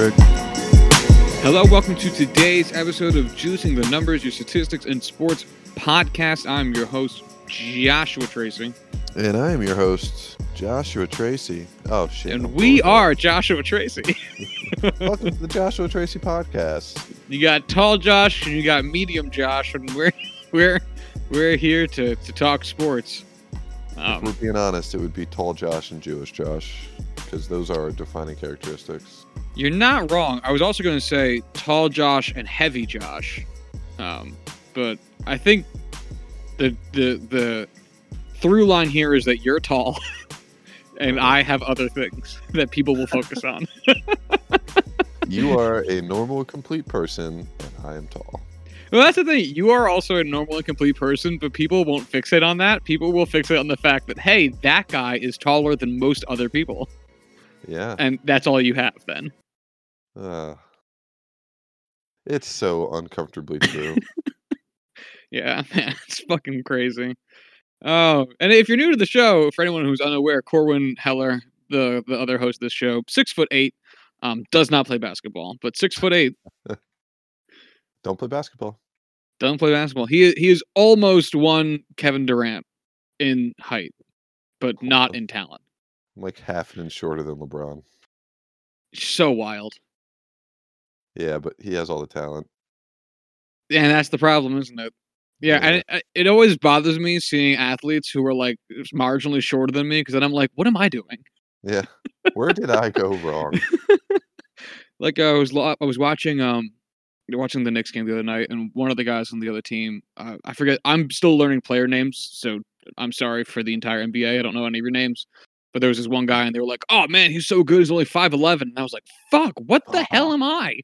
Craig. 0.00 0.14
Hello, 1.42 1.62
welcome 1.66 1.94
to 1.94 2.08
today's 2.08 2.72
episode 2.72 3.16
of 3.16 3.26
Juicing 3.32 3.76
the 3.76 3.86
Numbers, 3.90 4.24
your 4.24 4.32
statistics 4.32 4.86
and 4.86 5.02
sports 5.02 5.44
podcast. 5.74 6.48
I'm 6.48 6.72
your 6.72 6.86
host, 6.86 7.22
Joshua 7.46 8.26
Tracy. 8.26 8.72
And 9.14 9.36
I 9.36 9.50
am 9.50 9.62
your 9.62 9.76
host, 9.76 10.40
Joshua 10.54 11.06
Tracy. 11.06 11.66
Oh, 11.90 12.08
shit. 12.08 12.32
And 12.32 12.54
we 12.54 12.80
are 12.80 13.14
Joshua 13.14 13.62
Tracy. 13.62 14.16
Welcome 15.00 15.32
to 15.32 15.38
the 15.38 15.48
Joshua 15.48 15.86
Tracy 15.86 16.18
podcast. 16.18 17.14
You 17.28 17.42
got 17.42 17.68
tall 17.68 17.98
Josh 17.98 18.46
and 18.46 18.56
you 18.56 18.62
got 18.62 18.86
medium 18.86 19.30
Josh, 19.30 19.74
and 19.74 19.94
we're 19.94 20.12
we're 20.52 20.80
we're 21.28 21.56
here 21.56 21.86
to, 21.88 22.16
to 22.16 22.32
talk 22.32 22.64
sports. 22.64 23.22
if 23.52 23.98
Um, 23.98 24.24
we're 24.24 24.32
being 24.32 24.56
honest, 24.56 24.94
it 24.94 24.98
would 24.98 25.12
be 25.12 25.26
tall 25.26 25.52
Josh 25.52 25.90
and 25.90 26.00
Jewish 26.00 26.32
Josh 26.32 26.88
because 27.16 27.48
those 27.48 27.68
are 27.68 27.82
our 27.82 27.90
defining 27.90 28.36
characteristics. 28.36 29.26
You're 29.54 29.70
not 29.70 30.10
wrong. 30.10 30.40
I 30.44 30.52
was 30.52 30.62
also 30.62 30.82
going 30.82 30.96
to 30.96 31.04
say 31.04 31.42
tall 31.52 31.88
Josh 31.88 32.32
and 32.34 32.46
heavy 32.46 32.86
Josh, 32.86 33.44
um, 33.98 34.36
but 34.74 34.98
I 35.26 35.36
think 35.36 35.66
the 36.58 36.74
the 36.92 37.16
the 37.16 37.68
through 38.34 38.66
line 38.66 38.88
here 38.88 39.14
is 39.14 39.24
that 39.26 39.38
you're 39.38 39.60
tall, 39.60 39.98
and 41.00 41.20
I 41.20 41.42
have 41.42 41.62
other 41.62 41.88
things 41.88 42.40
that 42.52 42.70
people 42.70 42.94
will 42.96 43.06
focus 43.06 43.44
on. 43.44 43.66
You 45.28 45.56
are 45.56 45.82
a 45.88 46.02
normal, 46.02 46.44
complete 46.44 46.86
person, 46.88 47.46
and 47.60 47.70
I 47.86 47.94
am 47.94 48.08
tall. 48.08 48.40
Well, 48.90 49.00
that's 49.04 49.14
the 49.14 49.24
thing. 49.24 49.44
You 49.54 49.70
are 49.70 49.88
also 49.88 50.16
a 50.16 50.24
normal 50.24 50.56
and 50.56 50.64
complete 50.66 50.96
person, 50.96 51.38
but 51.38 51.52
people 51.52 51.84
won't 51.84 52.10
fixate 52.10 52.44
on 52.44 52.56
that. 52.56 52.82
People 52.82 53.12
will 53.12 53.26
fixate 53.26 53.60
on 53.60 53.68
the 53.68 53.76
fact 53.76 54.08
that 54.08 54.18
hey, 54.18 54.48
that 54.62 54.88
guy 54.88 55.18
is 55.18 55.38
taller 55.38 55.76
than 55.76 56.00
most 56.00 56.24
other 56.26 56.48
people, 56.48 56.88
Yeah. 57.68 57.94
and 58.00 58.18
that's 58.24 58.48
all 58.48 58.60
you 58.60 58.74
have 58.74 58.94
then. 59.06 59.30
Uh, 60.20 60.54
it's 62.26 62.48
so 62.48 62.92
uncomfortably 62.92 63.58
true. 63.58 63.96
Yeah, 65.30 65.62
man, 65.74 65.94
it's 66.06 66.20
fucking 66.20 66.64
crazy. 66.64 67.14
Oh, 67.84 68.26
and 68.40 68.52
if 68.52 68.68
you're 68.68 68.76
new 68.76 68.90
to 68.90 68.96
the 68.96 69.06
show, 69.06 69.50
for 69.54 69.62
anyone 69.62 69.84
who's 69.84 70.00
unaware, 70.00 70.42
Corwin 70.42 70.96
Heller, 70.98 71.40
the 71.70 72.02
the 72.06 72.18
other 72.18 72.38
host 72.38 72.56
of 72.56 72.66
this 72.66 72.72
show, 72.72 73.02
six 73.08 73.32
foot 73.32 73.48
eight, 73.50 73.74
um, 74.22 74.44
does 74.50 74.70
not 74.70 74.86
play 74.86 74.98
basketball, 74.98 75.56
but 75.62 75.76
six 75.76 75.96
foot 75.96 76.12
eight 76.12 76.36
Don't 78.02 78.18
play 78.18 78.28
basketball. 78.28 78.80
Don't 79.38 79.58
play 79.58 79.72
basketball. 79.72 80.06
He 80.06 80.32
he 80.32 80.48
is 80.48 80.62
almost 80.74 81.34
one 81.34 81.80
Kevin 81.96 82.26
Durant 82.26 82.66
in 83.18 83.54
height, 83.60 83.94
but 84.60 84.82
not 84.82 85.14
in 85.14 85.26
talent. 85.26 85.62
I'm 86.16 86.22
like 86.22 86.38
half 86.38 86.74
an 86.74 86.82
inch 86.82 86.92
shorter 86.92 87.22
than 87.22 87.36
LeBron. 87.36 87.82
So 88.94 89.30
wild, 89.30 89.74
Yeah, 91.16 91.38
but 91.38 91.54
he 91.58 91.74
has 91.74 91.90
all 91.90 92.00
the 92.00 92.06
talent. 92.06 92.46
and 93.70 93.90
that's 93.90 94.08
the 94.10 94.18
problem, 94.18 94.58
isn't 94.58 94.78
it? 94.78 94.92
Yeah, 95.40 95.58
and 95.62 95.76
it, 95.88 96.02
it- 96.14 96.26
always 96.26 96.56
bothers 96.58 96.98
me 96.98 97.18
seeing 97.18 97.56
athletes 97.56 98.10
who 98.10 98.24
are 98.26 98.34
like 98.34 98.56
marginally 98.94 99.42
shorter 99.42 99.72
than 99.72 99.88
me 99.88 100.00
because 100.00 100.12
then 100.14 100.22
I'm 100.22 100.32
like, 100.32 100.50
what 100.54 100.66
am 100.66 100.76
I 100.76 100.88
doing? 100.88 101.24
Yeah. 101.62 101.82
Where 102.34 102.52
did 102.52 102.70
I 102.70 102.90
go 102.90 103.14
wrong? 103.16 103.58
like 105.00 105.18
I 105.18 105.32
was 105.32 105.56
I 105.56 105.76
was 105.80 105.98
watching 105.98 106.40
um 106.40 106.70
watching 107.32 107.64
the 107.64 107.70
Knicks 107.70 107.90
game 107.90 108.06
the 108.06 108.12
other 108.12 108.22
night, 108.22 108.48
and 108.50 108.70
one 108.74 108.90
of 108.90 108.96
the 108.96 109.04
guys 109.04 109.32
on 109.32 109.40
the 109.40 109.48
other 109.48 109.62
team, 109.62 110.02
uh, 110.16 110.36
I 110.44 110.52
forget. 110.52 110.78
I'm 110.84 111.10
still 111.10 111.38
learning 111.38 111.60
player 111.62 111.86
names, 111.86 112.28
so 112.32 112.58
I'm 112.98 113.12
sorry 113.12 113.44
for 113.44 113.62
the 113.62 113.72
entire 113.72 114.04
NBA. 114.06 114.38
I 114.38 114.42
don't 114.42 114.54
know 114.54 114.66
any 114.66 114.78
of 114.78 114.82
your 114.82 114.90
names, 114.90 115.26
but 115.72 115.80
there 115.80 115.88
was 115.88 115.98
this 115.98 116.08
one 116.08 116.26
guy, 116.26 116.44
and 116.44 116.54
they 116.54 116.60
were 116.60 116.66
like, 116.66 116.84
"Oh 116.90 117.06
man, 117.08 117.30
he's 117.30 117.46
so 117.46 117.62
good. 117.62 117.78
He's 117.78 117.90
only 117.90 118.04
five 118.04 118.32
eleven. 118.34 118.68
And 118.68 118.78
I 118.78 118.82
was 118.82 118.92
like, 118.92 119.04
"Fuck, 119.30 119.52
what 119.64 119.82
the 119.92 120.02
hell 120.10 120.32
am 120.34 120.42
I? 120.42 120.80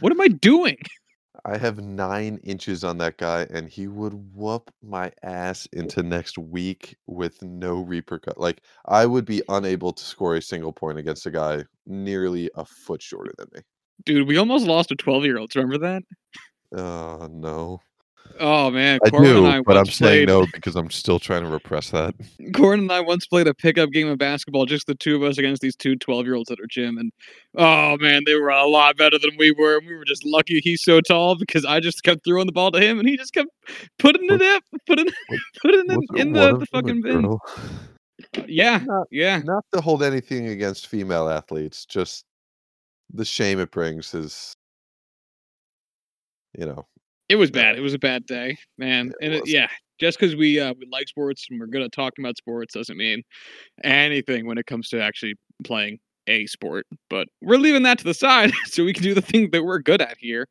What 0.00 0.12
am 0.12 0.20
I 0.20 0.28
doing?" 0.28 0.78
I 1.44 1.58
have 1.58 1.78
nine 1.78 2.38
inches 2.44 2.84
on 2.84 2.98
that 2.98 3.18
guy, 3.18 3.46
and 3.50 3.68
he 3.68 3.86
would 3.86 4.14
whoop 4.34 4.70
my 4.82 5.12
ass 5.22 5.66
into 5.72 6.02
next 6.02 6.38
week 6.38 6.96
with 7.06 7.42
no 7.42 7.84
repercut. 7.84 8.38
Like 8.38 8.62
I 8.86 9.04
would 9.04 9.24
be 9.24 9.42
unable 9.48 9.92
to 9.92 10.04
score 10.04 10.36
a 10.36 10.42
single 10.42 10.72
point 10.72 10.98
against 10.98 11.26
a 11.26 11.30
guy 11.30 11.64
nearly 11.86 12.50
a 12.54 12.64
foot 12.64 13.02
shorter 13.02 13.32
than 13.36 13.48
me. 13.52 13.60
Dude, 14.04 14.28
we 14.28 14.36
almost 14.36 14.66
lost 14.66 14.90
a 14.90 14.96
twelve-year-old. 14.96 15.54
Remember 15.54 15.78
that? 15.78 16.02
Oh 16.72 17.28
no, 17.30 17.80
Oh 18.40 18.70
man, 18.70 18.98
I 19.04 19.10
do, 19.10 19.46
and 19.46 19.46
I 19.46 19.60
but 19.60 19.76
I'm 19.76 19.84
once 19.84 19.94
saying 19.94 20.26
no 20.26 20.46
because 20.52 20.74
I'm 20.74 20.90
still 20.90 21.18
trying 21.20 21.44
to 21.44 21.48
repress 21.48 21.90
that. 21.90 22.14
Gordon 22.52 22.86
and 22.86 22.92
I 22.92 23.00
once 23.00 23.26
played 23.26 23.46
a 23.46 23.54
pickup 23.54 23.90
game 23.90 24.08
of 24.08 24.18
basketball, 24.18 24.66
just 24.66 24.86
the 24.86 24.94
two 24.96 25.14
of 25.16 25.22
us 25.22 25.38
against 25.38 25.62
these 25.62 25.76
two 25.76 25.94
12 25.96 26.26
year 26.26 26.34
olds 26.34 26.50
at 26.50 26.58
our 26.58 26.66
gym. 26.66 26.98
And 26.98 27.12
oh 27.56 27.96
man, 27.98 28.22
they 28.26 28.34
were 28.34 28.48
a 28.48 28.66
lot 28.66 28.96
better 28.96 29.18
than 29.18 29.30
we 29.38 29.52
were. 29.52 29.78
And 29.78 29.86
we 29.86 29.94
were 29.94 30.04
just 30.04 30.24
lucky 30.24 30.60
he's 30.64 30.82
so 30.82 31.00
tall 31.00 31.36
because 31.36 31.64
I 31.64 31.78
just 31.80 32.02
kept 32.02 32.24
throwing 32.24 32.46
the 32.46 32.52
ball 32.52 32.72
to 32.72 32.80
him 32.80 32.98
and 32.98 33.08
he 33.08 33.16
just 33.16 33.32
kept 33.32 33.50
putting 33.98 34.24
it 34.28 34.42
up, 34.42 34.62
putting, 34.86 35.06
putting 35.62 35.90
it 35.90 36.00
Wasn't 36.10 36.18
in 36.18 36.32
the, 36.32 36.56
the 36.58 36.66
fucking 36.66 37.02
bin. 37.02 37.22
girl? 37.22 37.40
Yeah, 38.46 38.82
Not, 38.84 39.06
yeah. 39.10 39.38
not 39.44 39.64
to 39.72 39.80
hold 39.80 40.02
anything 40.02 40.48
against 40.48 40.88
female 40.88 41.28
athletes, 41.28 41.84
just 41.86 42.24
the 43.12 43.24
shame 43.24 43.60
it 43.60 43.70
brings 43.70 44.12
is, 44.14 44.54
you 46.58 46.66
know, 46.66 46.86
It 47.28 47.36
was 47.36 47.50
bad. 47.50 47.76
It 47.76 47.80
was 47.80 47.94
a 47.94 47.98
bad 47.98 48.26
day, 48.26 48.56
man. 48.76 49.08
It 49.20 49.26
and 49.26 49.34
it, 49.34 49.48
yeah, 49.48 49.68
just 49.98 50.18
because 50.18 50.36
we 50.36 50.60
uh, 50.60 50.74
we 50.78 50.86
like 50.90 51.08
sports 51.08 51.46
and 51.50 51.58
we're 51.58 51.66
good 51.66 51.82
at 51.82 51.92
talking 51.92 52.24
about 52.24 52.36
sports 52.36 52.74
doesn't 52.74 52.96
mean 52.96 53.22
anything 53.82 54.46
when 54.46 54.58
it 54.58 54.66
comes 54.66 54.88
to 54.90 55.00
actually 55.02 55.34
playing 55.64 55.98
a 56.26 56.46
sport. 56.46 56.86
But 57.08 57.28
we're 57.40 57.56
leaving 57.58 57.82
that 57.84 57.98
to 57.98 58.04
the 58.04 58.14
side 58.14 58.52
so 58.66 58.84
we 58.84 58.92
can 58.92 59.02
do 59.02 59.14
the 59.14 59.22
thing 59.22 59.50
that 59.52 59.64
we're 59.64 59.78
good 59.78 60.02
at 60.02 60.16
here. 60.18 60.46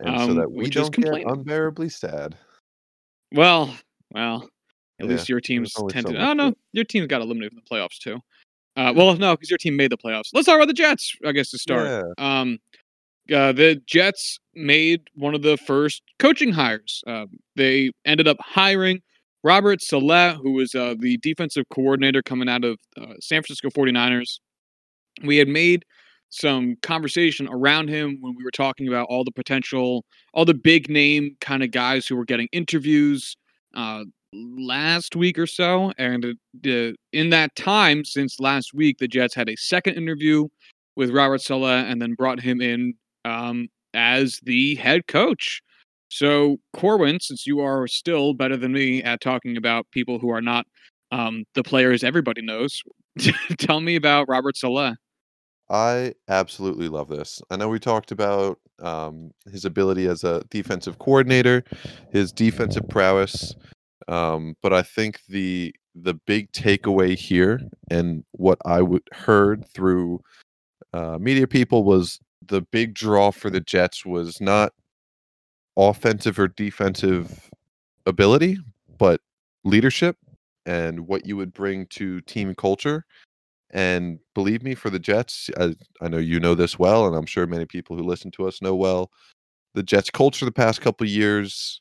and 0.00 0.18
so 0.20 0.30
Um, 0.30 0.36
that 0.36 0.50
we 0.52 0.68
don't 0.68 0.94
get 0.94 1.26
unbearably 1.26 1.88
sad. 1.88 2.36
Well, 3.32 3.74
well, 4.12 4.48
at 5.00 5.06
Yeah, 5.06 5.12
least 5.12 5.28
your 5.28 5.40
teams 5.40 5.74
only 5.78 5.92
tend 5.92 6.08
so 6.08 6.14
Oh 6.16 6.32
no, 6.32 6.54
your 6.72 6.84
team's 6.84 7.06
got 7.06 7.20
eliminated 7.20 7.52
from 7.52 7.62
the 7.64 7.74
playoffs 7.76 7.98
too. 7.98 8.18
Uh, 8.76 8.92
well, 8.94 9.16
no, 9.16 9.34
because 9.34 9.50
your 9.50 9.58
team 9.58 9.76
made 9.76 9.90
the 9.90 9.98
playoffs. 9.98 10.30
Let's 10.32 10.46
talk 10.46 10.54
about 10.54 10.68
the 10.68 10.72
Jets. 10.72 11.14
I 11.24 11.32
guess 11.32 11.50
to 11.50 11.58
start. 11.58 11.86
Yeah. 11.88 12.02
Um, 12.40 12.58
uh, 13.32 13.52
the 13.52 13.80
Jets 13.86 14.38
made 14.54 15.02
one 15.14 15.34
of 15.34 15.42
the 15.42 15.56
first 15.56 16.02
coaching 16.18 16.52
hires. 16.52 17.02
Uh, 17.06 17.26
they 17.56 17.90
ended 18.04 18.26
up 18.28 18.38
hiring 18.40 19.00
Robert 19.44 19.80
Saleh, 19.80 20.36
who 20.42 20.52
was 20.52 20.74
uh, 20.74 20.94
the 20.98 21.16
defensive 21.18 21.64
coordinator 21.72 22.22
coming 22.22 22.48
out 22.48 22.64
of 22.64 22.78
uh, 23.00 23.14
San 23.20 23.42
Francisco 23.42 23.68
49ers. 23.68 24.38
We 25.22 25.36
had 25.36 25.48
made 25.48 25.84
some 26.30 26.76
conversation 26.82 27.48
around 27.50 27.88
him 27.88 28.18
when 28.20 28.34
we 28.36 28.44
were 28.44 28.50
talking 28.50 28.88
about 28.88 29.06
all 29.08 29.24
the 29.24 29.32
potential, 29.32 30.04
all 30.34 30.44
the 30.44 30.54
big 30.54 30.88
name 30.88 31.36
kind 31.40 31.62
of 31.62 31.70
guys 31.70 32.06
who 32.06 32.16
were 32.16 32.24
getting 32.24 32.48
interviews 32.52 33.36
uh, 33.74 34.04
last 34.32 35.16
week 35.16 35.38
or 35.38 35.46
so. 35.46 35.92
And 35.98 36.24
uh, 36.24 36.92
in 37.12 37.30
that 37.30 37.54
time, 37.56 38.04
since 38.04 38.40
last 38.40 38.74
week, 38.74 38.98
the 38.98 39.08
Jets 39.08 39.34
had 39.34 39.48
a 39.48 39.56
second 39.56 39.94
interview 39.94 40.48
with 40.96 41.10
Robert 41.10 41.40
Saleh 41.40 41.86
and 41.88 42.02
then 42.02 42.14
brought 42.14 42.40
him 42.40 42.60
in 42.60 42.94
um, 43.28 43.68
as 43.94 44.40
the 44.42 44.76
head 44.76 45.06
coach. 45.06 45.62
So, 46.08 46.56
Corwin, 46.72 47.20
since 47.20 47.46
you 47.46 47.60
are 47.60 47.86
still 47.86 48.32
better 48.32 48.56
than 48.56 48.72
me 48.72 49.02
at 49.02 49.20
talking 49.20 49.56
about 49.56 49.86
people 49.92 50.18
who 50.18 50.30
are 50.30 50.40
not 50.40 50.66
um, 51.12 51.44
the 51.54 51.62
players 51.62 52.02
everybody 52.02 52.42
knows, 52.42 52.82
tell 53.58 53.80
me 53.80 53.96
about 53.96 54.28
Robert 54.28 54.56
Saleh. 54.56 54.96
I 55.70 56.14
absolutely 56.28 56.88
love 56.88 57.08
this. 57.08 57.42
I 57.50 57.56
know 57.56 57.68
we 57.68 57.78
talked 57.78 58.10
about 58.10 58.58
um, 58.80 59.32
his 59.52 59.66
ability 59.66 60.06
as 60.06 60.24
a 60.24 60.42
defensive 60.48 60.98
coordinator, 60.98 61.62
his 62.10 62.32
defensive 62.32 62.88
prowess, 62.88 63.54
um, 64.06 64.54
but 64.62 64.72
I 64.72 64.82
think 64.82 65.20
the 65.28 65.74
the 65.94 66.14
big 66.14 66.52
takeaway 66.52 67.16
here, 67.16 67.60
and 67.90 68.24
what 68.32 68.58
I 68.64 68.80
would 68.80 69.02
heard 69.12 69.66
through 69.74 70.22
uh, 70.94 71.18
media 71.20 71.46
people, 71.46 71.84
was 71.84 72.18
the 72.48 72.62
big 72.62 72.94
draw 72.94 73.30
for 73.30 73.50
the 73.50 73.60
Jets 73.60 74.04
was 74.04 74.40
not 74.40 74.72
offensive 75.76 76.38
or 76.38 76.48
defensive 76.48 77.50
ability, 78.06 78.58
but 78.98 79.20
leadership 79.64 80.16
and 80.66 81.06
what 81.06 81.26
you 81.26 81.36
would 81.36 81.52
bring 81.52 81.86
to 81.86 82.20
team 82.22 82.54
culture. 82.54 83.04
And 83.70 84.18
believe 84.34 84.62
me, 84.62 84.74
for 84.74 84.90
the 84.90 84.98
Jets, 84.98 85.50
I, 85.58 85.74
I 86.00 86.08
know 86.08 86.18
you 86.18 86.40
know 86.40 86.54
this 86.54 86.78
well, 86.78 87.06
and 87.06 87.14
I'm 87.14 87.26
sure 87.26 87.46
many 87.46 87.66
people 87.66 87.96
who 87.96 88.02
listen 88.02 88.30
to 88.32 88.48
us 88.48 88.62
know 88.62 88.74
well. 88.74 89.10
The 89.74 89.82
Jets' 89.82 90.10
culture 90.10 90.44
the 90.44 90.52
past 90.52 90.80
couple 90.80 91.04
of 91.04 91.10
years 91.10 91.80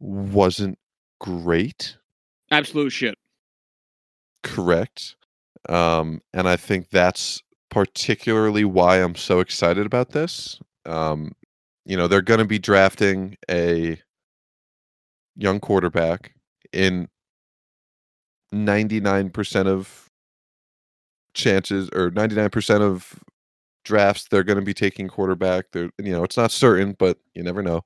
wasn't 0.00 0.78
great, 1.20 1.96
Absolute 2.50 2.90
shit. 2.90 3.18
correct? 4.42 5.16
Um, 5.68 6.20
and 6.32 6.48
I 6.48 6.56
think 6.56 6.90
that's 6.90 7.42
particularly 7.74 8.64
why 8.64 8.98
I'm 8.98 9.16
so 9.16 9.40
excited 9.40 9.84
about 9.84 10.10
this. 10.10 10.60
Um, 10.86 11.32
you 11.84 11.96
know, 11.96 12.06
they're 12.06 12.22
going 12.22 12.38
to 12.38 12.44
be 12.44 12.60
drafting 12.60 13.36
a 13.50 14.00
young 15.34 15.58
quarterback 15.58 16.34
in 16.72 17.08
99% 18.54 19.66
of 19.66 20.08
chances 21.34 21.90
or 21.96 22.12
99% 22.12 22.80
of 22.80 23.18
drafts 23.84 24.28
they're 24.30 24.44
going 24.44 24.60
to 24.60 24.64
be 24.64 24.72
taking 24.72 25.08
quarterback. 25.08 25.64
They're 25.72 25.90
you 25.98 26.12
know 26.12 26.22
it's 26.22 26.36
not 26.36 26.52
certain, 26.52 26.94
but 26.96 27.18
you 27.34 27.42
never 27.42 27.60
know. 27.60 27.82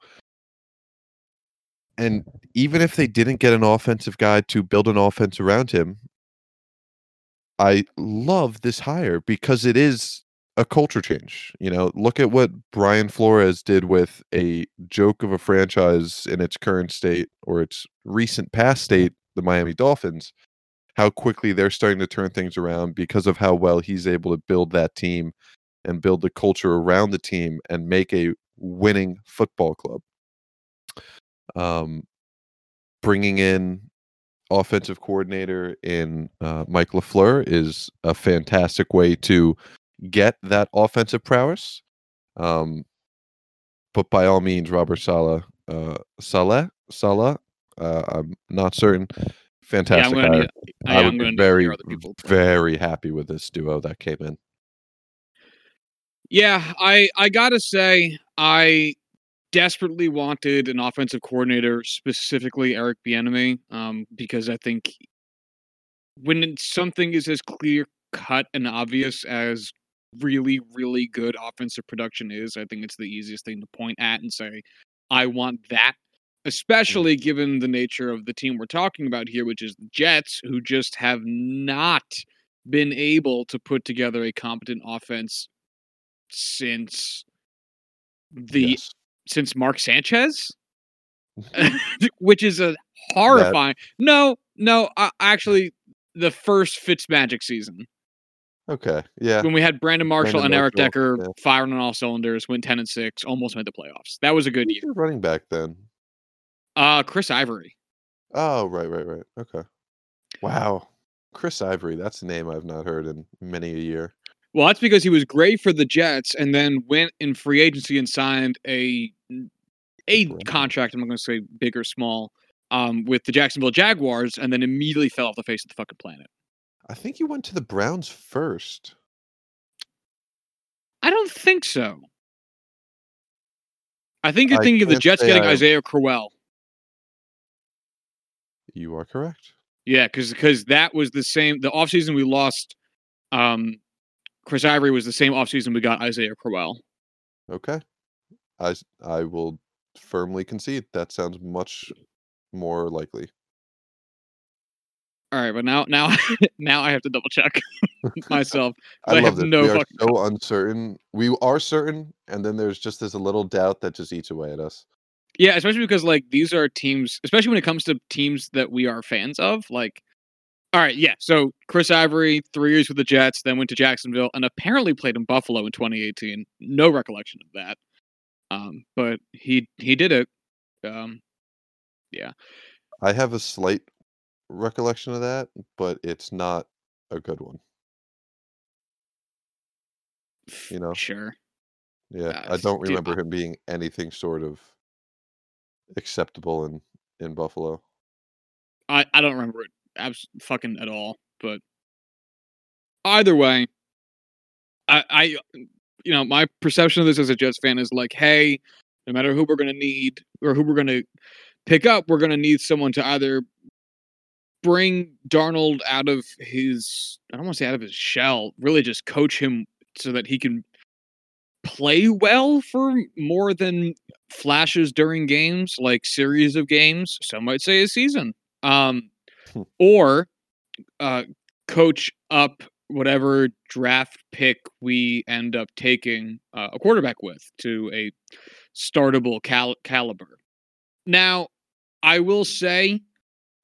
And 1.96 2.24
even 2.52 2.82
if 2.82 2.94
they 2.94 3.06
didn't 3.06 3.36
get 3.36 3.54
an 3.54 3.64
offensive 3.64 4.18
guy 4.18 4.42
to 4.42 4.62
build 4.62 4.86
an 4.86 4.98
offense 4.98 5.40
around 5.40 5.70
him, 5.70 5.96
I 7.58 7.84
love 7.96 8.60
this 8.60 8.80
hire 8.80 9.20
because 9.20 9.64
it 9.64 9.76
is 9.76 10.22
a 10.56 10.64
culture 10.64 11.00
change. 11.00 11.52
You 11.60 11.70
know, 11.70 11.90
look 11.94 12.20
at 12.20 12.30
what 12.30 12.50
Brian 12.72 13.08
Flores 13.08 13.62
did 13.62 13.84
with 13.84 14.22
a 14.34 14.66
joke 14.88 15.22
of 15.22 15.32
a 15.32 15.38
franchise 15.38 16.26
in 16.26 16.40
its 16.40 16.56
current 16.56 16.92
state 16.92 17.28
or 17.42 17.60
its 17.62 17.86
recent 18.04 18.52
past 18.52 18.82
state, 18.82 19.12
the 19.36 19.42
Miami 19.42 19.74
Dolphins. 19.74 20.32
How 20.96 21.10
quickly 21.10 21.52
they're 21.52 21.70
starting 21.70 22.00
to 22.00 22.08
turn 22.08 22.30
things 22.30 22.56
around 22.56 22.96
because 22.96 23.26
of 23.28 23.36
how 23.36 23.54
well 23.54 23.78
he's 23.78 24.06
able 24.06 24.32
to 24.32 24.42
build 24.48 24.72
that 24.72 24.96
team 24.96 25.32
and 25.84 26.02
build 26.02 26.22
the 26.22 26.30
culture 26.30 26.74
around 26.74 27.10
the 27.10 27.18
team 27.18 27.60
and 27.70 27.88
make 27.88 28.12
a 28.12 28.34
winning 28.56 29.18
football 29.24 29.76
club. 29.76 30.00
Um, 31.54 32.02
bringing 33.00 33.38
in 33.38 33.87
offensive 34.50 35.00
coordinator 35.00 35.76
in 35.82 36.28
uh, 36.40 36.64
Mike 36.68 36.90
LaFleur 36.90 37.44
is 37.46 37.90
a 38.04 38.14
fantastic 38.14 38.94
way 38.94 39.14
to 39.16 39.56
get 40.10 40.36
that 40.42 40.68
offensive 40.72 41.22
prowess. 41.24 41.82
Um, 42.36 42.84
but 43.94 44.10
by 44.10 44.26
all 44.26 44.40
means, 44.40 44.70
Robert 44.70 44.96
Sala, 44.98 45.44
uh, 45.66 45.96
Sala, 46.20 46.70
Saleh, 46.90 47.36
uh, 47.78 48.02
I'm 48.08 48.34
not 48.48 48.74
certain. 48.74 49.08
Fantastic 49.62 50.16
yeah, 50.16 50.24
I'm 50.24 50.32
need, 50.32 50.50
I, 50.86 50.94
I 50.96 51.00
am 51.00 51.04
would 51.06 51.18
going 51.18 51.30
be 51.32 51.36
to 51.36 51.42
very, 51.42 51.62
hear 51.64 51.72
other 51.72 51.84
people. 51.86 52.14
very 52.24 52.76
happy 52.76 53.10
with 53.10 53.28
this 53.28 53.50
duo 53.50 53.80
that 53.80 53.98
came 53.98 54.16
in. 54.20 54.38
Yeah, 56.30 56.62
I 56.78 57.08
I 57.16 57.28
gotta 57.28 57.60
say 57.60 58.18
I 58.36 58.94
desperately 59.52 60.08
wanted 60.08 60.68
an 60.68 60.78
offensive 60.80 61.22
coordinator, 61.22 61.82
specifically 61.84 62.76
Eric 62.76 62.98
Bieniemy, 63.06 63.58
um, 63.70 64.06
because 64.14 64.48
I 64.48 64.56
think 64.58 64.94
when 66.22 66.54
something 66.58 67.12
is 67.14 67.28
as 67.28 67.40
clear 67.42 67.86
cut 68.12 68.46
and 68.54 68.66
obvious 68.66 69.24
as 69.24 69.70
really 70.20 70.58
really 70.72 71.06
good 71.06 71.36
offensive 71.40 71.86
production 71.86 72.30
is, 72.30 72.56
I 72.56 72.64
think 72.64 72.84
it's 72.84 72.96
the 72.96 73.04
easiest 73.04 73.44
thing 73.44 73.60
to 73.60 73.66
point 73.76 73.98
at 74.00 74.20
and 74.20 74.32
say, 74.32 74.62
I 75.10 75.26
want 75.26 75.60
that. 75.70 75.94
Especially 76.44 77.16
given 77.16 77.58
the 77.58 77.68
nature 77.68 78.10
of 78.10 78.24
the 78.24 78.32
team 78.32 78.56
we're 78.56 78.66
talking 78.66 79.06
about 79.06 79.28
here, 79.28 79.44
which 79.44 79.60
is 79.62 79.74
the 79.76 79.88
Jets, 79.92 80.40
who 80.44 80.60
just 80.62 80.94
have 80.96 81.20
not 81.24 82.04
been 82.70 82.92
able 82.92 83.44
to 83.46 83.58
put 83.58 83.84
together 83.84 84.24
a 84.24 84.32
competent 84.32 84.82
offense 84.86 85.48
since 86.30 87.24
the 88.32 88.62
Yes. 88.72 88.90
Since 89.28 89.54
Mark 89.54 89.78
Sanchez, 89.78 90.50
which 92.18 92.42
is 92.42 92.60
a 92.60 92.74
horrifying. 93.10 93.74
No, 93.98 94.36
no, 94.56 94.88
uh, 94.96 95.10
actually, 95.20 95.72
the 96.14 96.30
first 96.30 96.80
Fitzmagic 96.84 97.42
season 97.42 97.86
Okay. 98.68 99.02
Yeah. 99.20 99.42
when 99.42 99.52
we 99.52 99.62
had 99.62 99.80
Brandon 99.80 100.06
Marshall 100.06 100.40
Brandon 100.40 100.52
and 100.52 100.54
Eric 100.54 100.76
Marshall, 100.76 100.86
Decker 100.86 101.16
yeah. 101.20 101.42
firing 101.42 101.72
on 101.72 101.78
all 101.78 101.94
cylinders, 101.94 102.48
went 102.48 102.64
ten 102.64 102.78
and 102.78 102.88
six, 102.88 103.24
almost 103.24 103.56
made 103.56 103.66
the 103.66 103.72
playoffs. 103.72 104.18
That 104.20 104.34
was 104.34 104.46
a 104.46 104.50
good 104.50 104.66
Who's 104.68 104.80
year. 104.82 104.92
running 104.94 105.20
back 105.20 105.42
then? 105.50 105.76
Uh, 106.76 107.02
Chris 107.02 107.30
Ivory. 107.30 107.74
Oh, 108.34 108.66
right, 108.66 108.88
right, 108.88 109.06
right. 109.06 109.22
Okay. 109.40 109.66
Wow. 110.42 110.88
Chris 111.32 111.62
Ivory, 111.62 111.96
that's 111.96 112.22
a 112.22 112.26
name 112.26 112.48
I've 112.48 112.64
not 112.64 112.86
heard 112.86 113.06
in 113.06 113.24
many 113.40 113.72
a 113.72 113.78
year. 113.78 114.14
Well, 114.52 114.66
that's 114.66 114.80
because 114.80 115.02
he 115.02 115.08
was 115.08 115.24
great 115.24 115.60
for 115.60 115.72
the 115.72 115.84
Jets 115.84 116.34
and 116.34 116.54
then 116.54 116.82
went 116.86 117.12
in 117.20 117.34
free 117.34 117.60
agency 117.60 117.98
and 117.98 118.08
signed 118.08 118.58
a 118.66 119.12
a 120.08 120.26
contract. 120.44 120.94
I'm 120.94 121.00
not 121.00 121.06
going 121.06 121.16
to 121.16 121.22
say 121.22 121.40
big 121.58 121.76
or 121.76 121.84
small. 121.84 122.32
Um, 122.70 123.06
with 123.06 123.24
the 123.24 123.32
Jacksonville 123.32 123.70
Jaguars, 123.70 124.36
and 124.36 124.52
then 124.52 124.62
immediately 124.62 125.08
fell 125.08 125.28
off 125.28 125.36
the 125.36 125.42
face 125.42 125.64
of 125.64 125.70
the 125.70 125.74
fucking 125.74 125.96
planet. 125.98 126.26
I 126.90 126.94
think 126.94 127.16
he 127.16 127.24
went 127.24 127.44
to 127.46 127.54
the 127.54 127.62
Browns 127.62 128.08
first. 128.08 128.94
I 131.02 131.08
don't 131.08 131.30
think 131.30 131.64
so. 131.64 132.00
I 134.22 134.32
think 134.32 134.50
you're 134.50 134.60
I 134.60 134.64
thinking 134.64 134.82
of 134.82 134.90
the 134.90 134.98
Jets 134.98 135.22
getting 135.22 135.44
I- 135.44 135.50
Isaiah 135.50 135.80
Crowell. 135.80 136.32
You 138.74 138.94
are 138.96 139.04
correct. 139.04 139.52
Yeah, 139.86 140.06
because 140.06 140.30
because 140.32 140.66
that 140.66 140.94
was 140.94 141.10
the 141.10 141.22
same. 141.22 141.60
The 141.60 141.70
offseason 141.70 142.14
we 142.14 142.24
lost, 142.24 142.76
um, 143.32 143.76
Chris 144.44 144.64
Ivory 144.64 144.90
was 144.90 145.06
the 145.06 145.12
same 145.12 145.32
offseason 145.32 145.72
we 145.72 145.80
got 145.80 146.02
Isaiah 146.02 146.34
Crowell. 146.34 146.78
Okay. 147.50 147.80
I 148.60 148.74
I 149.02 149.24
will 149.24 149.58
firmly 149.98 150.44
concede 150.44 150.84
that 150.92 151.12
sounds 151.12 151.38
much 151.40 151.92
more 152.52 152.88
likely. 152.90 153.28
All 155.30 155.40
right, 155.40 155.52
but 155.52 155.64
now 155.64 155.84
now 155.88 156.14
now 156.58 156.82
I 156.82 156.90
have 156.90 157.02
to 157.02 157.10
double 157.10 157.28
check 157.28 157.60
myself. 158.30 158.74
I, 159.06 159.12
I 159.12 159.14
love 159.16 159.24
have 159.24 159.36
this. 159.36 159.44
no 159.44 159.62
we 159.62 159.68
are 159.70 159.84
so 160.00 160.24
uncertain. 160.24 160.96
We 161.12 161.36
are 161.42 161.60
certain, 161.60 162.14
and 162.28 162.44
then 162.44 162.56
there's 162.56 162.78
just 162.78 163.00
this 163.00 163.14
little 163.14 163.44
doubt 163.44 163.80
that 163.82 163.94
just 163.94 164.12
eats 164.12 164.30
away 164.30 164.52
at 164.52 164.60
us. 164.60 164.86
Yeah, 165.38 165.56
especially 165.56 165.80
because 165.80 166.02
like 166.02 166.24
these 166.30 166.54
are 166.54 166.68
teams, 166.68 167.20
especially 167.24 167.50
when 167.50 167.58
it 167.58 167.64
comes 167.64 167.84
to 167.84 168.00
teams 168.08 168.48
that 168.54 168.72
we 168.72 168.86
are 168.86 169.02
fans 169.02 169.38
of. 169.38 169.68
Like, 169.70 170.02
all 170.72 170.80
right, 170.80 170.96
yeah. 170.96 171.14
So 171.18 171.52
Chris 171.68 171.90
Ivory, 171.90 172.40
three 172.54 172.72
years 172.72 172.88
with 172.88 172.96
the 172.96 173.04
Jets, 173.04 173.42
then 173.42 173.58
went 173.58 173.68
to 173.68 173.76
Jacksonville, 173.76 174.30
and 174.32 174.44
apparently 174.44 174.94
played 174.94 175.16
in 175.16 175.24
Buffalo 175.24 175.66
in 175.66 175.72
2018. 175.72 176.46
No 176.60 176.88
recollection 176.88 177.40
of 177.44 177.52
that, 177.52 177.76
um, 178.50 178.84
but 178.96 179.20
he 179.32 179.68
he 179.78 179.94
did 179.96 180.12
it. 180.12 180.28
Um, 180.84 181.20
yeah. 182.10 182.32
I 183.02 183.12
have 183.12 183.32
a 183.32 183.38
slight 183.38 183.82
recollection 184.48 185.12
of 185.14 185.20
that, 185.20 185.48
but 185.76 185.98
it's 186.02 186.32
not 186.32 186.66
a 187.10 187.20
good 187.20 187.40
one. 187.40 187.58
You 190.70 190.80
know? 190.80 190.94
sure. 190.94 191.34
Yeah, 192.10 192.28
Uh, 192.28 192.54
I 192.54 192.56
don't 192.56 192.80
dude, 192.80 192.88
remember 192.88 193.18
him 193.20 193.28
being 193.28 193.56
anything 193.68 194.10
sort 194.10 194.42
of 194.42 194.60
acceptable 195.96 196.64
in 196.64 196.80
in 197.20 197.34
Buffalo. 197.34 197.82
I 198.88 199.04
I 199.12 199.20
don't 199.20 199.34
remember 199.34 199.62
it 199.62 199.70
abs- 199.96 200.28
fucking 200.40 200.78
at 200.80 200.88
all. 200.88 201.18
But 201.40 201.60
either 203.04 203.34
way, 203.36 203.66
I 204.88 205.04
I 205.10 205.36
you 206.04 206.12
know 206.12 206.24
my 206.24 206.46
perception 206.60 207.00
of 207.00 207.06
this 207.06 207.18
as 207.18 207.30
a 207.30 207.36
Jets 207.36 207.58
fan 207.60 207.78
is 207.78 207.92
like, 207.92 208.12
hey, 208.12 208.60
no 209.06 209.12
matter 209.12 209.34
who 209.34 209.44
we're 209.48 209.56
gonna 209.56 209.72
need 209.72 210.20
or 210.42 210.54
who 210.54 210.62
we're 210.62 210.74
gonna 210.74 211.02
pick 211.66 211.86
up, 211.86 212.04
we're 212.08 212.18
gonna 212.18 212.36
need 212.36 212.60
someone 212.60 212.92
to 212.92 213.06
either 213.06 213.42
bring 214.62 215.12
Darnold 215.28 215.80
out 215.86 216.08
of 216.08 216.24
his 216.40 217.18
I 217.32 217.36
don't 217.36 217.46
want 217.46 217.56
to 217.56 217.64
say 217.64 217.68
out 217.68 217.74
of 217.74 217.80
his 217.80 217.94
shell, 217.94 218.52
really 218.58 218.82
just 218.82 219.06
coach 219.06 219.38
him 219.38 219.66
so 219.96 220.12
that 220.12 220.26
he 220.26 220.38
can 220.38 220.64
play 221.64 222.08
well 222.08 222.60
for 222.60 222.94
more 223.16 223.52
than 223.52 223.94
flashes 224.32 224.92
during 224.92 225.26
games, 225.26 225.76
like 225.78 226.04
series 226.06 226.56
of 226.56 226.68
games, 226.68 227.18
some 227.22 227.44
might 227.44 227.60
say 227.62 227.82
a 227.82 227.88
season. 227.88 228.34
Um 228.62 229.10
Hmm. 229.54 229.62
or 229.78 230.28
uh 231.00 231.22
coach 231.68 232.10
up 232.30 232.62
whatever 232.88 233.48
draft 233.68 234.18
pick 234.32 234.58
we 234.80 235.24
end 235.28 235.54
up 235.54 235.68
taking 235.76 236.40
uh, 236.54 236.68
a 236.72 236.78
quarterback 236.78 237.22
with 237.22 237.42
to 237.58 237.90
a 237.92 238.10
startable 238.74 239.42
cal- 239.42 239.76
caliber. 239.84 240.38
Now, 241.06 241.48
I 242.02 242.20
will 242.20 242.44
say 242.44 243.00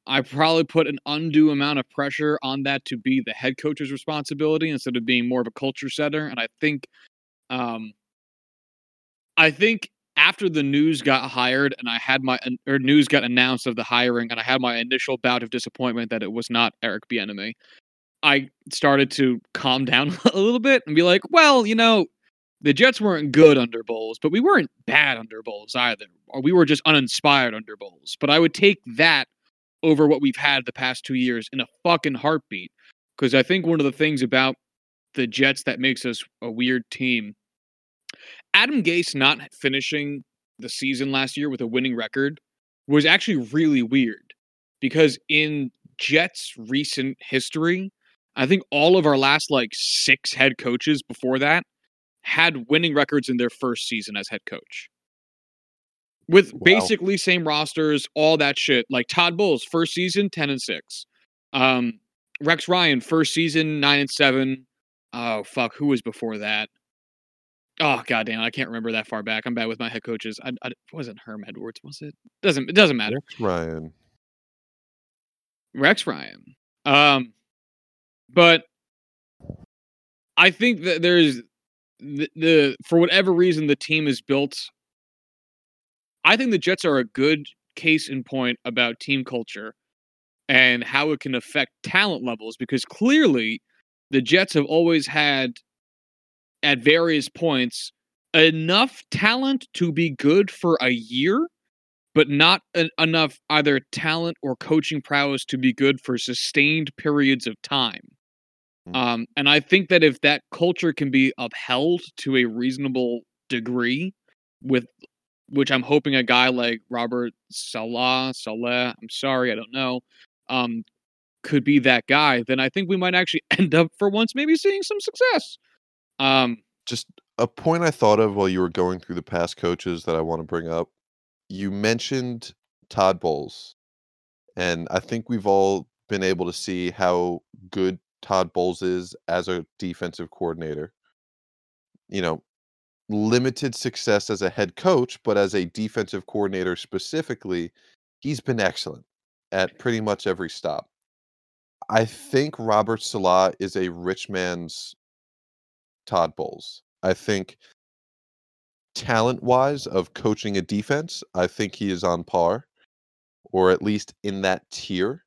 I 0.06 0.20
probably 0.20 0.64
put 0.64 0.86
an 0.86 0.98
undue 1.06 1.50
amount 1.50 1.78
of 1.78 1.88
pressure 1.90 2.38
on 2.42 2.64
that 2.64 2.84
to 2.86 2.96
be 2.96 3.22
the 3.24 3.32
head 3.32 3.56
coach's 3.56 3.90
responsibility 3.90 4.68
instead 4.70 4.96
of 4.96 5.06
being 5.06 5.28
more 5.28 5.40
of 5.40 5.46
a 5.46 5.52
culture 5.52 5.88
setter. 5.88 6.26
And 6.26 6.38
I 6.38 6.48
think, 6.60 6.86
um, 7.48 7.92
I 9.36 9.50
think 9.50 9.90
after 10.16 10.48
the 10.48 10.62
news 10.62 11.02
got 11.02 11.30
hired 11.30 11.74
and 11.78 11.88
I 11.88 11.98
had 11.98 12.22
my 12.22 12.38
or 12.66 12.78
news 12.78 13.08
got 13.08 13.24
announced 13.24 13.66
of 13.66 13.76
the 13.76 13.82
hiring 13.82 14.30
and 14.30 14.38
I 14.38 14.42
had 14.42 14.60
my 14.60 14.76
initial 14.76 15.16
bout 15.16 15.42
of 15.42 15.50
disappointment 15.50 16.10
that 16.10 16.22
it 16.22 16.32
was 16.32 16.50
not 16.50 16.74
Eric 16.82 17.08
Bieniemy, 17.08 17.54
I 18.24 18.48
started 18.72 19.10
to 19.12 19.40
calm 19.52 19.84
down 19.84 20.16
a 20.32 20.38
little 20.38 20.58
bit 20.58 20.82
and 20.86 20.96
be 20.96 21.02
like, 21.02 21.20
well, 21.30 21.64
you 21.66 21.74
know, 21.76 22.06
the 22.62 22.72
Jets 22.72 23.00
weren't 23.00 23.30
good 23.30 23.58
under 23.58 23.84
Bowles, 23.84 24.18
but 24.20 24.32
we 24.32 24.40
weren't 24.40 24.70
bad 24.86 25.18
under 25.18 25.42
Bowles 25.42 25.76
either, 25.76 26.06
or 26.28 26.40
we 26.40 26.50
were 26.50 26.64
just 26.64 26.82
uninspired 26.86 27.54
under 27.54 27.76
Bowles. 27.76 28.16
But 28.18 28.30
I 28.30 28.38
would 28.38 28.54
take 28.54 28.78
that 28.96 29.28
over 29.82 30.06
what 30.08 30.22
we've 30.22 30.34
had 30.34 30.64
the 30.64 30.72
past 30.72 31.04
two 31.04 31.14
years 31.14 31.48
in 31.52 31.60
a 31.60 31.66
fucking 31.82 32.14
heartbeat. 32.14 32.72
Because 33.16 33.34
I 33.34 33.42
think 33.42 33.66
one 33.66 33.78
of 33.78 33.84
the 33.84 33.92
things 33.92 34.22
about 34.22 34.56
the 35.12 35.26
Jets 35.26 35.62
that 35.64 35.78
makes 35.78 36.06
us 36.06 36.24
a 36.40 36.50
weird 36.50 36.82
team, 36.90 37.34
Adam 38.54 38.82
Gase 38.82 39.14
not 39.14 39.40
finishing 39.52 40.24
the 40.58 40.70
season 40.70 41.12
last 41.12 41.36
year 41.36 41.50
with 41.50 41.60
a 41.60 41.66
winning 41.66 41.94
record 41.94 42.40
was 42.88 43.04
actually 43.04 43.48
really 43.52 43.82
weird. 43.82 44.32
Because 44.80 45.18
in 45.28 45.70
Jets' 45.98 46.54
recent 46.56 47.18
history, 47.20 47.92
I 48.36 48.46
think 48.46 48.62
all 48.70 48.96
of 48.96 49.06
our 49.06 49.16
last 49.16 49.50
like 49.50 49.70
six 49.72 50.32
head 50.32 50.58
coaches 50.58 51.02
before 51.02 51.38
that 51.38 51.64
had 52.22 52.66
winning 52.68 52.94
records 52.94 53.28
in 53.28 53.36
their 53.36 53.50
first 53.50 53.86
season 53.86 54.16
as 54.16 54.28
head 54.28 54.40
coach. 54.46 54.88
With 56.26 56.52
Wow. 56.54 56.60
basically 56.64 57.16
same 57.18 57.46
rosters, 57.46 58.08
all 58.14 58.36
that 58.38 58.58
shit. 58.58 58.86
Like 58.90 59.06
Todd 59.08 59.36
Bowles, 59.36 59.62
first 59.62 59.92
season, 59.92 60.30
10 60.30 60.50
and 60.50 60.60
6. 60.62 61.06
Um, 61.52 62.00
Rex 62.40 62.66
Ryan, 62.66 63.00
first 63.00 63.34
season, 63.34 63.78
9 63.78 64.00
and 64.00 64.10
7. 64.10 64.66
Oh, 65.12 65.44
fuck. 65.44 65.74
Who 65.76 65.86
was 65.86 66.00
before 66.02 66.38
that? 66.38 66.70
Oh, 67.80 68.02
goddamn. 68.06 68.40
I 68.40 68.50
can't 68.50 68.68
remember 68.68 68.92
that 68.92 69.06
far 69.06 69.22
back. 69.22 69.44
I'm 69.46 69.54
bad 69.54 69.66
with 69.68 69.78
my 69.78 69.88
head 69.88 70.02
coaches. 70.02 70.40
I, 70.42 70.50
I 70.62 70.68
it 70.68 70.78
wasn't 70.92 71.18
Herm 71.18 71.44
Edwards, 71.46 71.80
was 71.84 72.00
it? 72.02 72.14
Doesn't 72.40 72.70
it 72.70 72.74
doesn't 72.74 72.96
matter. 72.96 73.16
Rex 73.16 73.40
Ryan. 73.40 73.92
Rex 75.74 76.06
Ryan. 76.06 76.56
Um, 76.84 77.32
but 78.34 78.64
I 80.36 80.50
think 80.50 80.82
that 80.82 81.02
there's 81.02 81.42
the, 82.00 82.28
the 82.34 82.76
for 82.84 82.98
whatever 82.98 83.32
reason 83.32 83.66
the 83.66 83.76
team 83.76 84.06
is 84.08 84.20
built. 84.20 84.58
I 86.24 86.36
think 86.36 86.50
the 86.50 86.58
Jets 86.58 86.84
are 86.84 86.98
a 86.98 87.04
good 87.04 87.46
case 87.76 88.08
in 88.08 88.24
point 88.24 88.58
about 88.64 89.00
team 89.00 89.24
culture 89.24 89.74
and 90.48 90.84
how 90.84 91.10
it 91.12 91.20
can 91.20 91.34
affect 91.34 91.72
talent 91.82 92.24
levels 92.24 92.56
because 92.56 92.84
clearly 92.84 93.60
the 94.10 94.22
Jets 94.22 94.54
have 94.54 94.64
always 94.64 95.06
had 95.06 95.54
at 96.62 96.78
various 96.78 97.28
points 97.28 97.92
enough 98.32 99.02
talent 99.10 99.66
to 99.74 99.92
be 99.92 100.10
good 100.10 100.50
for 100.50 100.76
a 100.80 100.90
year 100.90 101.46
but 102.14 102.28
not 102.28 102.62
en- 102.74 102.90
enough 102.98 103.38
either 103.50 103.80
talent 103.92 104.36
or 104.42 104.56
coaching 104.56 105.02
prowess 105.02 105.44
to 105.46 105.58
be 105.58 105.72
good 105.72 106.00
for 106.00 106.16
sustained 106.16 106.90
periods 106.96 107.46
of 107.46 107.60
time. 107.62 108.13
Mm. 108.88 108.96
Um, 108.96 109.26
and 109.36 109.48
I 109.48 109.60
think 109.60 109.88
that 109.88 110.02
if 110.02 110.20
that 110.20 110.42
culture 110.50 110.92
can 110.92 111.10
be 111.10 111.32
upheld 111.38 112.02
to 112.18 112.36
a 112.36 112.44
reasonable 112.44 113.20
degree, 113.48 114.12
with 114.62 114.86
which 115.48 115.70
I'm 115.70 115.82
hoping 115.82 116.14
a 116.14 116.22
guy 116.22 116.48
like 116.48 116.80
Robert 116.90 117.32
Salah, 117.50 118.32
Saleh, 118.34 118.94
I'm 119.00 119.10
sorry, 119.10 119.52
I 119.52 119.54
don't 119.54 119.72
know, 119.72 120.00
um, 120.48 120.84
could 121.42 121.64
be 121.64 121.78
that 121.80 122.06
guy, 122.06 122.42
then 122.46 122.58
I 122.58 122.68
think 122.68 122.88
we 122.88 122.96
might 122.96 123.14
actually 123.14 123.42
end 123.58 123.74
up 123.74 123.88
for 123.98 124.08
once 124.08 124.34
maybe 124.34 124.56
seeing 124.56 124.82
some 124.82 125.00
success. 125.00 125.58
Um, 126.18 126.58
Just 126.86 127.06
a 127.38 127.46
point 127.46 127.82
I 127.82 127.90
thought 127.90 128.20
of 128.20 128.34
while 128.34 128.48
you 128.48 128.60
were 128.60 128.70
going 128.70 128.98
through 129.00 129.16
the 129.16 129.22
past 129.22 129.56
coaches 129.56 130.04
that 130.04 130.16
I 130.16 130.20
want 130.20 130.40
to 130.40 130.44
bring 130.44 130.68
up. 130.68 130.88
You 131.48 131.70
mentioned 131.70 132.54
Todd 132.88 133.20
Bowles, 133.20 133.76
and 134.56 134.88
I 134.90 135.00
think 135.00 135.28
we've 135.28 135.46
all 135.46 135.88
been 136.08 136.22
able 136.22 136.46
to 136.46 136.52
see 136.52 136.90
how 136.90 137.42
good 137.70 137.98
Todd 138.24 138.52
Bowles 138.54 138.80
is 138.80 139.14
as 139.28 139.48
a 139.48 139.66
defensive 139.78 140.30
coordinator. 140.30 140.92
You 142.08 142.22
know, 142.22 142.42
limited 143.10 143.74
success 143.74 144.30
as 144.30 144.40
a 144.40 144.48
head 144.48 144.76
coach, 144.76 145.22
but 145.22 145.36
as 145.36 145.54
a 145.54 145.66
defensive 145.66 146.26
coordinator 146.26 146.74
specifically, 146.74 147.70
he's 148.20 148.40
been 148.40 148.60
excellent 148.60 149.04
at 149.52 149.78
pretty 149.78 150.00
much 150.00 150.26
every 150.26 150.48
stop. 150.48 150.88
I 151.90 152.06
think 152.06 152.54
Robert 152.58 153.02
Salah 153.02 153.52
is 153.60 153.76
a 153.76 153.90
rich 153.90 154.30
man's 154.30 154.96
Todd 156.06 156.34
Bowles. 156.34 156.82
I 157.02 157.12
think 157.12 157.58
talent 158.94 159.42
wise 159.42 159.86
of 159.86 160.14
coaching 160.14 160.56
a 160.56 160.62
defense, 160.62 161.22
I 161.34 161.46
think 161.46 161.74
he 161.74 161.90
is 161.90 162.02
on 162.02 162.24
par 162.24 162.66
or 163.52 163.70
at 163.70 163.82
least 163.82 164.14
in 164.22 164.40
that 164.42 164.68
tier. 164.70 165.23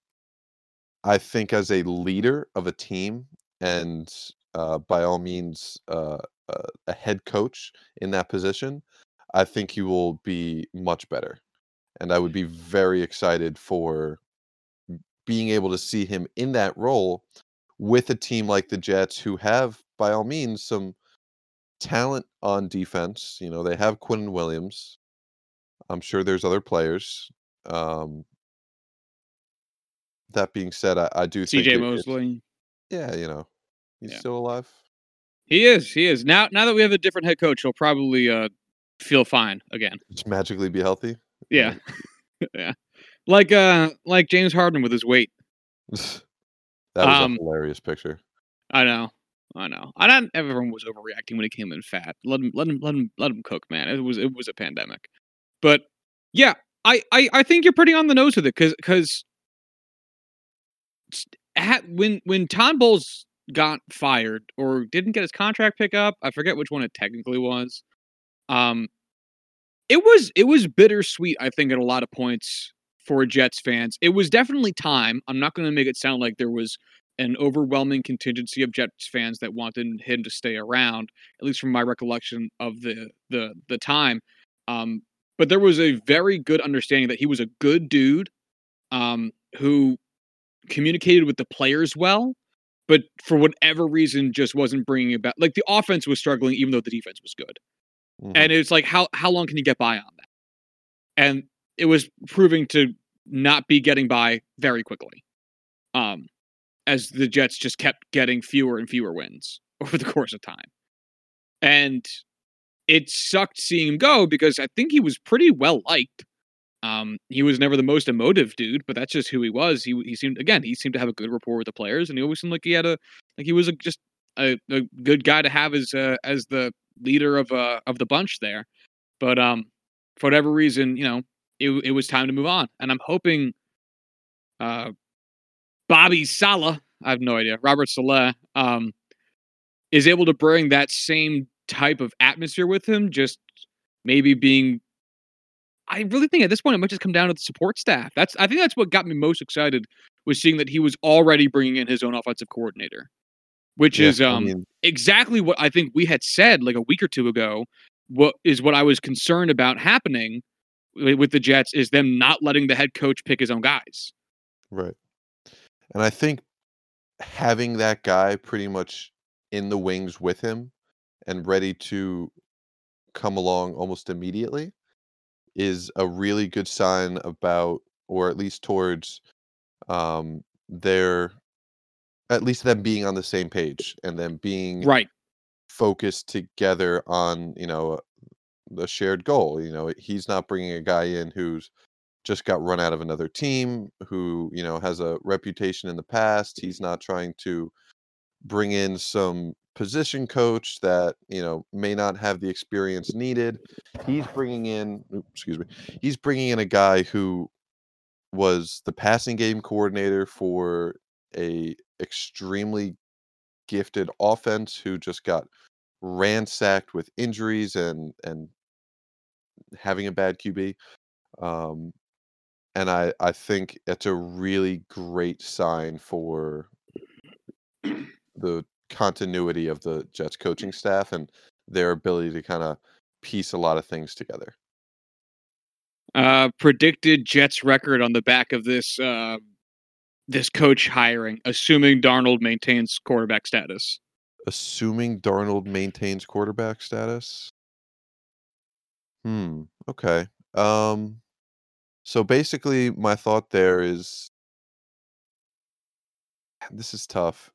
I 1.07 1.17
think 1.17 1.53
as 1.53 1.71
a 1.71 1.83
leader 1.83 2.49
of 2.53 2.67
a 2.67 2.71
team 2.73 3.25
and 3.61 4.13
uh, 4.53 4.77
by 4.77 5.03
all 5.03 5.19
means 5.19 5.79
uh, 5.87 6.17
uh, 6.49 6.67
a 6.87 6.91
head 6.91 7.23
coach 7.23 7.71
in 8.01 8.11
that 8.11 8.27
position, 8.27 8.83
I 9.33 9.45
think 9.45 9.71
he 9.71 9.81
will 9.81 10.15
be 10.25 10.67
much 10.73 11.07
better. 11.07 11.39
And 12.01 12.11
I 12.11 12.19
would 12.19 12.33
be 12.33 12.43
very 12.43 13.01
excited 13.01 13.57
for 13.57 14.19
being 15.25 15.49
able 15.49 15.71
to 15.71 15.77
see 15.77 16.05
him 16.05 16.27
in 16.35 16.51
that 16.51 16.77
role 16.77 17.23
with 17.79 18.09
a 18.09 18.15
team 18.15 18.45
like 18.45 18.67
the 18.67 18.77
Jets 18.77 19.17
who 19.17 19.37
have 19.37 19.81
by 19.97 20.11
all 20.11 20.25
means 20.25 20.61
some 20.61 20.93
talent 21.79 22.25
on 22.43 22.67
defense. 22.67 23.37
You 23.39 23.49
know, 23.49 23.63
they 23.63 23.77
have 23.77 24.01
Quinn 24.01 24.33
Williams. 24.33 24.97
I'm 25.89 26.01
sure 26.01 26.25
there's 26.25 26.43
other 26.43 26.61
players. 26.61 27.31
Um, 27.65 28.25
that 30.33 30.53
being 30.53 30.71
said, 30.71 30.97
I, 30.97 31.09
I 31.15 31.25
do 31.25 31.45
think 31.45 31.65
CJ 31.65 31.79
Mosley. 31.79 32.41
yeah, 32.89 33.15
you 33.15 33.27
know, 33.27 33.47
he's 34.01 34.11
Yeah. 34.11 34.19
still 34.19 34.37
alive. 34.37 34.67
He 35.45 35.65
is. 35.65 35.91
He 35.91 36.05
is. 36.07 36.25
Now 36.25 36.49
now 36.51 36.65
that 36.65 36.75
we 36.75 36.81
have 36.81 36.91
a 36.91 36.97
different 36.97 37.25
head 37.27 37.39
coach, 37.39 37.61
he'll 37.61 37.73
probably 37.73 38.29
uh 38.29 38.49
feel 38.99 39.23
fine 39.23 39.61
again. 39.71 39.97
Just 40.11 40.27
magically 40.27 40.69
be 40.69 40.81
healthy. 40.81 41.15
Yeah. 41.49 41.75
yeah. 42.53 42.73
Like 43.27 43.51
uh 43.51 43.91
like 44.05 44.27
James 44.27 44.51
Harden 44.53 44.81
with 44.81 44.91
his 44.91 45.05
weight. 45.05 45.31
that 45.91 46.21
was 46.95 47.19
Um, 47.19 47.35
a 47.35 47.43
hilarious 47.43 47.79
picture. 47.79 48.19
I 48.71 48.83
know. 48.83 49.09
I 49.55 49.67
know. 49.69 49.91
I 49.95 50.07
don't 50.07 50.29
everyone 50.33 50.71
was 50.71 50.83
overreacting 50.83 51.37
when 51.37 51.43
he 51.43 51.49
came 51.49 51.71
in 51.71 51.81
fat. 51.81 52.15
Let 52.25 52.41
him 52.41 52.51
let 52.53 52.67
him 52.67 52.79
let 52.81 52.93
him 52.95 53.11
let 53.17 53.31
him 53.31 53.41
cook, 53.43 53.63
man. 53.69 53.87
It 53.87 53.99
was 53.99 54.17
it 54.17 54.33
was 54.35 54.47
a 54.49 54.53
pandemic. 54.53 55.07
But 55.61 55.83
yeah, 56.33 56.55
I 56.83 57.01
I, 57.13 57.29
I 57.31 57.43
think 57.43 57.63
you're 57.63 57.73
pretty 57.73 57.93
on 57.93 58.07
the 58.07 58.15
nose 58.15 58.35
with 58.35 58.45
it 58.45 58.55
cuz 58.55 58.75
cuz 58.81 59.23
when 61.87 62.21
when 62.25 62.47
Todd 62.47 62.79
Bowles 62.79 63.25
got 63.53 63.79
fired 63.91 64.43
or 64.57 64.85
didn't 64.85 65.13
get 65.13 65.21
his 65.21 65.31
contract 65.31 65.77
pick 65.77 65.93
up, 65.93 66.15
I 66.21 66.31
forget 66.31 66.57
which 66.57 66.71
one 66.71 66.83
it 66.83 66.93
technically 66.93 67.37
was. 67.37 67.83
Um 68.49 68.87
it 69.89 70.03
was 70.03 70.31
it 70.35 70.45
was 70.45 70.67
bittersweet, 70.67 71.37
I 71.39 71.49
think, 71.49 71.71
at 71.71 71.77
a 71.77 71.83
lot 71.83 72.03
of 72.03 72.11
points 72.11 72.73
for 73.05 73.25
Jets 73.25 73.59
fans. 73.61 73.97
It 74.01 74.09
was 74.09 74.29
definitely 74.29 74.73
time. 74.73 75.21
I'm 75.27 75.39
not 75.39 75.53
going 75.53 75.65
to 75.67 75.71
make 75.71 75.87
it 75.87 75.95
sound 75.95 76.21
like 76.21 76.37
there 76.37 76.49
was 76.49 76.77
an 77.19 77.35
overwhelming 77.39 78.03
contingency 78.03 78.61
of 78.61 78.71
Jets 78.71 79.07
fans 79.07 79.39
that 79.39 79.53
wanted 79.53 80.01
him 80.01 80.23
to 80.23 80.29
stay 80.29 80.55
around, 80.57 81.09
at 81.39 81.45
least 81.45 81.59
from 81.59 81.71
my 81.71 81.81
recollection 81.81 82.49
of 82.59 82.81
the 82.81 83.09
the 83.29 83.53
the 83.69 83.77
time. 83.77 84.21
Um, 84.67 85.01
but 85.37 85.49
there 85.49 85.59
was 85.59 85.79
a 85.79 85.93
very 86.05 86.37
good 86.37 86.61
understanding 86.61 87.07
that 87.07 87.19
he 87.19 87.25
was 87.25 87.39
a 87.39 87.47
good 87.59 87.89
dude 87.89 88.29
um, 88.91 89.31
who 89.57 89.97
communicated 90.69 91.23
with 91.25 91.37
the 91.37 91.45
players 91.45 91.95
well, 91.95 92.33
but 92.87 93.01
for 93.23 93.37
whatever 93.37 93.85
reason 93.87 94.31
just 94.33 94.55
wasn't 94.55 94.85
bringing 94.85 95.13
about. 95.13 95.33
Like 95.37 95.53
the 95.55 95.63
offense 95.67 96.07
was 96.07 96.19
struggling, 96.19 96.55
even 96.55 96.71
though 96.71 96.81
the 96.81 96.91
defense 96.91 97.19
was 97.21 97.33
good 97.33 97.57
Mhm. 98.23 98.31
and 98.35 98.51
it's 98.51 98.71
like 98.71 98.85
how 98.85 99.07
how 99.13 99.29
long 99.29 99.45
can 99.45 99.57
you 99.57 99.63
get 99.63 99.77
by 99.77 99.97
on 99.97 100.03
that 100.17 100.27
and 101.23 101.43
it 101.77 101.85
was 101.85 102.09
proving 102.27 102.65
to 102.67 102.93
not 103.27 103.67
be 103.67 103.79
getting 103.79 104.07
by 104.07 104.41
very 104.57 104.81
quickly 104.81 105.23
um 105.93 106.25
as 106.87 107.09
the 107.09 107.27
jets 107.27 107.57
just 107.59 107.77
kept 107.77 108.09
getting 108.11 108.41
fewer 108.41 108.79
and 108.79 108.89
fewer 108.89 109.13
wins 109.13 109.61
over 109.81 109.97
the 109.99 110.05
course 110.05 110.33
of 110.33 110.41
time 110.41 110.65
and 111.61 112.07
it 112.87 113.09
sucked 113.09 113.59
seeing 113.59 113.87
him 113.87 113.97
go 113.99 114.25
because 114.25 114.57
i 114.59 114.67
think 114.75 114.91
he 114.91 114.99
was 114.99 115.17
pretty 115.19 115.51
well 115.51 115.81
liked 115.87 116.25
um 116.83 117.17
he 117.29 117.43
was 117.43 117.59
never 117.59 117.75
the 117.75 117.83
most 117.83 118.07
emotive 118.07 118.55
dude 118.55 118.83
but 118.85 118.95
that's 118.95 119.11
just 119.11 119.29
who 119.29 119.41
he 119.41 119.49
was 119.49 119.83
he 119.83 119.99
he 120.05 120.15
seemed 120.15 120.37
again 120.37 120.61
he 120.63 120.75
seemed 120.75 120.93
to 120.93 120.99
have 120.99 121.09
a 121.09 121.13
good 121.13 121.31
rapport 121.31 121.57
with 121.57 121.65
the 121.65 121.73
players 121.73 122.09
and 122.09 122.17
he 122.19 122.23
always 122.23 122.39
seemed 122.39 122.51
like 122.51 122.61
he 122.63 122.71
had 122.71 122.85
a 122.85 122.97
like 123.37 123.45
he 123.45 123.53
was 123.53 123.67
a, 123.67 123.71
just 123.73 123.99
a, 124.37 124.57
a 124.71 124.81
good 125.03 125.23
guy 125.23 125.41
to 125.41 125.49
have 125.49 125.73
as 125.73 125.93
uh, 125.93 126.15
as 126.23 126.45
the 126.47 126.71
leader 127.01 127.37
of 127.37 127.51
uh 127.51 127.79
of 127.87 127.97
the 127.99 128.05
bunch 128.05 128.39
there. 128.41 128.65
But 129.19 129.39
um 129.39 129.65
for 130.17 130.27
whatever 130.27 130.51
reason, 130.51 130.97
you 130.97 131.03
know, 131.03 131.21
it 131.59 131.71
it 131.83 131.91
was 131.91 132.07
time 132.07 132.27
to 132.27 132.33
move 132.33 132.45
on. 132.45 132.67
And 132.79 132.91
I'm 132.91 132.99
hoping 133.05 133.53
uh 134.59 134.91
Bobby 135.89 136.25
Sala, 136.25 136.81
I 137.03 137.11
have 137.11 137.21
no 137.21 137.37
idea, 137.37 137.57
Robert 137.61 137.89
Saleh, 137.89 138.33
um, 138.55 138.93
is 139.91 140.07
able 140.07 140.25
to 140.25 140.33
bring 140.33 140.69
that 140.69 140.91
same 140.91 141.47
type 141.67 142.01
of 142.01 142.13
atmosphere 142.19 142.67
with 142.67 142.87
him, 142.87 143.11
just 143.11 143.39
maybe 144.03 144.33
being 144.33 144.81
I 145.89 146.01
really 146.01 146.27
think 146.27 146.43
at 146.43 146.49
this 146.49 146.61
point 146.61 146.75
it 146.75 146.77
might 146.79 146.89
just 146.89 147.01
come 147.01 147.11
down 147.11 147.27
to 147.27 147.33
the 147.33 147.39
support 147.39 147.77
staff. 147.79 148.11
That's 148.15 148.35
I 148.37 148.47
think 148.47 148.59
that's 148.59 148.75
what 148.75 148.89
got 148.89 149.05
me 149.05 149.15
most 149.15 149.41
excited 149.41 149.85
was 150.25 150.41
seeing 150.41 150.57
that 150.57 150.69
he 150.69 150.79
was 150.79 150.95
already 151.03 151.47
bringing 151.47 151.77
in 151.77 151.87
his 151.87 152.03
own 152.03 152.13
offensive 152.13 152.49
coordinator, 152.49 153.09
which 153.75 153.99
Yeah, 153.99 154.09
is 154.09 154.21
I 154.21 154.25
um 154.25 154.45
mean, 154.45 154.65
exactly 154.83 155.41
what 155.41 155.59
I 155.59 155.69
think 155.69 155.91
we 155.95 156.05
had 156.05 156.23
said 156.23 156.63
like 156.63 156.75
a 156.75 156.81
week 156.81 157.01
or 157.01 157.07
two 157.07 157.27
ago. 157.27 157.65
What 158.09 158.35
is 158.43 158.61
what 158.61 158.73
I 158.73 158.83
was 158.83 158.99
concerned 158.99 159.51
about 159.51 159.79
happening 159.79 160.41
with 160.95 161.31
the 161.31 161.39
Jets 161.39 161.73
is 161.73 161.89
them 161.89 162.17
not 162.17 162.41
letting 162.41 162.67
the 162.67 162.75
head 162.75 162.93
coach 162.93 163.23
pick 163.25 163.39
his 163.39 163.51
own 163.51 163.61
guys. 163.61 164.13
Right. 164.71 164.95
And 165.93 166.03
I 166.03 166.09
think 166.09 166.41
having 167.19 167.77
that 167.77 168.03
guy 168.03 168.35
pretty 168.35 168.67
much 168.67 169.11
in 169.51 169.69
the 169.69 169.77
wings 169.77 170.19
with 170.19 170.41
him 170.41 170.71
and 171.27 171.45
ready 171.47 171.73
to 171.73 172.31
come 173.13 173.37
along 173.37 173.73
almost 173.73 174.09
immediately 174.09 174.71
is 175.57 175.91
a 175.97 176.07
really 176.07 176.47
good 176.47 176.69
sign 176.69 177.17
about 177.25 177.81
or 178.09 178.29
at 178.29 178.37
least 178.37 178.63
towards 178.63 179.21
um 179.89 180.43
their 180.69 181.33
at 182.29 182.43
least 182.43 182.63
them 182.63 182.81
being 182.81 183.05
on 183.05 183.15
the 183.15 183.23
same 183.23 183.49
page 183.49 183.95
and 184.03 184.17
them 184.19 184.37
being 184.37 184.83
Right. 184.85 185.09
focus 185.69 186.23
together 186.23 187.03
on 187.07 187.53
you 187.57 187.67
know 187.67 187.99
the 188.71 188.87
shared 188.87 189.23
goal. 189.25 189.61
You 189.63 189.71
know, 189.71 189.93
he's 189.97 190.27
not 190.27 190.47
bringing 190.47 190.73
a 190.73 190.81
guy 190.81 191.05
in 191.05 191.31
who's 191.31 191.71
just 192.25 192.45
got 192.45 192.61
run 192.61 192.79
out 192.79 192.93
of 192.93 193.01
another 193.01 193.27
team, 193.29 193.91
who 194.07 194.51
you 194.53 194.63
know 194.63 194.79
has 194.79 194.99
a 194.99 195.17
reputation 195.23 195.89
in 195.89 195.95
the 195.97 196.03
past. 196.03 196.59
He's 196.61 196.81
not 196.81 197.01
trying 197.01 197.33
to 197.39 197.71
bring 198.45 198.71
in 198.73 198.97
some 198.97 199.53
position 199.77 200.25
coach 200.25 200.81
that 200.81 201.15
you 201.29 201.39
know 201.39 201.63
may 201.71 201.93
not 201.93 202.17
have 202.17 202.39
the 202.39 202.49
experience 202.49 203.13
needed. 203.13 203.59
He's 204.07 204.25
bringing 204.27 204.65
in, 204.65 205.05
oops, 205.13 205.29
excuse 205.31 205.59
me, 205.59 205.67
he's 206.01 206.17
bringing 206.17 206.49
in 206.49 206.57
a 206.57 206.65
guy 206.65 207.03
who 207.03 207.47
was 208.33 208.81
the 208.85 208.91
passing 208.91 209.35
game 209.35 209.61
coordinator 209.61 210.25
for 210.25 210.95
a 211.37 211.75
extremely 212.01 212.95
gifted 213.67 214.09
offense 214.19 214.75
who 214.75 214.97
just 214.97 215.23
got 215.23 215.47
ransacked 216.01 216.95
with 216.95 217.11
injuries 217.15 217.75
and 217.75 218.13
and 218.23 218.49
having 219.79 220.07
a 220.07 220.11
bad 220.11 220.39
QB. 220.39 220.73
Um, 221.39 221.93
and 222.73 222.89
I 222.89 223.13
I 223.19 223.31
think 223.31 223.77
it's 223.85 224.07
a 224.07 224.15
really 224.15 224.81
great 224.89 225.43
sign 225.43 225.99
for 225.99 226.67
the 227.83 228.65
continuity 228.89 229.67
of 229.67 229.81
the 229.81 230.07
Jets 230.13 230.35
coaching 230.35 230.71
staff 230.71 231.11
and 231.11 231.31
their 231.67 231.91
ability 231.91 232.31
to 232.31 232.41
kind 232.41 232.63
of 232.63 232.77
piece 233.21 233.53
a 233.53 233.57
lot 233.57 233.77
of 233.77 233.85
things 233.85 234.15
together. 234.15 234.53
Uh, 236.15 236.49
predicted 236.59 237.25
Jets 237.25 237.63
record 237.63 238.01
on 238.01 238.13
the 238.13 238.21
back 238.21 238.53
of 238.53 238.63
this 238.63 238.97
uh, 238.99 239.37
this 240.27 240.49
coach 240.49 240.87
hiring, 240.87 241.39
assuming 241.45 242.01
Darnold 242.01 242.41
maintains 242.41 242.99
quarterback 242.99 243.45
status. 243.45 243.99
Assuming 244.47 245.19
Darnold 245.19 245.65
maintains 245.65 246.25
quarterback 246.25 246.81
status. 246.81 247.51
Hmm. 249.23 249.63
Okay. 249.89 250.27
Um. 250.53 251.17
So 252.03 252.23
basically, 252.23 252.91
my 252.91 253.15
thought 253.15 253.49
there 253.49 253.81
is 253.81 254.31
this 256.71 256.93
is 256.93 257.05
tough. 257.05 257.51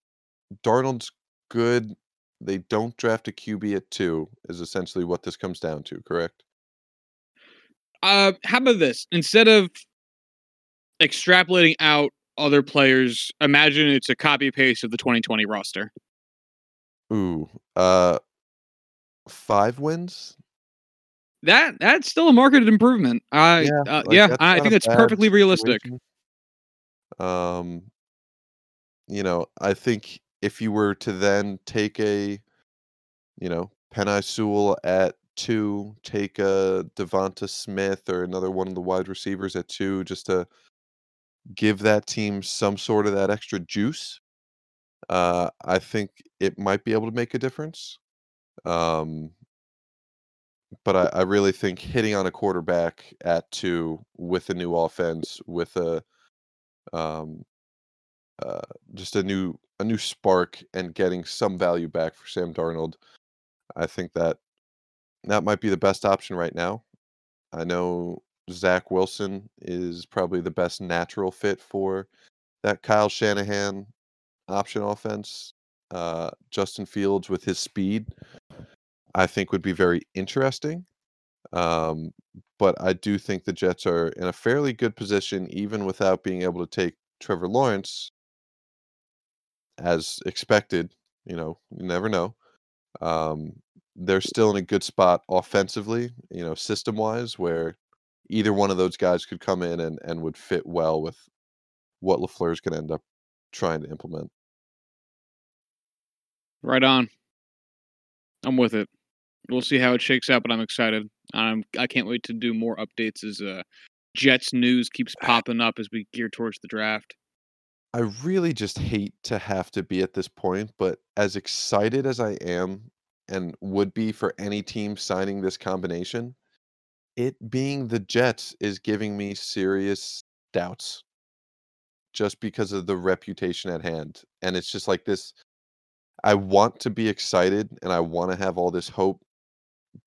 Darnold's 0.63 1.11
good. 1.53 1.95
They 2.41 2.59
don't 2.59 2.97
draft 2.97 3.29
a 3.29 3.33
QB 3.33 3.77
at 3.77 3.91
two, 3.91 4.29
is 4.49 4.61
essentially 4.61 5.05
what 5.05 5.23
this 5.23 5.37
comes 5.37 5.61
down 5.61 5.83
to, 5.85 6.03
correct? 6.03 6.43
Uh, 8.03 8.33
how 8.45 8.59
about 8.59 8.81
this? 8.81 9.07
Instead 9.13 9.47
of 9.47 9.71
extrapolating 11.01 11.75
out 11.79 12.11
other 12.39 12.63
players, 12.63 13.31
imagine 13.41 13.89
it's 13.89 14.09
a 14.09 14.17
copy 14.17 14.51
paste 14.51 14.83
of 14.83 14.91
the 14.91 14.97
2020 14.97 15.45
roster. 15.47 15.93
Ooh. 17.13 17.49
Uh 17.77 18.19
five 19.29 19.79
wins? 19.79 20.37
That 21.43 21.75
that's 21.79 22.11
still 22.11 22.29
a 22.29 22.33
market 22.33 22.67
improvement. 22.67 23.23
I 23.31 23.63
Yeah, 23.63 23.83
uh, 23.87 24.03
like 24.07 24.17
yeah, 24.17 24.27
that's 24.29 24.43
I 24.43 24.61
think 24.61 24.73
that's 24.73 24.87
perfectly 24.87 25.29
realistic. 25.29 25.83
Um, 27.19 27.83
you 29.07 29.23
know, 29.23 29.47
I 29.61 29.75
think 29.75 30.22
if 30.43 30.61
you 30.61 30.73
were 30.73 30.95
to 30.97 31.13
then 31.13 31.59
take 31.65 31.99
a, 32.01 32.39
you 33.41 33.49
know, 33.49 33.71
Penei 33.95 34.23
Sewell 34.23 34.77
at 34.85 35.15
two, 35.37 35.95
take 36.03 36.39
a 36.39 36.85
Devonta 36.97 37.49
Smith 37.49 38.09
or 38.09 38.25
another 38.25 38.51
one 38.51 38.69
of 38.69 38.75
the 38.75 38.81
wide 38.81 39.09
receivers 39.09 39.57
at 39.57 39.69
two, 39.69 40.05
just 40.05 40.27
to 40.27 40.47
give 41.55 41.79
that 41.81 42.07
team 42.07 42.43
some 42.43 42.77
sort 42.77 43.07
of 43.07 43.15
that 43.15 43.31
extra 43.31 43.59
juice, 43.59 44.21
uh, 45.09 45.51
I 45.65 45.79
think 45.79 46.11
it 46.41 46.59
might 46.59 46.85
be 46.85 46.93
able 46.93 47.07
to 47.07 47.17
make 47.17 47.35
a 47.35 47.39
difference. 47.39 47.99
Um, 48.65 49.31
but 50.85 50.97
I, 50.97 51.21
I 51.21 51.23
really 51.23 51.53
think 51.53 51.79
hitting 51.79 52.15
on 52.15 52.27
a 52.27 52.31
quarterback 52.31 53.13
at 53.25 53.51
two 53.51 54.05
with 54.17 54.51
a 54.51 54.55
new 54.55 54.75
offense, 54.75 55.41
with 55.47 55.77
a 55.77 56.03
um, 56.93 57.45
uh, 58.45 58.61
just 58.95 59.17
a 59.17 59.23
new 59.23 59.59
a 59.83 59.85
new 59.85 59.99
spark 59.99 60.63
and 60.73 60.95
getting 60.95 61.25
some 61.25 61.59
value 61.59 61.89
back 61.89 62.15
for 62.15 62.27
Sam 62.27 62.55
Darnold, 62.55 62.95
I 63.77 63.87
think 63.87 64.13
that 64.15 64.39
that 65.25 65.45
might 65.45 65.61
be 65.61 65.69
the 65.69 65.77
best 65.77 66.05
option 66.05 66.37
right 66.37 66.55
now. 66.55 66.83
I 67.53 67.65
know 67.65 68.23
Zach 68.51 68.91
Wilson 68.91 69.49
is 69.61 70.07
probably 70.07 70.41
the 70.41 70.51
best 70.51 70.81
natural 70.81 71.31
fit 71.31 71.61
for 71.61 72.09
that 72.63 72.83
Kyle 72.83 73.09
Shanahan 73.09 73.87
option 74.49 74.83
offense. 74.83 75.53
Uh, 75.91 76.31
Justin 76.51 76.87
Fields 76.87 77.29
with 77.29 77.45
his 77.45 77.59
speed, 77.59 78.07
I 79.15 79.27
think 79.27 79.53
would 79.53 79.63
be 79.63 79.73
very 79.73 80.03
interesting. 80.15 80.87
Um, 81.53 82.15
but 82.59 82.81
I 82.81 82.95
do 82.95 83.19
think 83.19 83.45
the 83.45 83.53
Jets 83.53 83.85
are 83.85 84.09
in 84.11 84.25
a 84.25 84.33
fairly 84.33 84.73
good 84.73 84.97
position, 84.97 85.51
even 85.51 85.85
without 85.85 86.23
being 86.23 86.43
able 86.43 86.65
to 86.65 86.71
take 86.71 86.95
Trevor 87.21 87.49
Lawrence 87.49 88.13
as 89.79 90.19
expected. 90.27 90.95
You 91.25 91.37
know, 91.37 91.59
you 91.77 91.87
never 91.87 92.09
know. 92.09 92.35
Um, 93.01 93.53
they're 93.95 94.21
still 94.21 94.51
in 94.51 94.57
a 94.57 94.63
good 94.63 94.83
spot 94.83 95.23
offensively, 95.29 96.11
you 96.31 96.43
know, 96.43 96.55
system 96.55 96.97
wise, 96.97 97.39
where 97.39 97.77
either 98.29 98.53
one 98.53 98.71
of 98.71 98.77
those 98.77 98.97
guys 98.97 99.27
could 99.27 99.41
come 99.41 99.63
in 99.63 99.81
and, 99.81 99.99
and 100.05 100.23
would 100.23 100.37
fit 100.37 100.67
well 100.67 101.03
with 101.03 101.17
what 102.01 102.19
LaFleur 102.19 102.53
is 102.53 102.61
going 102.61 102.73
to 102.73 102.79
end 102.79 102.91
up 102.91 103.03
trying 103.53 103.83
to 103.83 103.91
implement. 103.91 104.31
Right 106.63 106.83
on. 106.83 107.09
I'm 108.45 108.57
with 108.57 108.75
it. 108.75 108.89
We'll 109.51 109.61
see 109.63 109.79
how 109.79 109.95
it 109.95 110.03
shakes 110.03 110.31
out, 110.31 110.43
but 110.43 110.53
I'm 110.53 110.61
excited. 110.61 111.09
I'm 111.35 111.65
I 111.79 111.87
can't 111.87 112.07
wait 112.07 112.23
to 112.25 112.33
do 112.33 112.55
more 112.55 112.77
updates 112.77 113.25
as 113.25 113.41
uh 113.41 113.63
Jets 114.15 114.53
news 114.53 114.89
keeps 114.89 115.15
popping 115.21 115.61
up 115.61 115.79
as 115.79 115.89
we 115.93 116.07
gear 116.13 116.29
towards 116.29 116.59
the 116.61 116.69
draft. 116.69 117.15
I 117.95 118.01
really 118.25 118.53
just 118.55 118.79
hate 118.79 119.15
to 119.25 119.39
have 119.39 119.71
to 119.73 119.83
be 119.83 120.03
at 120.03 120.15
this 120.15 120.29
point, 120.29 120.73
but 120.79 120.99
as 121.17 121.37
excited 121.37 122.07
as 122.07 122.21
I 122.21 122.33
am 122.35 122.91
and 123.29 123.55
would 123.61 123.93
be 123.93 124.13
for 124.13 124.35
any 124.39 124.63
team 124.63 124.97
signing 124.97 125.43
this 125.43 125.59
combination, 125.59 126.35
it 127.17 127.51
being 127.51 127.89
the 127.89 127.99
Jets 127.99 128.57
is 128.61 128.79
giving 128.79 129.17
me 129.17 129.35
serious 129.35 130.25
doubts 130.53 131.05
just 132.15 132.41
because 132.41 132.73
of 132.73 132.87
the 132.87 132.97
reputation 132.97 133.71
at 133.71 133.83
hand. 133.83 134.23
And 134.41 134.57
it's 134.57 134.71
just 134.71 134.89
like 134.89 135.05
this 135.05 135.35
I 136.25 136.35
want 136.35 136.81
to 136.81 136.91
be 136.91 137.09
excited 137.09 137.71
and 137.83 137.93
I 137.93 138.01
want 138.01 138.31
to 138.31 138.37
have 138.37 138.57
all 138.59 138.71
this 138.71 138.89
hope, 138.89 139.23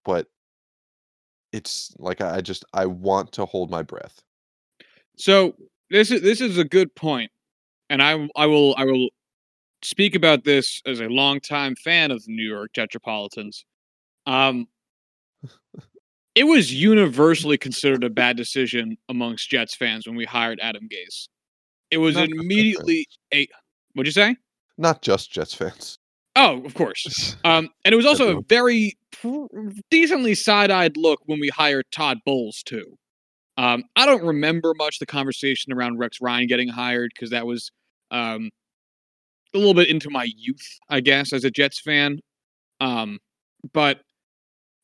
but 0.03 0.27
it's 1.51 1.93
like 1.99 2.21
I 2.21 2.41
just 2.41 2.65
I 2.73 2.85
want 2.85 3.31
to 3.33 3.45
hold 3.45 3.69
my 3.69 3.81
breath. 3.81 4.21
So 5.17 5.55
this 5.89 6.11
is 6.11 6.21
this 6.21 6.41
is 6.41 6.57
a 6.57 6.63
good 6.63 6.93
point, 6.95 7.31
and 7.89 8.01
I 8.01 8.27
I 8.35 8.45
will 8.45 8.75
I 8.77 8.85
will 8.85 9.09
speak 9.81 10.15
about 10.15 10.43
this 10.43 10.81
as 10.85 10.99
a 10.99 11.05
longtime 11.05 11.75
fan 11.75 12.11
of 12.11 12.23
the 12.25 12.31
New 12.31 12.47
York 12.47 12.71
Tetrapolitans. 12.73 13.63
Um, 14.25 14.67
it 16.35 16.45
was 16.45 16.73
universally 16.73 17.57
considered 17.57 18.03
a 18.03 18.09
bad 18.09 18.37
decision 18.37 18.97
amongst 19.09 19.49
Jets 19.49 19.75
fans 19.75 20.07
when 20.07 20.15
we 20.15 20.25
hired 20.25 20.59
Adam 20.61 20.87
Gase. 20.91 21.27
It 21.91 21.97
was 21.97 22.15
Not 22.15 22.29
immediately 22.29 23.07
a 23.33 23.47
what'd 23.93 24.07
you 24.07 24.11
say? 24.11 24.35
Not 24.77 25.01
just 25.01 25.31
Jets 25.31 25.53
fans. 25.53 25.99
Oh, 26.35 26.61
of 26.65 26.73
course. 26.73 27.37
Um, 27.45 27.69
and 27.85 27.93
it 27.93 27.95
was 27.95 28.05
also 28.05 28.37
a 28.37 28.41
very 28.41 28.97
pr- 29.11 29.45
decently 29.89 30.35
side-eyed 30.35 30.97
look 30.97 31.21
when 31.25 31.39
we 31.39 31.47
hired 31.47 31.85
Todd 31.91 32.17
Bowles 32.25 32.61
too. 32.63 32.97
Um, 33.57 33.83
I 33.95 34.05
don't 34.05 34.23
remember 34.23 34.73
much 34.75 34.99
the 34.99 35.05
conversation 35.05 35.71
around 35.71 35.97
Rex 35.97 36.19
Ryan 36.21 36.47
getting 36.47 36.67
hired 36.67 37.11
because 37.15 37.29
that 37.31 37.45
was 37.45 37.71
um, 38.11 38.49
a 39.53 39.57
little 39.57 39.73
bit 39.73 39.89
into 39.89 40.09
my 40.09 40.27
youth, 40.35 40.79
I 40.89 40.99
guess, 40.99 41.33
as 41.33 41.43
a 41.43 41.51
Jets 41.51 41.79
fan. 41.79 42.19
Um, 42.81 43.19
but 43.73 44.01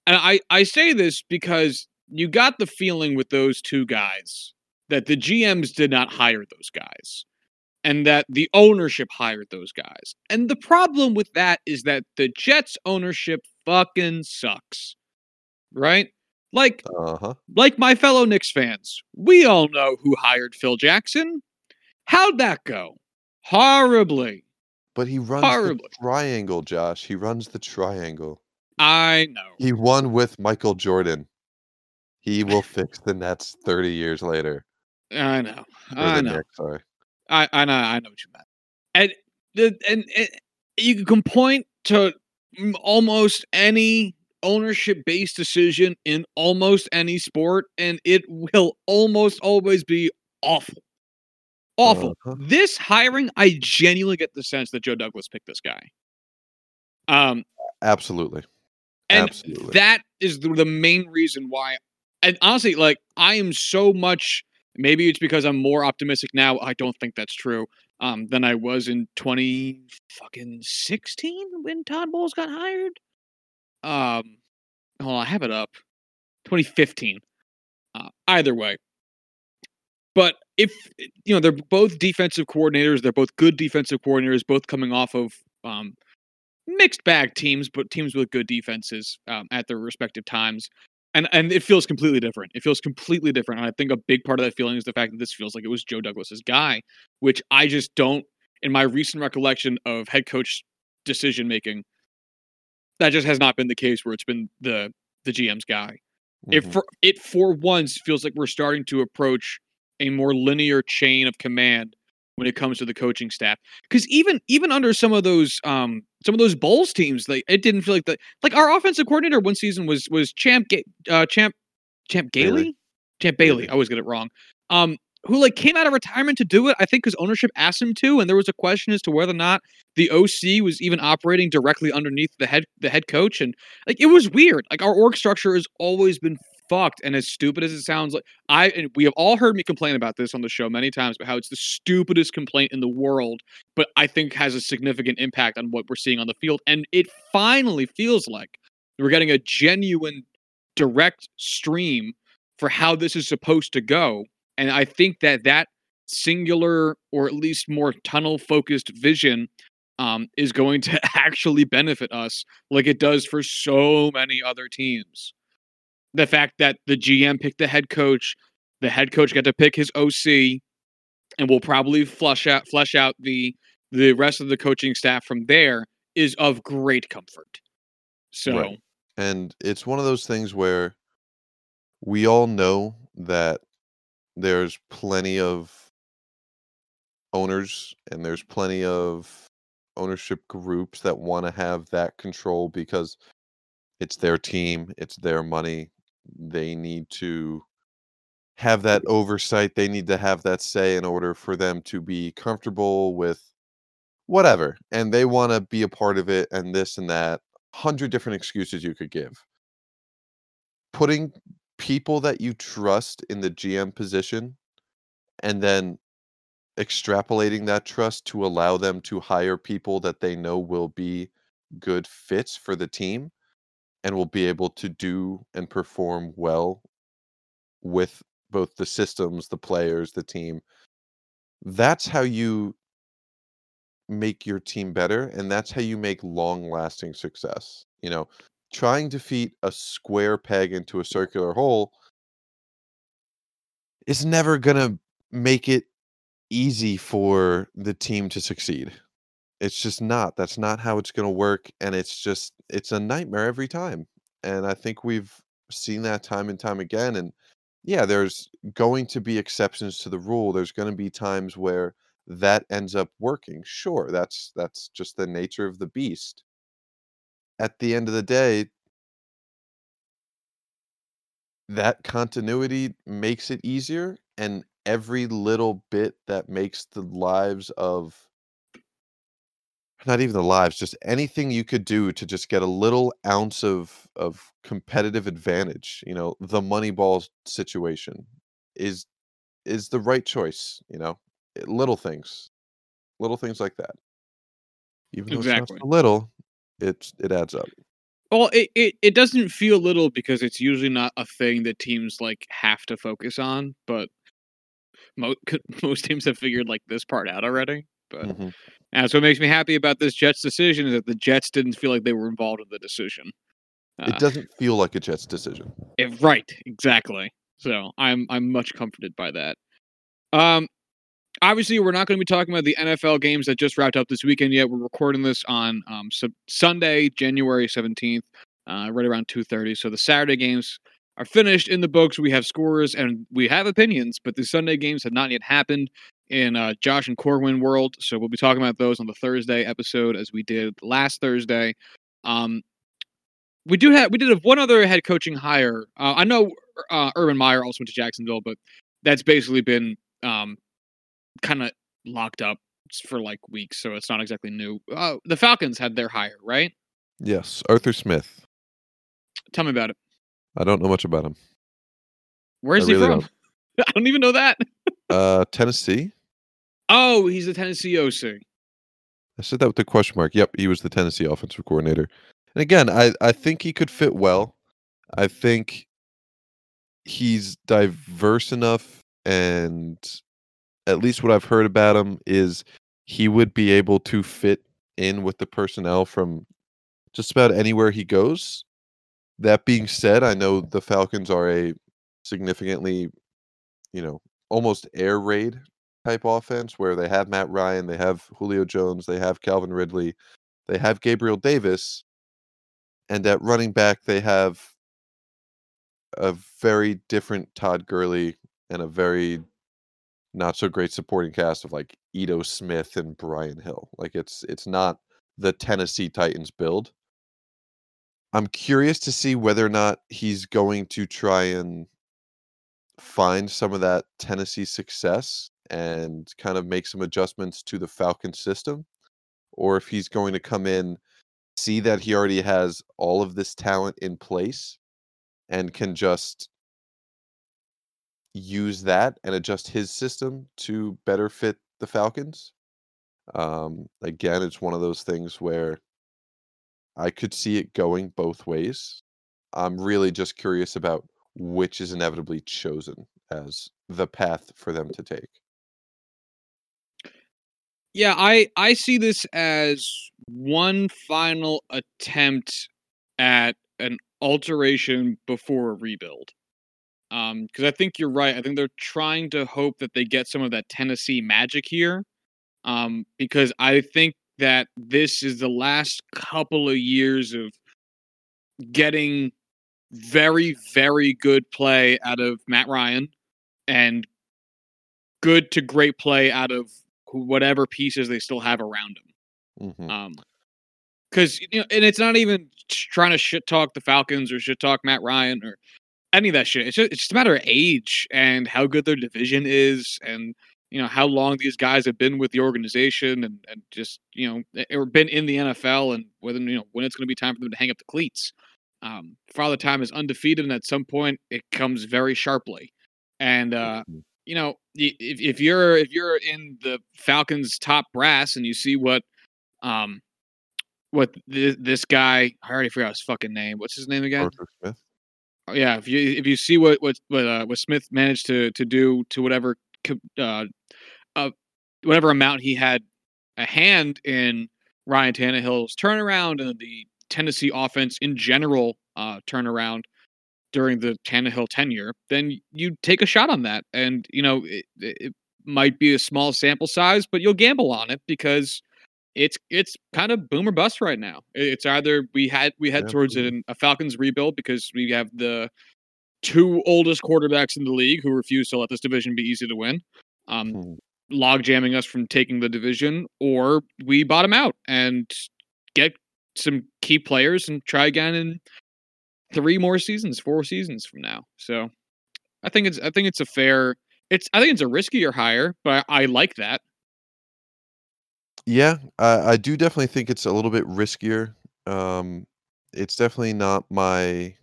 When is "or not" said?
129.31-129.62, 419.65-419.99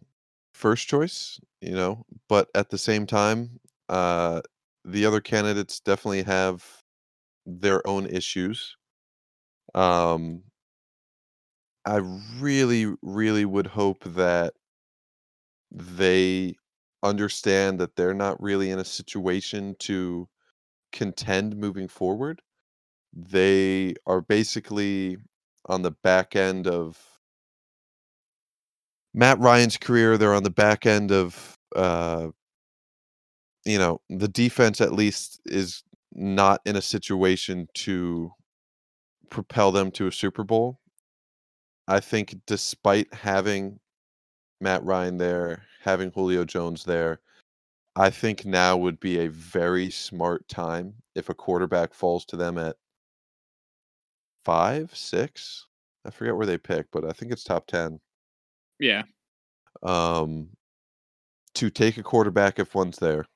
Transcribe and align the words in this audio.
first 0.54 0.88
choice, 0.88 1.40
you 1.60 1.72
know, 1.72 2.04
but 2.28 2.48
at 2.54 2.70
the 2.70 2.78
same 2.78 3.06
time, 3.06 3.60
uh, 3.88 4.42
the 4.84 5.06
other 5.06 5.20
candidates 5.20 5.80
definitely 5.80 6.22
have 6.24 6.64
their 7.46 7.86
own 7.86 8.06
issues. 8.06 8.76
Um, 9.74 10.42
I 11.84 11.96
really, 12.38 12.94
really 13.02 13.44
would 13.44 13.66
hope 13.66 14.04
that 14.04 14.54
they 15.70 16.54
understand 17.02 17.78
that 17.80 17.96
they're 17.96 18.14
not 18.14 18.40
really 18.42 18.70
in 18.70 18.78
a 18.78 18.84
situation 18.84 19.74
to 19.78 20.28
contend 20.92 21.56
moving 21.56 21.88
forward. 21.88 22.42
They 23.12 23.94
are 24.06 24.20
basically 24.20 25.18
on 25.66 25.82
the 25.82 25.90
back 25.90 26.36
end 26.36 26.66
of 26.66 26.98
Matt 29.14 29.38
Ryan's 29.38 29.76
career. 29.76 30.16
They're 30.16 30.34
on 30.34 30.44
the 30.44 30.50
back 30.50 30.86
end 30.86 31.10
of, 31.10 31.56
uh, 31.74 32.28
you 33.64 33.78
know, 33.78 34.00
the 34.08 34.28
defense 34.28 34.80
at 34.80 34.92
least 34.92 35.40
is 35.46 35.82
not 36.12 36.60
in 36.64 36.76
a 36.76 36.82
situation 36.82 37.68
to 37.74 38.32
propel 39.30 39.72
them 39.72 39.90
to 39.92 40.06
a 40.06 40.12
Super 40.12 40.44
Bowl. 40.44 40.80
I 41.86 42.00
think 42.00 42.36
despite 42.46 43.12
having 43.12 43.80
Matt 44.60 44.84
Ryan 44.84 45.18
there, 45.18 45.64
having 45.82 46.10
Julio 46.10 46.44
Jones 46.44 46.84
there, 46.84 47.20
I 47.96 48.10
think 48.10 48.44
now 48.44 48.76
would 48.76 49.00
be 49.00 49.18
a 49.18 49.30
very 49.30 49.90
smart 49.90 50.46
time 50.48 50.94
if 51.14 51.28
a 51.28 51.34
quarterback 51.34 51.94
falls 51.94 52.24
to 52.26 52.36
them 52.36 52.58
at 52.58 52.76
five, 54.48 54.90
six. 54.96 55.66
I 56.06 56.10
forget 56.10 56.34
where 56.34 56.46
they 56.46 56.56
pick, 56.56 56.86
but 56.90 57.04
I 57.04 57.12
think 57.12 57.32
it's 57.32 57.44
top 57.44 57.66
10. 57.66 58.00
Yeah. 58.80 59.02
Um, 59.82 60.48
to 61.56 61.68
take 61.68 61.98
a 61.98 62.02
quarterback 62.02 62.58
if 62.58 62.74
one's 62.74 62.96
there, 62.96 63.26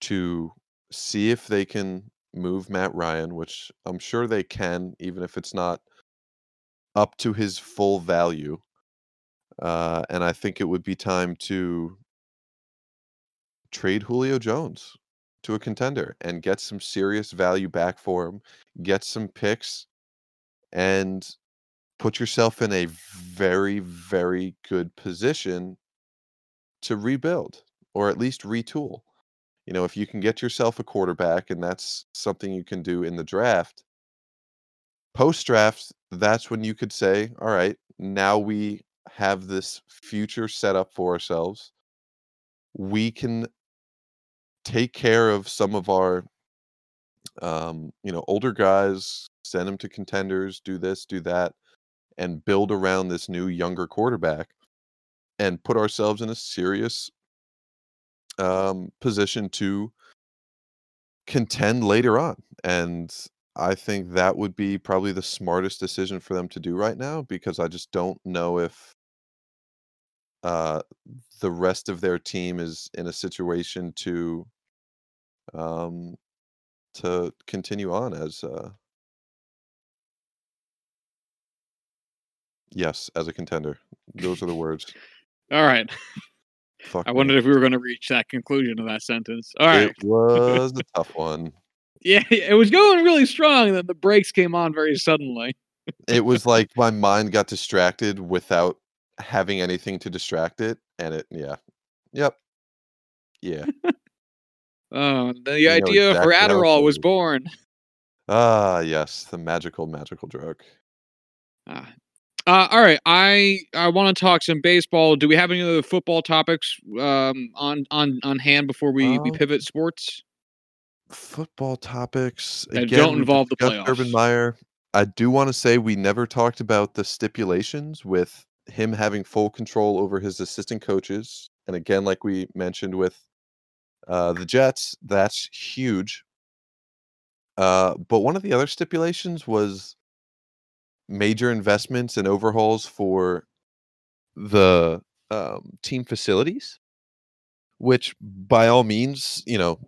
to 0.00 0.50
see 0.90 1.30
if 1.30 1.46
they 1.46 1.64
can 1.64 2.10
move 2.34 2.68
Matt 2.68 2.92
Ryan, 2.96 3.36
which 3.36 3.70
I'm 3.86 4.00
sure 4.00 4.26
they 4.26 4.42
can, 4.42 4.94
even 4.98 5.22
if 5.22 5.36
it's 5.36 5.54
not 5.54 5.80
up 6.96 7.16
to 7.18 7.32
his 7.32 7.56
full 7.56 8.00
value. 8.00 8.58
Uh, 9.60 10.02
and 10.10 10.24
I 10.24 10.32
think 10.32 10.60
it 10.60 10.68
would 10.68 10.82
be 10.82 10.96
time 10.96 11.36
to 11.42 11.96
trade 13.70 14.02
Julio 14.02 14.40
Jones 14.40 14.96
to 15.44 15.54
a 15.54 15.60
contender 15.60 16.16
and 16.22 16.42
get 16.42 16.58
some 16.58 16.80
serious 16.80 17.30
value 17.30 17.68
back 17.68 18.00
for 18.00 18.26
him, 18.26 18.40
get 18.82 19.04
some 19.04 19.28
picks, 19.28 19.86
and 20.72 21.28
put 21.98 22.18
yourself 22.18 22.62
in 22.62 22.72
a 22.72 22.86
very, 22.86 23.78
very 23.78 24.56
good 24.68 24.94
position 24.96 25.76
to 26.82 26.96
rebuild 26.96 27.62
or 27.94 28.08
at 28.08 28.18
least 28.18 28.42
retool. 28.42 29.00
You 29.66 29.72
know, 29.72 29.84
if 29.84 29.96
you 29.96 30.06
can 30.06 30.20
get 30.20 30.42
yourself 30.42 30.80
a 30.80 30.84
quarterback 30.84 31.50
and 31.50 31.62
that's 31.62 32.06
something 32.12 32.52
you 32.52 32.64
can 32.64 32.82
do 32.82 33.04
in 33.04 33.16
the 33.16 33.24
draft, 33.24 33.84
post 35.14 35.46
draft, 35.46 35.92
that's 36.10 36.50
when 36.50 36.64
you 36.64 36.74
could 36.74 36.92
say, 36.92 37.30
all 37.40 37.50
right, 37.50 37.76
now 37.98 38.38
we 38.38 38.80
have 39.08 39.46
this 39.46 39.82
future 39.88 40.48
set 40.48 40.74
up 40.74 40.92
for 40.92 41.12
ourselves. 41.12 41.72
We 42.74 43.10
can 43.10 43.46
take 44.64 44.92
care 44.92 45.30
of 45.30 45.48
some 45.48 45.74
of 45.74 45.88
our 45.88 46.24
um, 47.40 47.92
you 48.02 48.12
know, 48.12 48.24
older 48.28 48.52
guys, 48.52 49.28
send 49.44 49.66
them 49.66 49.78
to 49.78 49.88
contenders, 49.88 50.60
do 50.60 50.78
this, 50.78 51.06
do 51.06 51.20
that, 51.20 51.54
and 52.18 52.44
build 52.44 52.70
around 52.70 53.08
this 53.08 53.28
new 53.28 53.46
younger 53.46 53.86
quarterback 53.86 54.50
and 55.38 55.62
put 55.64 55.76
ourselves 55.76 56.20
in 56.20 56.28
a 56.28 56.34
serious 56.34 57.10
um, 58.38 58.90
position 59.00 59.48
to 59.48 59.92
contend 61.26 61.84
later 61.84 62.18
on. 62.18 62.36
And 62.64 63.14
I 63.56 63.74
think 63.74 64.12
that 64.12 64.36
would 64.36 64.56
be 64.56 64.78
probably 64.78 65.12
the 65.12 65.22
smartest 65.22 65.80
decision 65.80 66.20
for 66.20 66.34
them 66.34 66.48
to 66.50 66.60
do 66.60 66.76
right 66.76 66.96
now 66.96 67.22
because 67.22 67.58
I 67.58 67.68
just 67.68 67.90
don't 67.92 68.20
know 68.24 68.58
if 68.58 68.92
uh, 70.42 70.80
the 71.40 71.50
rest 71.50 71.88
of 71.88 72.00
their 72.00 72.18
team 72.18 72.58
is 72.58 72.90
in 72.94 73.06
a 73.06 73.12
situation 73.12 73.92
to 73.96 74.46
um, 75.54 76.16
to 76.94 77.32
continue 77.46 77.92
on 77.92 78.14
as 78.14 78.44
uh, 78.44 78.70
yes, 82.70 83.10
as 83.14 83.28
a 83.28 83.32
contender. 83.32 83.78
Those 84.14 84.42
are 84.42 84.46
the 84.46 84.54
words. 84.54 84.86
All 85.50 85.64
right. 85.64 85.90
Fuck 86.82 87.06
I 87.06 87.12
me. 87.12 87.16
wondered 87.16 87.38
if 87.38 87.44
we 87.44 87.52
were 87.52 87.60
going 87.60 87.72
to 87.72 87.78
reach 87.78 88.08
that 88.08 88.28
conclusion 88.28 88.78
of 88.80 88.86
that 88.86 89.02
sentence. 89.02 89.52
All 89.60 89.66
right. 89.66 89.90
It 89.90 90.04
was 90.04 90.72
a 90.72 90.82
tough 90.94 91.14
one. 91.14 91.52
Yeah, 92.04 92.24
it 92.32 92.54
was 92.54 92.68
going 92.68 93.04
really 93.04 93.26
strong, 93.26 93.68
and 93.68 93.76
then 93.76 93.86
the 93.86 93.94
brakes 93.94 94.32
came 94.32 94.56
on 94.56 94.74
very 94.74 94.96
suddenly. 94.96 95.56
It 96.08 96.24
was 96.24 96.44
like 96.44 96.76
my 96.76 96.90
mind 96.90 97.30
got 97.30 97.46
distracted 97.46 98.18
without 98.18 98.78
having 99.18 99.60
anything 99.60 100.00
to 100.00 100.10
distract 100.10 100.60
it, 100.60 100.78
and 100.98 101.14
it 101.14 101.26
yeah. 101.30 101.54
Yep. 102.12 102.36
Yeah. 103.40 103.66
Oh, 104.92 105.32
the 105.44 105.64
know 105.64 105.70
idea 105.70 106.14
for 106.14 106.32
exactly 106.32 106.34
how 106.34 106.48
Adderall 106.48 106.82
was 106.82 106.98
born. 106.98 107.44
Ah, 108.28 108.80
yes, 108.80 109.24
the 109.24 109.38
magical, 109.38 109.86
magical 109.86 110.28
drug. 110.28 110.62
Ah. 111.66 111.92
Uh, 112.46 112.66
all 112.70 112.80
right, 112.82 112.98
I 113.06 113.60
I 113.74 113.88
want 113.88 114.16
to 114.16 114.20
talk 114.20 114.42
some 114.42 114.60
baseball. 114.60 115.14
Do 115.14 115.28
we 115.28 115.36
have 115.36 115.52
any 115.52 115.62
other 115.62 115.82
football 115.82 116.22
topics 116.22 116.76
um, 116.98 117.50
on 117.54 117.84
on 117.90 118.18
on 118.24 118.38
hand 118.38 118.66
before 118.66 118.92
we, 118.92 119.18
we 119.20 119.30
pivot 119.30 119.62
sports? 119.62 120.22
Football 121.08 121.76
topics 121.76 122.66
That 122.70 122.84
again. 122.84 122.98
don't 122.98 123.18
involve 123.18 123.48
the 123.48 123.56
discussed 123.56 123.88
Urban. 123.88 124.10
Meyer. 124.10 124.56
I 124.92 125.04
do 125.04 125.30
want 125.30 125.48
to 125.48 125.52
say 125.52 125.78
we 125.78 125.94
never 125.94 126.26
talked 126.26 126.60
about 126.60 126.94
the 126.94 127.04
stipulations 127.04 128.04
with 128.04 128.44
him 128.66 128.92
having 128.92 129.24
full 129.24 129.48
control 129.48 129.98
over 129.98 130.18
his 130.18 130.40
assistant 130.40 130.82
coaches, 130.82 131.48
and 131.68 131.76
again, 131.76 132.04
like 132.04 132.24
we 132.24 132.48
mentioned 132.54 132.94
with 132.94 133.18
uh, 134.08 134.32
the 134.32 134.44
Jets, 134.44 134.96
that's 135.02 135.48
huge. 135.52 136.24
Uh, 137.56 137.94
but 138.08 138.20
one 138.20 138.36
of 138.36 138.42
the 138.42 138.52
other 138.52 138.66
stipulations 138.66 139.46
was 139.46 139.96
major 141.08 141.50
investments 141.50 142.16
and 142.16 142.26
overhauls 142.26 142.86
for 142.86 143.46
the 144.36 145.00
um, 145.30 145.78
team 145.82 146.04
facilities, 146.04 146.78
which 147.78 148.14
by 148.20 148.68
all 148.68 148.84
means, 148.84 149.42
you 149.46 149.58
know, 149.58 149.78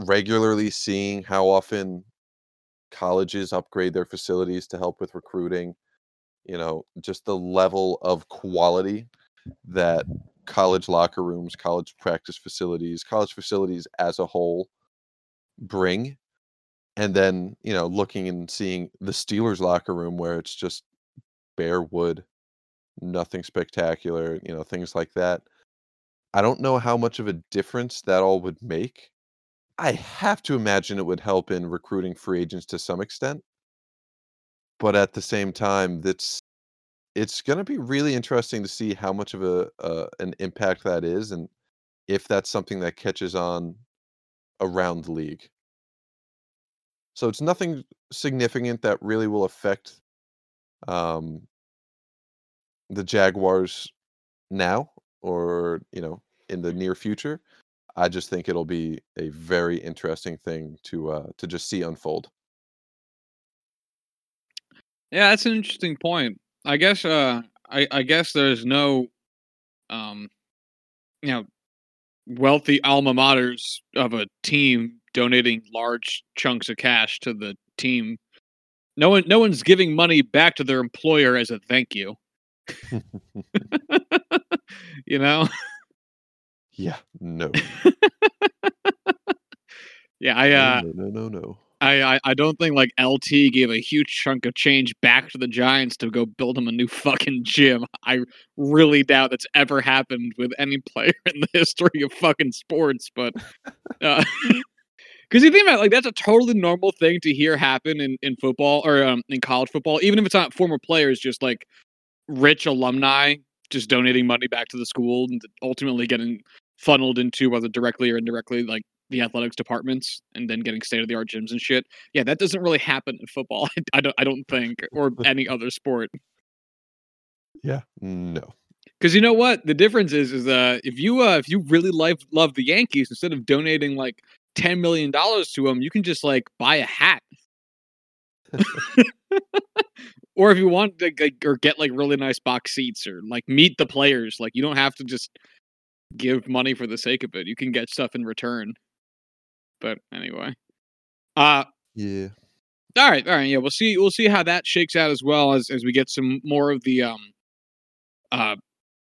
regularly 0.00 0.70
seeing 0.70 1.22
how 1.22 1.46
often 1.46 2.04
colleges 2.90 3.52
upgrade 3.52 3.92
their 3.92 4.04
facilities 4.04 4.66
to 4.66 4.78
help 4.78 5.00
with 5.00 5.14
recruiting, 5.14 5.74
you 6.44 6.58
know, 6.58 6.84
just 7.00 7.24
the 7.24 7.36
level 7.36 7.98
of 8.02 8.28
quality 8.28 9.06
that 9.66 10.04
college 10.50 10.88
locker 10.88 11.22
rooms, 11.22 11.56
college 11.56 11.94
practice 11.98 12.36
facilities, 12.36 13.04
college 13.04 13.32
facilities 13.32 13.86
as 14.00 14.18
a 14.18 14.26
whole 14.26 14.68
bring. 15.58 16.16
And 16.96 17.14
then, 17.14 17.56
you 17.62 17.72
know, 17.72 17.86
looking 17.86 18.28
and 18.28 18.50
seeing 18.50 18.90
the 19.00 19.12
Steelers 19.12 19.60
locker 19.60 19.94
room 19.94 20.18
where 20.18 20.38
it's 20.38 20.54
just 20.54 20.84
bare 21.56 21.82
wood, 21.82 22.24
nothing 23.00 23.44
spectacular, 23.44 24.40
you 24.44 24.54
know, 24.54 24.64
things 24.64 24.94
like 24.94 25.12
that. 25.14 25.42
I 26.34 26.42
don't 26.42 26.60
know 26.60 26.78
how 26.78 26.96
much 26.96 27.20
of 27.20 27.28
a 27.28 27.34
difference 27.50 28.02
that 28.02 28.22
all 28.22 28.40
would 28.40 28.62
make. 28.62 29.10
I 29.78 29.92
have 29.92 30.42
to 30.44 30.56
imagine 30.56 30.98
it 30.98 31.06
would 31.06 31.20
help 31.20 31.50
in 31.50 31.70
recruiting 31.70 32.14
free 32.14 32.42
agents 32.42 32.66
to 32.66 32.78
some 32.78 33.00
extent. 33.00 33.42
But 34.80 34.96
at 34.96 35.12
the 35.12 35.22
same 35.22 35.52
time, 35.52 36.00
that's 36.00 36.42
it's 37.20 37.42
going 37.42 37.58
to 37.58 37.64
be 37.64 37.76
really 37.76 38.14
interesting 38.14 38.62
to 38.62 38.68
see 38.68 38.94
how 38.94 39.12
much 39.12 39.34
of 39.34 39.42
a 39.42 39.68
uh, 39.80 40.06
an 40.20 40.34
impact 40.38 40.82
that 40.84 41.04
is 41.04 41.32
and 41.32 41.50
if 42.08 42.26
that's 42.26 42.48
something 42.48 42.80
that 42.80 42.96
catches 42.96 43.34
on 43.34 43.74
around 44.62 45.04
the 45.04 45.12
league. 45.12 45.46
So 47.14 47.28
it's 47.28 47.42
nothing 47.42 47.84
significant 48.10 48.80
that 48.82 48.96
really 49.02 49.26
will 49.26 49.44
affect 49.44 50.00
um, 50.88 51.42
the 52.88 53.04
Jaguars 53.04 53.86
now 54.50 54.90
or, 55.20 55.82
you 55.92 56.00
know, 56.00 56.22
in 56.48 56.62
the 56.62 56.72
near 56.72 56.94
future. 56.94 57.38
I 57.96 58.08
just 58.08 58.30
think 58.30 58.48
it'll 58.48 58.64
be 58.64 58.98
a 59.18 59.28
very 59.28 59.76
interesting 59.76 60.38
thing 60.38 60.78
to 60.84 61.10
uh, 61.10 61.26
to 61.36 61.46
just 61.46 61.68
see 61.68 61.82
unfold. 61.82 62.30
Yeah, 65.10 65.28
that's 65.28 65.44
an 65.44 65.52
interesting 65.52 65.98
point. 66.00 66.40
I 66.64 66.76
guess 66.76 67.04
uh 67.04 67.42
I, 67.68 67.86
I 67.90 68.02
guess 68.02 68.32
there's 68.32 68.64
no 68.64 69.06
um 69.88 70.28
you 71.22 71.30
know 71.30 71.44
wealthy 72.26 72.82
alma 72.82 73.14
maters 73.14 73.80
of 73.96 74.12
a 74.14 74.26
team 74.42 75.00
donating 75.12 75.62
large 75.74 76.22
chunks 76.36 76.68
of 76.68 76.76
cash 76.76 77.18
to 77.20 77.34
the 77.34 77.56
team. 77.76 78.18
No 78.96 79.10
one 79.10 79.24
no 79.26 79.38
one's 79.38 79.62
giving 79.62 79.94
money 79.94 80.22
back 80.22 80.56
to 80.56 80.64
their 80.64 80.80
employer 80.80 81.36
as 81.36 81.50
a 81.50 81.58
thank 81.68 81.94
you. 81.94 82.16
you 85.06 85.18
know? 85.18 85.48
yeah, 86.72 86.96
no. 87.20 87.50
Yeah, 90.20 90.36
I 90.36 90.52
uh 90.52 90.82
no, 90.82 90.92
no, 90.92 91.08
no, 91.08 91.28
no, 91.28 91.40
no. 91.40 91.58
I, 91.80 92.02
I 92.16 92.20
I 92.24 92.34
don't 92.34 92.58
think 92.58 92.74
like 92.74 92.90
LT 93.00 93.52
gave 93.52 93.70
a 93.70 93.80
huge 93.80 94.08
chunk 94.08 94.46
of 94.46 94.54
change 94.54 94.94
back 95.00 95.30
to 95.30 95.38
the 95.38 95.48
Giants 95.48 95.96
to 95.98 96.10
go 96.10 96.26
build 96.26 96.58
him 96.58 96.68
a 96.68 96.72
new 96.72 96.88
fucking 96.88 97.44
gym. 97.44 97.84
I 98.04 98.20
really 98.56 99.02
doubt 99.02 99.30
that's 99.30 99.46
ever 99.54 99.80
happened 99.80 100.32
with 100.38 100.52
any 100.58 100.78
player 100.78 101.12
in 101.34 101.40
the 101.40 101.48
history 101.52 102.02
of 102.02 102.12
fucking 102.12 102.52
sports. 102.52 103.10
But 103.14 103.34
because 104.00 105.42
you 105.42 105.50
think 105.50 105.68
about 105.68 105.78
it, 105.78 105.82
like 105.82 105.90
that's 105.90 106.06
a 106.06 106.12
totally 106.12 106.54
normal 106.54 106.92
thing 106.92 107.18
to 107.22 107.32
hear 107.32 107.56
happen 107.56 108.00
in 108.00 108.16
in 108.22 108.36
football 108.36 108.82
or 108.84 109.02
um, 109.04 109.22
in 109.28 109.40
college 109.40 109.70
football, 109.70 110.00
even 110.02 110.18
if 110.18 110.26
it's 110.26 110.34
not 110.34 110.54
former 110.54 110.78
players, 110.78 111.20
just 111.20 111.42
like 111.42 111.66
rich 112.28 112.66
alumni 112.66 113.34
just 113.70 113.88
donating 113.88 114.26
money 114.26 114.48
back 114.48 114.68
to 114.68 114.76
the 114.76 114.84
school 114.84 115.26
and 115.30 115.40
ultimately 115.62 116.06
getting 116.06 116.40
funneled 116.78 117.18
into 117.18 117.48
whether 117.48 117.68
directly 117.68 118.10
or 118.10 118.18
indirectly 118.18 118.62
like 118.64 118.82
the 119.10 119.20
athletics 119.20 119.56
departments 119.56 120.22
and 120.34 120.48
then 120.48 120.60
getting 120.60 120.82
state 120.82 121.00
of 121.00 121.08
the 121.08 121.14
art 121.14 121.28
gyms 121.28 121.50
and 121.50 121.60
shit. 121.60 121.84
Yeah, 122.14 122.22
that 122.24 122.38
doesn't 122.38 122.62
really 122.62 122.78
happen 122.78 123.16
in 123.20 123.26
football. 123.26 123.68
I 123.92 124.00
don't 124.00 124.14
I 124.18 124.24
don't 124.24 124.44
think 124.48 124.84
or 124.92 125.12
any 125.24 125.46
other 125.48 125.70
sport. 125.70 126.10
Yeah, 127.62 127.80
no. 128.00 128.54
Cuz 129.00 129.14
you 129.14 129.20
know 129.20 129.32
what? 129.32 129.66
The 129.66 129.74
difference 129.74 130.12
is 130.12 130.32
is 130.32 130.46
uh 130.46 130.78
if 130.84 130.98
you 130.98 131.22
uh 131.22 131.36
if 131.38 131.48
you 131.48 131.60
really 131.68 131.90
love 131.90 132.18
love 132.32 132.54
the 132.54 132.64
Yankees 132.64 133.08
instead 133.10 133.32
of 133.32 133.44
donating 133.44 133.96
like 133.96 134.22
10 134.54 134.80
million 134.80 135.10
dollars 135.10 135.52
to 135.52 135.64
them, 135.64 135.82
you 135.82 135.90
can 135.90 136.02
just 136.02 136.24
like 136.24 136.44
buy 136.58 136.76
a 136.76 136.86
hat. 136.86 137.22
or 140.36 140.50
if 140.50 140.58
you 140.58 140.68
want 140.68 140.98
to 140.98 141.12
like, 141.20 141.44
or 141.44 141.56
get 141.56 141.78
like 141.78 141.90
really 141.94 142.16
nice 142.16 142.38
box 142.38 142.74
seats 142.74 143.06
or 143.06 143.20
like 143.28 143.44
meet 143.46 143.76
the 143.78 143.86
players, 143.86 144.36
like 144.40 144.52
you 144.54 144.62
don't 144.62 144.76
have 144.76 144.94
to 144.96 145.04
just 145.04 145.30
give 146.16 146.48
money 146.48 146.74
for 146.74 146.86
the 146.86 146.98
sake 146.98 147.22
of 147.22 147.34
it. 147.34 147.46
You 147.46 147.56
can 147.56 147.72
get 147.72 147.88
stuff 147.88 148.14
in 148.14 148.24
return. 148.24 148.74
But 149.80 149.98
anyway. 150.12 150.54
Uh 151.36 151.64
Yeah. 151.94 152.30
all 152.98 153.10
right, 153.10 153.26
all 153.26 153.34
right, 153.36 153.48
yeah, 153.48 153.58
we'll 153.58 153.70
see 153.70 153.96
we'll 153.96 154.10
see 154.10 154.26
how 154.26 154.42
that 154.42 154.66
shakes 154.66 154.96
out 154.96 155.10
as 155.10 155.22
well 155.22 155.52
as 155.52 155.70
as 155.70 155.84
we 155.84 155.92
get 155.92 156.10
some 156.10 156.40
more 156.44 156.70
of 156.70 156.82
the 156.84 157.02
um 157.02 157.20
uh 158.32 158.56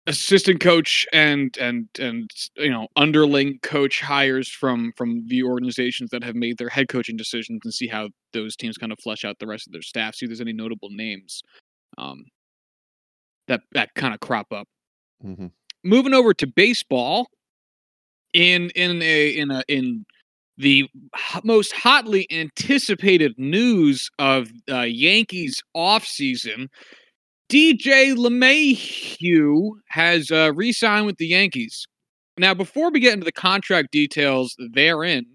assistant 0.08 0.62
coach 0.62 1.06
and 1.14 1.58
and 1.60 1.88
and 2.00 2.32
you 2.58 2.70
know 2.72 2.88
underling 2.96 3.60
coach 3.62 4.02
hires 4.02 4.50
from 4.50 4.94
from 4.98 5.24
the 5.28 5.44
organizations 5.44 6.10
that 6.12 6.24
have 6.24 6.36
made 6.36 6.58
their 6.58 6.70
head 6.70 6.88
coaching 6.88 7.18
decisions 7.18 7.60
and 7.64 7.74
see 7.74 7.88
how 7.88 8.10
those 8.34 8.56
teams 8.56 8.78
kind 8.78 8.92
of 8.94 9.00
flesh 9.04 9.26
out 9.26 9.38
the 9.40 9.48
rest 9.48 9.68
of 9.68 9.74
their 9.74 9.82
staff 9.82 10.16
see 10.16 10.26
if 10.26 10.30
there's 10.30 10.42
any 10.42 10.54
notable 10.54 10.90
names 10.92 11.42
um 11.98 12.24
that 13.48 13.62
that 13.74 13.94
kind 13.96 14.14
of 14.14 14.20
crop 14.20 14.52
up 14.52 14.68
hmm 15.22 15.48
moving 15.84 16.14
over 16.14 16.34
to 16.34 16.48
baseball 16.48 17.28
in 18.34 18.70
in 18.72 19.02
a 19.02 19.30
in 19.30 19.52
a 19.52 19.64
in 19.68 20.06
the 20.58 20.90
most 21.44 21.74
hotly 21.74 22.28
anticipated 22.32 23.34
news 23.38 24.10
of 24.20 24.50
uh, 24.72 24.82
Yankees 24.82 25.62
offseason, 25.76 26.68
DJ 27.50 28.16
LeMahieu 28.16 29.72
has 29.90 30.32
uh, 30.32 30.52
re-signed 30.56 31.06
with 31.06 31.18
the 31.18 31.28
Yankees. 31.28 31.88
Now, 32.38 32.54
before 32.54 32.92
we 32.92 33.00
get 33.00 33.14
into 33.14 33.26
the 33.26 33.32
contract 33.32 33.92
details 33.92 34.56
therein, 34.74 35.26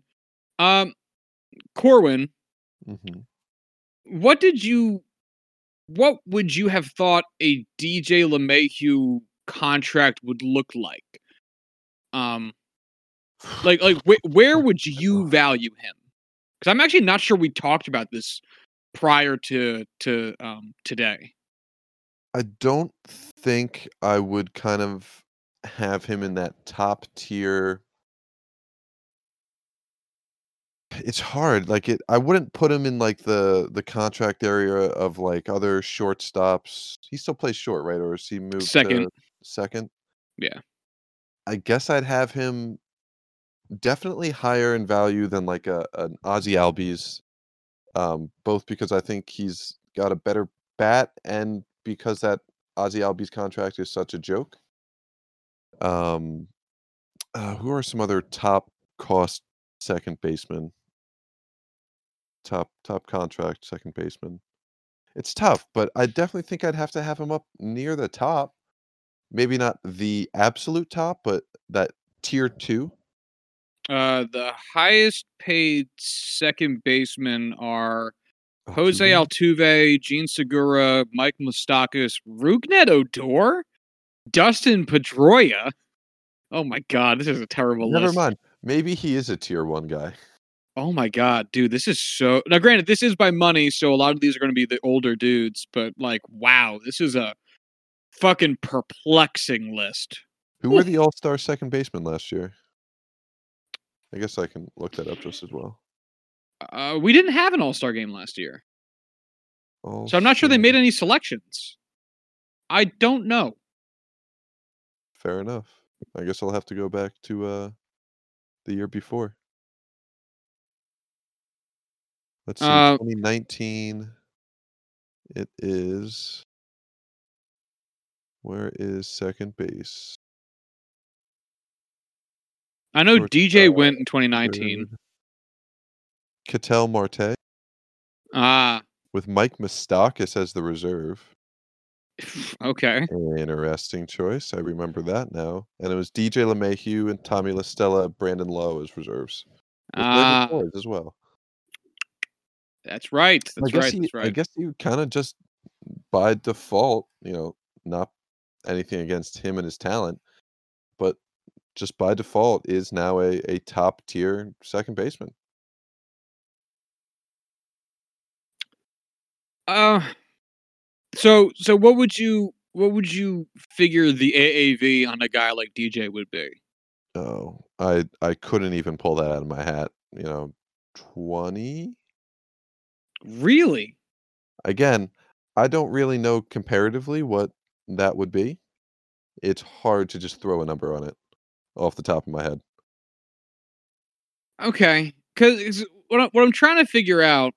um, 0.59 0.93
Corwin, 1.75 2.29
hmm 2.87 3.21
what 4.05 4.41
did 4.41 4.63
you, 4.63 5.03
what 5.87 6.19
would 6.27 6.55
you 6.55 6.69
have 6.69 6.87
thought 6.87 7.25
a 7.41 7.65
DJ 7.79 8.25
LeMahieu 8.29 9.21
contract 9.47 10.21
would 10.23 10.43
look 10.43 10.73
like? 10.75 11.05
Um, 12.13 12.53
like 13.65 13.81
like 13.83 13.99
wh- 14.07 14.35
where 14.35 14.59
would 14.59 14.85
you 14.85 15.27
value 15.29 15.71
him 15.81 15.95
because 16.59 16.71
i'm 16.71 16.81
actually 16.81 17.01
not 17.01 17.21
sure 17.21 17.37
we 17.37 17.49
talked 17.49 17.89
about 17.89 18.11
this 18.11 18.41
prior 18.95 19.37
to 19.37 19.85
to 20.01 20.35
um 20.41 20.75
today 20.85 21.33
I 22.35 22.43
don't 22.61 22.93
think 23.05 23.89
I 24.01 24.19
would 24.19 24.55
kind 24.55 24.81
of 24.81 25.23
have 25.65 26.05
him 26.05 26.23
in 26.23 26.35
that 26.35 26.55
top 26.65 27.07
tier. 27.15 27.83
It's 30.93 31.21
hard. 31.21 31.69
Like 31.69 31.89
it, 31.89 32.01
I 32.09 32.19
wouldn't 32.19 32.53
put 32.53 32.73
him 32.73 32.87
in 32.87 32.99
like 32.99 33.19
the 33.19 33.69
the 33.71 33.83
contract 33.83 34.45
area 34.45 34.75
of 34.75 35.19
like 35.19 35.49
other 35.49 35.83
shortstops. 35.83 36.97
He 37.03 37.17
still 37.17 37.35
plays 37.35 37.57
short, 37.57 37.85
right? 37.85 38.01
Or 38.01 38.15
is 38.15 38.27
he 38.27 38.39
moved 38.39 38.65
Second. 38.65 39.09
second? 39.43 39.91
Yeah. 40.39 40.61
I 41.47 41.57
guess 41.57 41.91
I'd 41.91 42.05
have 42.05 42.31
him 42.31 42.79
definitely 43.81 44.31
higher 44.31 44.75
in 44.75 44.87
value 44.87 45.27
than 45.27 45.47
like 45.47 45.67
a 45.67 45.87
an 45.95 46.17
Ozzie 46.25 46.55
Albies. 46.55 47.21
Um, 47.95 48.31
both 48.45 48.67
because 48.67 48.91
I 48.91 49.01
think 49.01 49.29
he's 49.29 49.79
got 49.95 50.13
a 50.13 50.17
better 50.17 50.49
bat 50.79 51.11
and 51.25 51.63
because 51.85 52.21
that 52.21 52.41
Ozzie 52.77 53.01
Albies 53.01 53.31
contract 53.31 53.79
is 53.79 53.91
such 53.91 54.15
a 54.15 54.19
joke. 54.19 54.57
Um, 55.81 56.49
uh, 57.35 57.57
who 57.57 57.71
are 57.71 57.83
some 57.83 58.01
other 58.01 58.23
top 58.23 58.71
cost 58.99 59.43
second 59.81 60.21
baseman? 60.21 60.73
Top 62.45 62.71
top 62.83 63.07
contract 63.07 63.65
second 63.65 63.95
baseman. 63.95 64.41
It's 65.15 65.35
tough, 65.35 65.67
but 65.75 65.91
I 65.95 66.07
definitely 66.07 66.43
think 66.43 66.65
I'd 66.65 66.75
have 66.75 66.91
to 66.93 67.03
have 67.03 67.19
him 67.19 67.31
up 67.31 67.45
near 67.59 67.97
the 67.97 68.09
top. 68.09 68.55
Maybe 69.31 69.59
not 69.59 69.79
the 69.85 70.31
absolute 70.35 70.91
top, 70.91 71.21
but 71.25 71.45
that 71.69 71.93
tier 72.23 72.49
two. 72.49 72.93
Uh 73.89 74.25
the 74.33 74.53
highest 74.75 75.25
paid 75.39 75.89
second 75.99 76.83
basemen 76.85 77.55
are 77.59 78.13
jose 78.71 79.11
Altuve? 79.11 80.01
Jean 80.01 80.27
Segura 80.27 81.05
mike 81.13 81.35
Moustakas, 81.41 82.15
Rougned 82.29 82.89
Odor 82.89 83.65
dustin 84.31 84.87
pedroia 84.87 85.73
oh 86.53 86.63
my 86.63 86.79
god 86.89 87.19
this 87.19 87.27
is 87.27 87.41
a 87.41 87.47
terrible 87.47 87.91
Never 87.91 88.07
list 88.07 88.17
mind. 88.17 88.37
Maybe 88.63 88.95
he 88.95 89.17
is 89.17 89.29
a 89.29 89.37
tier 89.37 89.65
one 89.65 89.89
guy. 89.89 90.13
Oh 90.77 90.93
my 90.93 91.09
god, 91.09 91.51
dude, 91.53 91.71
this 91.71 91.87
is 91.87 92.01
so 92.01 92.43
now 92.47 92.59
granted 92.59 92.87
this 92.87 93.03
is 93.03 93.15
by 93.15 93.31
money, 93.31 93.71
so 93.71 93.93
a 93.93 93.97
lot 93.97 94.15
of 94.15 94.21
these 94.21 94.37
are 94.37 94.39
gonna 94.41 94.53
be 94.53 94.65
the 94.65 94.79
older 94.83 95.15
dudes, 95.17 95.67
but 95.73 95.93
like 95.99 96.23
wow, 96.31 96.81
this 96.85 97.01
is 97.01 97.15
a 97.15 97.35
fucking 98.13 98.59
perplexing 98.63 99.77
list. 99.77 100.21
Who 100.61 100.71
were 100.71 100.85
the 100.85 100.97
All 100.99 101.13
Star 101.13 101.37
second 101.37 101.71
baseman 101.71 102.05
last 102.05 102.31
year? 102.33 102.55
I 104.15 104.19
guess 104.19 104.39
I 104.39 104.47
can 104.47 104.71
look 104.77 104.93
that 104.97 105.09
up 105.09 105.21
just 105.21 105.43
as 105.43 105.51
well. 105.51 105.81
Uh 106.71 106.99
we 107.01 107.13
didn't 107.13 107.33
have 107.33 107.55
an 107.55 107.61
all-star 107.63 107.93
game 107.93 108.13
last 108.13 108.39
year. 108.39 108.63
So 110.07 110.17
I'm 110.17 110.23
not 110.23 110.37
sure 110.37 110.49
they 110.49 110.59
made 110.59 110.77
any 110.77 110.91
selections. 110.93 111.77
I 112.71 112.85
don't 112.85 113.27
know. 113.27 113.57
Fair 115.15 115.41
enough. 115.41 115.67
I 116.17 116.23
guess 116.25 116.43
I'll 116.43 116.53
have 116.53 116.67
to 116.67 116.75
go 116.75 116.89
back 116.89 117.13
to 117.25 117.47
uh 117.47 117.71
the 118.65 118.75
year 118.75 118.87
before. 118.87 119.37
Let's 122.47 122.61
see, 122.61 122.67
Uh 122.67 122.97
2019. 122.99 124.11
It 125.35 125.49
is. 125.59 126.43
Where 128.43 128.73
is 128.77 129.09
second 129.09 129.57
base? 129.57 130.17
I 132.95 133.03
know 133.03 133.19
DJ 133.21 133.51
Shortstop, 133.67 133.77
went 133.77 133.99
in 133.99 134.05
2019. 134.05 134.87
third. 134.87 134.99
Ketel 136.49 136.89
Marte 136.89 137.35
Ah, 138.35 138.83
with 139.13 139.29
Mike 139.29 139.59
Moustakas 139.59 140.37
as 140.37 140.53
the 140.53 140.63
reserve. 140.63 141.23
okay. 142.63 143.07
Interesting 143.39 144.07
choice. 144.07 144.53
I 144.55 144.59
remember 144.59 145.03
that 145.03 145.33
now. 145.33 145.67
And 145.81 145.93
it 145.93 145.97
was 145.97 146.11
DJ 146.11 146.45
LeMahieu 146.53 147.11
and 147.11 147.23
Tommy 147.25 147.53
LaStella, 147.53 148.15
Brandon 148.19 148.49
Lowe 148.49 148.83
as 148.83 148.97
reserves. 148.97 149.45
With 149.95 150.05
Ah, 150.05 150.47
Flores 150.49 150.73
as 150.75 150.87
well. 150.87 151.15
that's 152.85 153.13
right. 153.13 153.43
I 153.57 153.61
That's 153.61 153.73
guess 153.73 153.83
right. 153.83 153.95
you, 153.95 154.01
That's 154.03 154.15
I 154.15 154.19
right. 154.19 154.35
guess 154.35 154.49
you 154.57 154.75
kind 154.79 155.01
of 155.01 155.11
just 155.11 155.37
by 156.11 156.35
default, 156.35 157.07
you 157.23 157.33
know, 157.33 157.55
not 157.85 158.11
anything 158.67 159.01
against 159.01 159.39
him 159.39 159.59
and 159.59 159.65
his 159.65 159.79
talent, 159.79 160.21
just 161.75 161.97
by 161.99 162.15
default 162.15 162.69
is 162.69 162.93
now 162.93 163.21
a, 163.21 163.41
a 163.49 163.59
top 163.61 164.03
tier 164.07 164.53
second 164.63 164.95
baseman. 164.95 165.35
Uh 169.67 170.01
so 171.15 171.51
so 171.57 171.77
what 171.77 171.97
would 171.97 172.17
you 172.19 172.53
what 172.73 172.93
would 172.93 173.13
you 173.13 173.47
figure 173.71 174.13
the 174.13 174.33
AAV 174.35 175.07
on 175.07 175.21
a 175.23 175.29
guy 175.29 175.53
like 175.53 175.73
DJ 175.75 176.09
would 176.09 176.31
be? 176.31 176.51
Oh, 177.15 177.61
I 177.79 178.05
I 178.21 178.35
couldn't 178.35 178.75
even 178.75 178.97
pull 178.97 179.17
that 179.17 179.31
out 179.31 179.43
of 179.43 179.47
my 179.49 179.63
hat. 179.63 179.93
You 180.17 180.25
know, 180.25 180.55
20? 180.95 181.95
Really? 183.25 183.97
Again, 184.65 185.11
I 185.57 185.69
don't 185.69 185.91
really 185.91 186.19
know 186.19 186.43
comparatively 186.43 187.23
what 187.23 187.51
that 187.89 188.17
would 188.17 188.33
be. 188.33 188.59
It's 189.43 189.63
hard 189.63 190.09
to 190.11 190.19
just 190.19 190.41
throw 190.41 190.63
a 190.63 190.67
number 190.67 190.95
on 190.95 191.05
it 191.05 191.17
off 191.77 191.95
the 191.97 192.03
top 192.03 192.27
of 192.27 192.33
my 192.33 192.43
head. 192.43 192.61
Okay, 194.63 195.13
because 195.35 195.85
what 196.09 196.21
I, 196.21 196.29
what 196.33 196.43
I'm 196.43 196.53
trying 196.53 196.79
to 196.79 196.87
figure 196.87 197.23
out. 197.23 197.55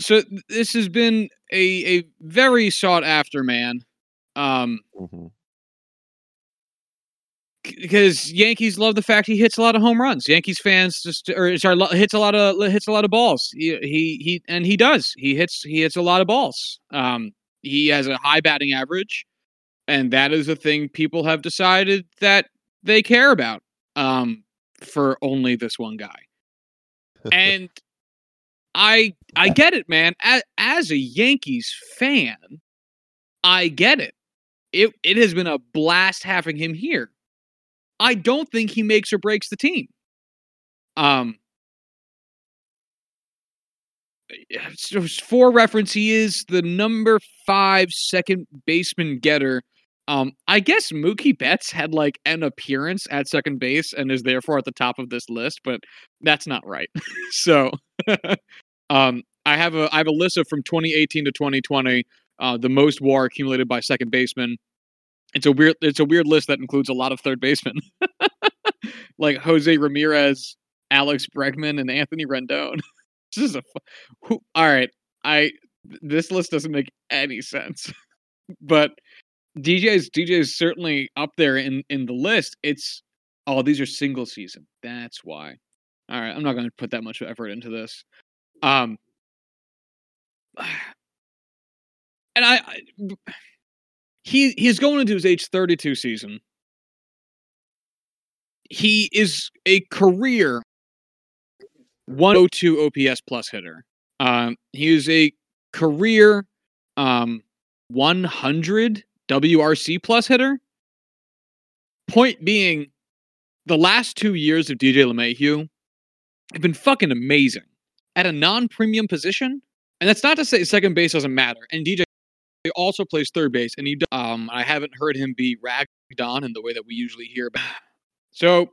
So 0.00 0.22
this 0.48 0.72
has 0.74 0.88
been 0.88 1.28
a 1.52 1.98
a 1.98 2.04
very 2.20 2.70
sought 2.70 3.04
after 3.04 3.42
man, 3.42 3.80
um, 4.36 4.80
hmm 4.94 5.26
because 7.62 8.32
Yankees 8.32 8.78
love 8.78 8.94
the 8.94 9.02
fact 9.02 9.26
he 9.26 9.36
hits 9.36 9.58
a 9.58 9.62
lot 9.62 9.76
of 9.76 9.82
home 9.82 10.00
runs. 10.00 10.28
Yankees 10.28 10.58
fans 10.58 11.02
just 11.02 11.28
or 11.30 11.56
sorry 11.58 11.78
hits 11.92 12.14
a 12.14 12.18
lot 12.18 12.34
of 12.34 12.56
hits 12.70 12.86
a 12.86 12.92
lot 12.92 13.04
of 13.04 13.10
balls. 13.10 13.50
He 13.52 13.76
he, 13.82 14.18
he 14.22 14.42
and 14.48 14.64
he 14.64 14.76
does. 14.76 15.12
He 15.16 15.34
hits 15.36 15.62
he 15.62 15.82
hits 15.82 15.96
a 15.96 16.02
lot 16.02 16.20
of 16.20 16.26
balls. 16.26 16.80
Um, 16.92 17.32
he 17.62 17.88
has 17.88 18.06
a 18.06 18.16
high 18.18 18.40
batting 18.40 18.72
average, 18.72 19.26
and 19.88 20.12
that 20.12 20.32
is 20.32 20.48
a 20.48 20.56
thing 20.56 20.88
people 20.88 21.24
have 21.24 21.42
decided 21.42 22.06
that 22.20 22.46
they 22.82 23.02
care 23.02 23.30
about. 23.30 23.62
Um, 23.96 24.44
for 24.80 25.18
only 25.22 25.56
this 25.56 25.78
one 25.78 25.96
guy. 25.96 26.18
and 27.32 27.68
I 28.74 29.14
I 29.36 29.48
get 29.48 29.74
it, 29.74 29.88
man. 29.88 30.14
As, 30.22 30.42
as 30.56 30.90
a 30.90 30.96
Yankees 30.96 31.74
fan, 31.96 32.36
I 33.42 33.68
get 33.68 34.00
it. 34.00 34.14
It 34.72 34.92
it 35.02 35.16
has 35.16 35.34
been 35.34 35.46
a 35.46 35.58
blast 35.58 36.22
having 36.22 36.56
him 36.56 36.74
here. 36.74 37.10
I 38.00 38.14
don't 38.14 38.48
think 38.50 38.70
he 38.70 38.82
makes 38.82 39.12
or 39.12 39.18
breaks 39.18 39.48
the 39.48 39.56
team. 39.56 39.88
Um 40.96 41.38
for 45.22 45.50
reference, 45.50 45.92
he 45.92 46.12
is 46.12 46.44
the 46.48 46.62
number 46.62 47.18
five 47.46 47.90
second 47.90 48.46
baseman 48.66 49.18
getter. 49.18 49.62
Um, 50.08 50.32
I 50.48 50.60
guess 50.60 50.90
Mookie 50.90 51.38
Betts 51.38 51.70
had 51.70 51.92
like 51.92 52.18
an 52.24 52.42
appearance 52.42 53.06
at 53.10 53.28
second 53.28 53.58
base 53.60 53.92
and 53.92 54.10
is 54.10 54.22
therefore 54.22 54.56
at 54.56 54.64
the 54.64 54.72
top 54.72 54.98
of 54.98 55.10
this 55.10 55.28
list, 55.28 55.60
but 55.62 55.80
that's 56.22 56.46
not 56.46 56.66
right. 56.66 56.88
so, 57.30 57.70
um, 58.90 59.22
I 59.44 59.56
have 59.56 59.74
a 59.74 59.88
I 59.94 59.98
have 59.98 60.06
a 60.06 60.12
list 60.12 60.38
of 60.38 60.48
from 60.48 60.62
2018 60.62 61.26
to 61.26 61.32
2020, 61.32 62.04
uh, 62.38 62.56
the 62.56 62.70
most 62.70 63.02
WAR 63.02 63.26
accumulated 63.26 63.68
by 63.68 63.80
second 63.80 64.10
baseman. 64.10 64.56
It's 65.34 65.44
a 65.44 65.52
weird 65.52 65.76
it's 65.82 66.00
a 66.00 66.06
weird 66.06 66.26
list 66.26 66.48
that 66.48 66.58
includes 66.58 66.88
a 66.88 66.94
lot 66.94 67.12
of 67.12 67.20
third 67.20 67.38
basemen, 67.38 67.74
like 69.18 69.36
Jose 69.36 69.76
Ramirez, 69.76 70.56
Alex 70.90 71.26
Bregman, 71.26 71.78
and 71.78 71.90
Anthony 71.90 72.24
Rendon. 72.24 72.80
this 73.36 73.44
is 73.44 73.56
a 73.56 73.62
who, 74.22 74.40
all 74.54 74.66
right. 74.66 74.90
I 75.22 75.50
this 76.00 76.30
list 76.30 76.50
doesn't 76.50 76.72
make 76.72 76.90
any 77.10 77.42
sense, 77.42 77.92
but 78.62 78.92
DJ's 79.62 80.10
DJ's 80.10 80.56
certainly 80.56 81.10
up 81.16 81.30
there 81.36 81.56
in 81.56 81.82
in 81.90 82.06
the 82.06 82.12
list. 82.12 82.56
It's 82.62 83.02
oh 83.46 83.62
these 83.62 83.80
are 83.80 83.86
single 83.86 84.26
season. 84.26 84.66
That's 84.82 85.24
why. 85.24 85.56
All 86.10 86.20
right, 86.20 86.34
I'm 86.34 86.42
not 86.42 86.54
going 86.54 86.64
to 86.64 86.72
put 86.78 86.90
that 86.92 87.04
much 87.04 87.20
effort 87.22 87.48
into 87.48 87.68
this. 87.68 88.04
Um, 88.62 88.96
and 90.58 92.44
I, 92.44 92.56
I 92.56 92.80
he 94.24 94.52
he's 94.52 94.78
going 94.78 95.00
into 95.00 95.14
his 95.14 95.26
age 95.26 95.48
32 95.48 95.94
season. 95.94 96.40
He 98.70 99.08
is 99.12 99.50
a 99.66 99.80
career 99.90 100.62
102 102.06 102.90
OPS 103.08 103.20
plus 103.22 103.48
hitter. 103.48 103.84
Um, 104.20 104.56
he 104.72 104.88
is 104.88 105.08
a 105.08 105.32
career 105.72 106.44
um, 106.96 107.42
100 107.88 109.04
WRC 109.28 110.02
plus 110.02 110.26
hitter. 110.26 110.58
Point 112.08 112.44
being, 112.44 112.86
the 113.66 113.76
last 113.76 114.16
two 114.16 114.34
years 114.34 114.70
of 114.70 114.78
DJ 114.78 115.04
LeMahieu 115.04 115.68
have 116.52 116.62
been 116.62 116.74
fucking 116.74 117.10
amazing 117.10 117.64
at 118.16 118.26
a 118.26 118.32
non-premium 118.32 119.06
position. 119.06 119.60
And 120.00 120.08
that's 120.08 120.22
not 120.22 120.36
to 120.38 120.44
say 120.44 120.64
second 120.64 120.94
base 120.94 121.12
doesn't 121.12 121.34
matter. 121.34 121.60
And 121.70 121.84
DJ 121.84 122.04
also 122.74 123.04
plays 123.04 123.30
third 123.30 123.52
base, 123.52 123.72
and 123.78 123.86
he 123.86 123.98
um 124.12 124.50
I 124.52 124.62
haven't 124.62 124.92
heard 124.98 125.16
him 125.16 125.34
be 125.36 125.56
ragged 125.62 125.88
on 126.20 126.44
in 126.44 126.52
the 126.52 126.60
way 126.60 126.72
that 126.72 126.84
we 126.86 126.94
usually 126.94 127.24
hear 127.24 127.46
about. 127.46 127.62
So 128.30 128.70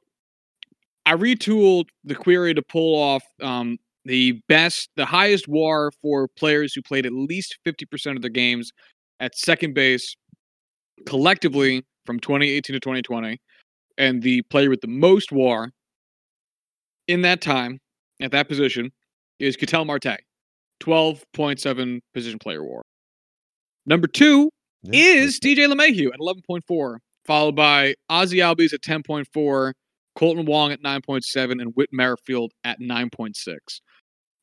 I 1.05 1.13
retooled 1.13 1.85
the 2.03 2.15
query 2.15 2.53
to 2.53 2.61
pull 2.61 2.99
off 2.99 3.23
um, 3.41 3.77
the 4.05 4.41
best, 4.47 4.89
the 4.95 5.05
highest 5.05 5.47
WAR 5.47 5.91
for 6.01 6.27
players 6.27 6.73
who 6.73 6.81
played 6.81 7.05
at 7.05 7.13
least 7.13 7.57
50% 7.65 8.15
of 8.15 8.21
their 8.21 8.29
games 8.29 8.71
at 9.19 9.37
second 9.37 9.73
base 9.73 10.15
collectively 11.05 11.83
from 12.05 12.19
2018 12.19 12.73
to 12.73 12.79
2020. 12.79 13.39
And 13.97 14.21
the 14.21 14.41
player 14.43 14.69
with 14.69 14.81
the 14.81 14.87
most 14.87 15.31
WAR 15.31 15.71
in 17.07 17.21
that 17.21 17.41
time 17.41 17.79
at 18.21 18.31
that 18.31 18.47
position 18.47 18.91
is 19.39 19.55
Ketel 19.55 19.85
Marte, 19.85 20.17
12.7 20.81 21.99
position 22.13 22.39
player 22.39 22.63
WAR. 22.63 22.81
Number 23.85 24.07
two 24.07 24.49
is 24.91 25.39
DJ 25.39 25.71
LeMahieu 25.71 26.07
at 26.07 26.19
11.4, 26.19 26.97
followed 27.25 27.55
by 27.55 27.95
Ozzie 28.09 28.37
Albies 28.37 28.73
at 28.73 28.81
10.4, 28.81 29.73
Kolten 30.17 30.45
Wong 30.45 30.71
at 30.71 30.81
9.7, 30.81 31.61
and 31.61 31.73
Whit 31.75 31.89
Merrifield 31.91 32.51
at 32.63 32.79
9.6. 32.79 33.57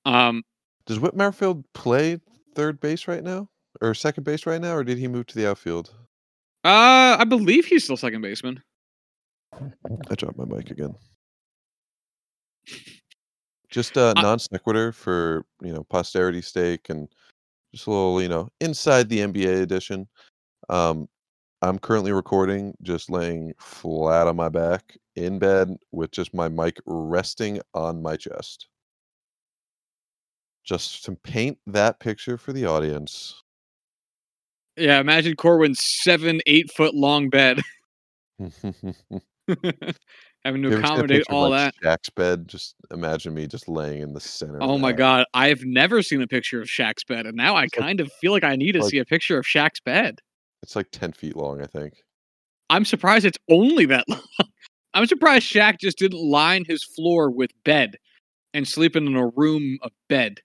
Um, 0.04 0.42
Does 0.86 0.98
Whit 0.98 1.14
Merrifield 1.14 1.64
play 1.74 2.18
third 2.54 2.80
base 2.80 3.08
right 3.08 3.22
now? 3.22 3.48
Or 3.80 3.94
second 3.94 4.24
base 4.24 4.46
right 4.46 4.60
now? 4.60 4.74
Or 4.74 4.84
did 4.84 4.98
he 4.98 5.08
move 5.08 5.26
to 5.26 5.36
the 5.36 5.48
outfield? 5.48 5.92
Uh, 6.64 7.16
I 7.18 7.24
believe 7.24 7.66
he's 7.66 7.84
still 7.84 7.96
second 7.96 8.22
baseman. 8.22 8.62
I 10.10 10.14
dropped 10.14 10.38
my 10.38 10.44
mic 10.44 10.70
again. 10.70 10.94
Just 13.70 13.96
a 13.96 14.08
uh, 14.08 14.12
non 14.16 14.38
sequitur 14.38 14.92
for 14.92 15.44
you 15.62 15.72
know 15.72 15.84
posterity's 15.84 16.48
sake, 16.48 16.88
and 16.88 17.08
just 17.74 17.86
a 17.86 17.90
little 17.90 18.22
you 18.22 18.28
know 18.28 18.48
inside 18.60 19.08
the 19.08 19.20
NBA 19.20 19.62
edition. 19.62 20.08
Um, 20.68 21.08
I'm 21.62 21.78
currently 21.78 22.12
recording 22.12 22.74
just 22.82 23.10
laying 23.10 23.54
flat 23.58 24.26
on 24.26 24.36
my 24.36 24.48
back 24.48 24.96
in 25.16 25.38
bed 25.38 25.76
with 25.90 26.10
just 26.10 26.34
my 26.34 26.48
mic 26.48 26.78
resting 26.86 27.60
on 27.74 28.02
my 28.02 28.16
chest. 28.16 28.68
Just 30.64 31.04
to 31.04 31.12
paint 31.12 31.58
that 31.66 31.98
picture 31.98 32.36
for 32.36 32.52
the 32.52 32.66
audience. 32.66 33.42
Yeah, 34.76 35.00
imagine 35.00 35.36
Corwin's 35.36 35.80
seven, 36.02 36.40
eight 36.46 36.70
foot 36.72 36.94
long 36.94 37.28
bed. 37.28 37.60
Having 40.44 40.62
to 40.62 40.76
accommodate 40.76 41.24
all 41.30 41.50
like 41.50 41.72
that. 41.82 42.00
Shaq's 42.00 42.10
bed. 42.10 42.48
Just 42.48 42.74
imagine 42.90 43.32
me 43.32 43.46
just 43.46 43.68
laying 43.68 44.02
in 44.02 44.12
the 44.12 44.20
center. 44.20 44.58
Oh 44.60 44.76
my 44.76 44.90
that. 44.90 44.98
god, 44.98 45.26
I've 45.34 45.62
never 45.64 46.02
seen 46.02 46.20
a 46.20 46.26
picture 46.26 46.60
of 46.60 46.66
Shaq's 46.66 47.04
bed, 47.04 47.26
and 47.26 47.36
now 47.36 47.54
I 47.54 47.64
it's 47.64 47.72
kind 47.72 48.00
like, 48.00 48.08
of 48.08 48.12
feel 48.20 48.32
like 48.32 48.42
I 48.42 48.56
need 48.56 48.72
to 48.72 48.80
like, 48.80 48.90
see 48.90 48.98
a 48.98 49.04
picture 49.04 49.38
of 49.38 49.44
Shaq's 49.44 49.80
bed. 49.80 50.18
It's 50.62 50.74
like 50.74 50.88
ten 50.90 51.12
feet 51.12 51.36
long, 51.36 51.62
I 51.62 51.66
think. 51.66 51.94
I'm 52.70 52.84
surprised 52.84 53.24
it's 53.24 53.38
only 53.50 53.84
that 53.86 54.04
long. 54.08 54.20
I'm 54.94 55.06
surprised 55.06 55.50
Shaq 55.50 55.78
just 55.78 55.98
didn't 55.98 56.18
line 56.18 56.64
his 56.66 56.82
floor 56.82 57.30
with 57.30 57.50
bed 57.64 57.96
and 58.52 58.66
sleep 58.66 58.96
in 58.96 59.14
a 59.14 59.28
room 59.28 59.78
of 59.82 59.92
bed. 60.08 60.40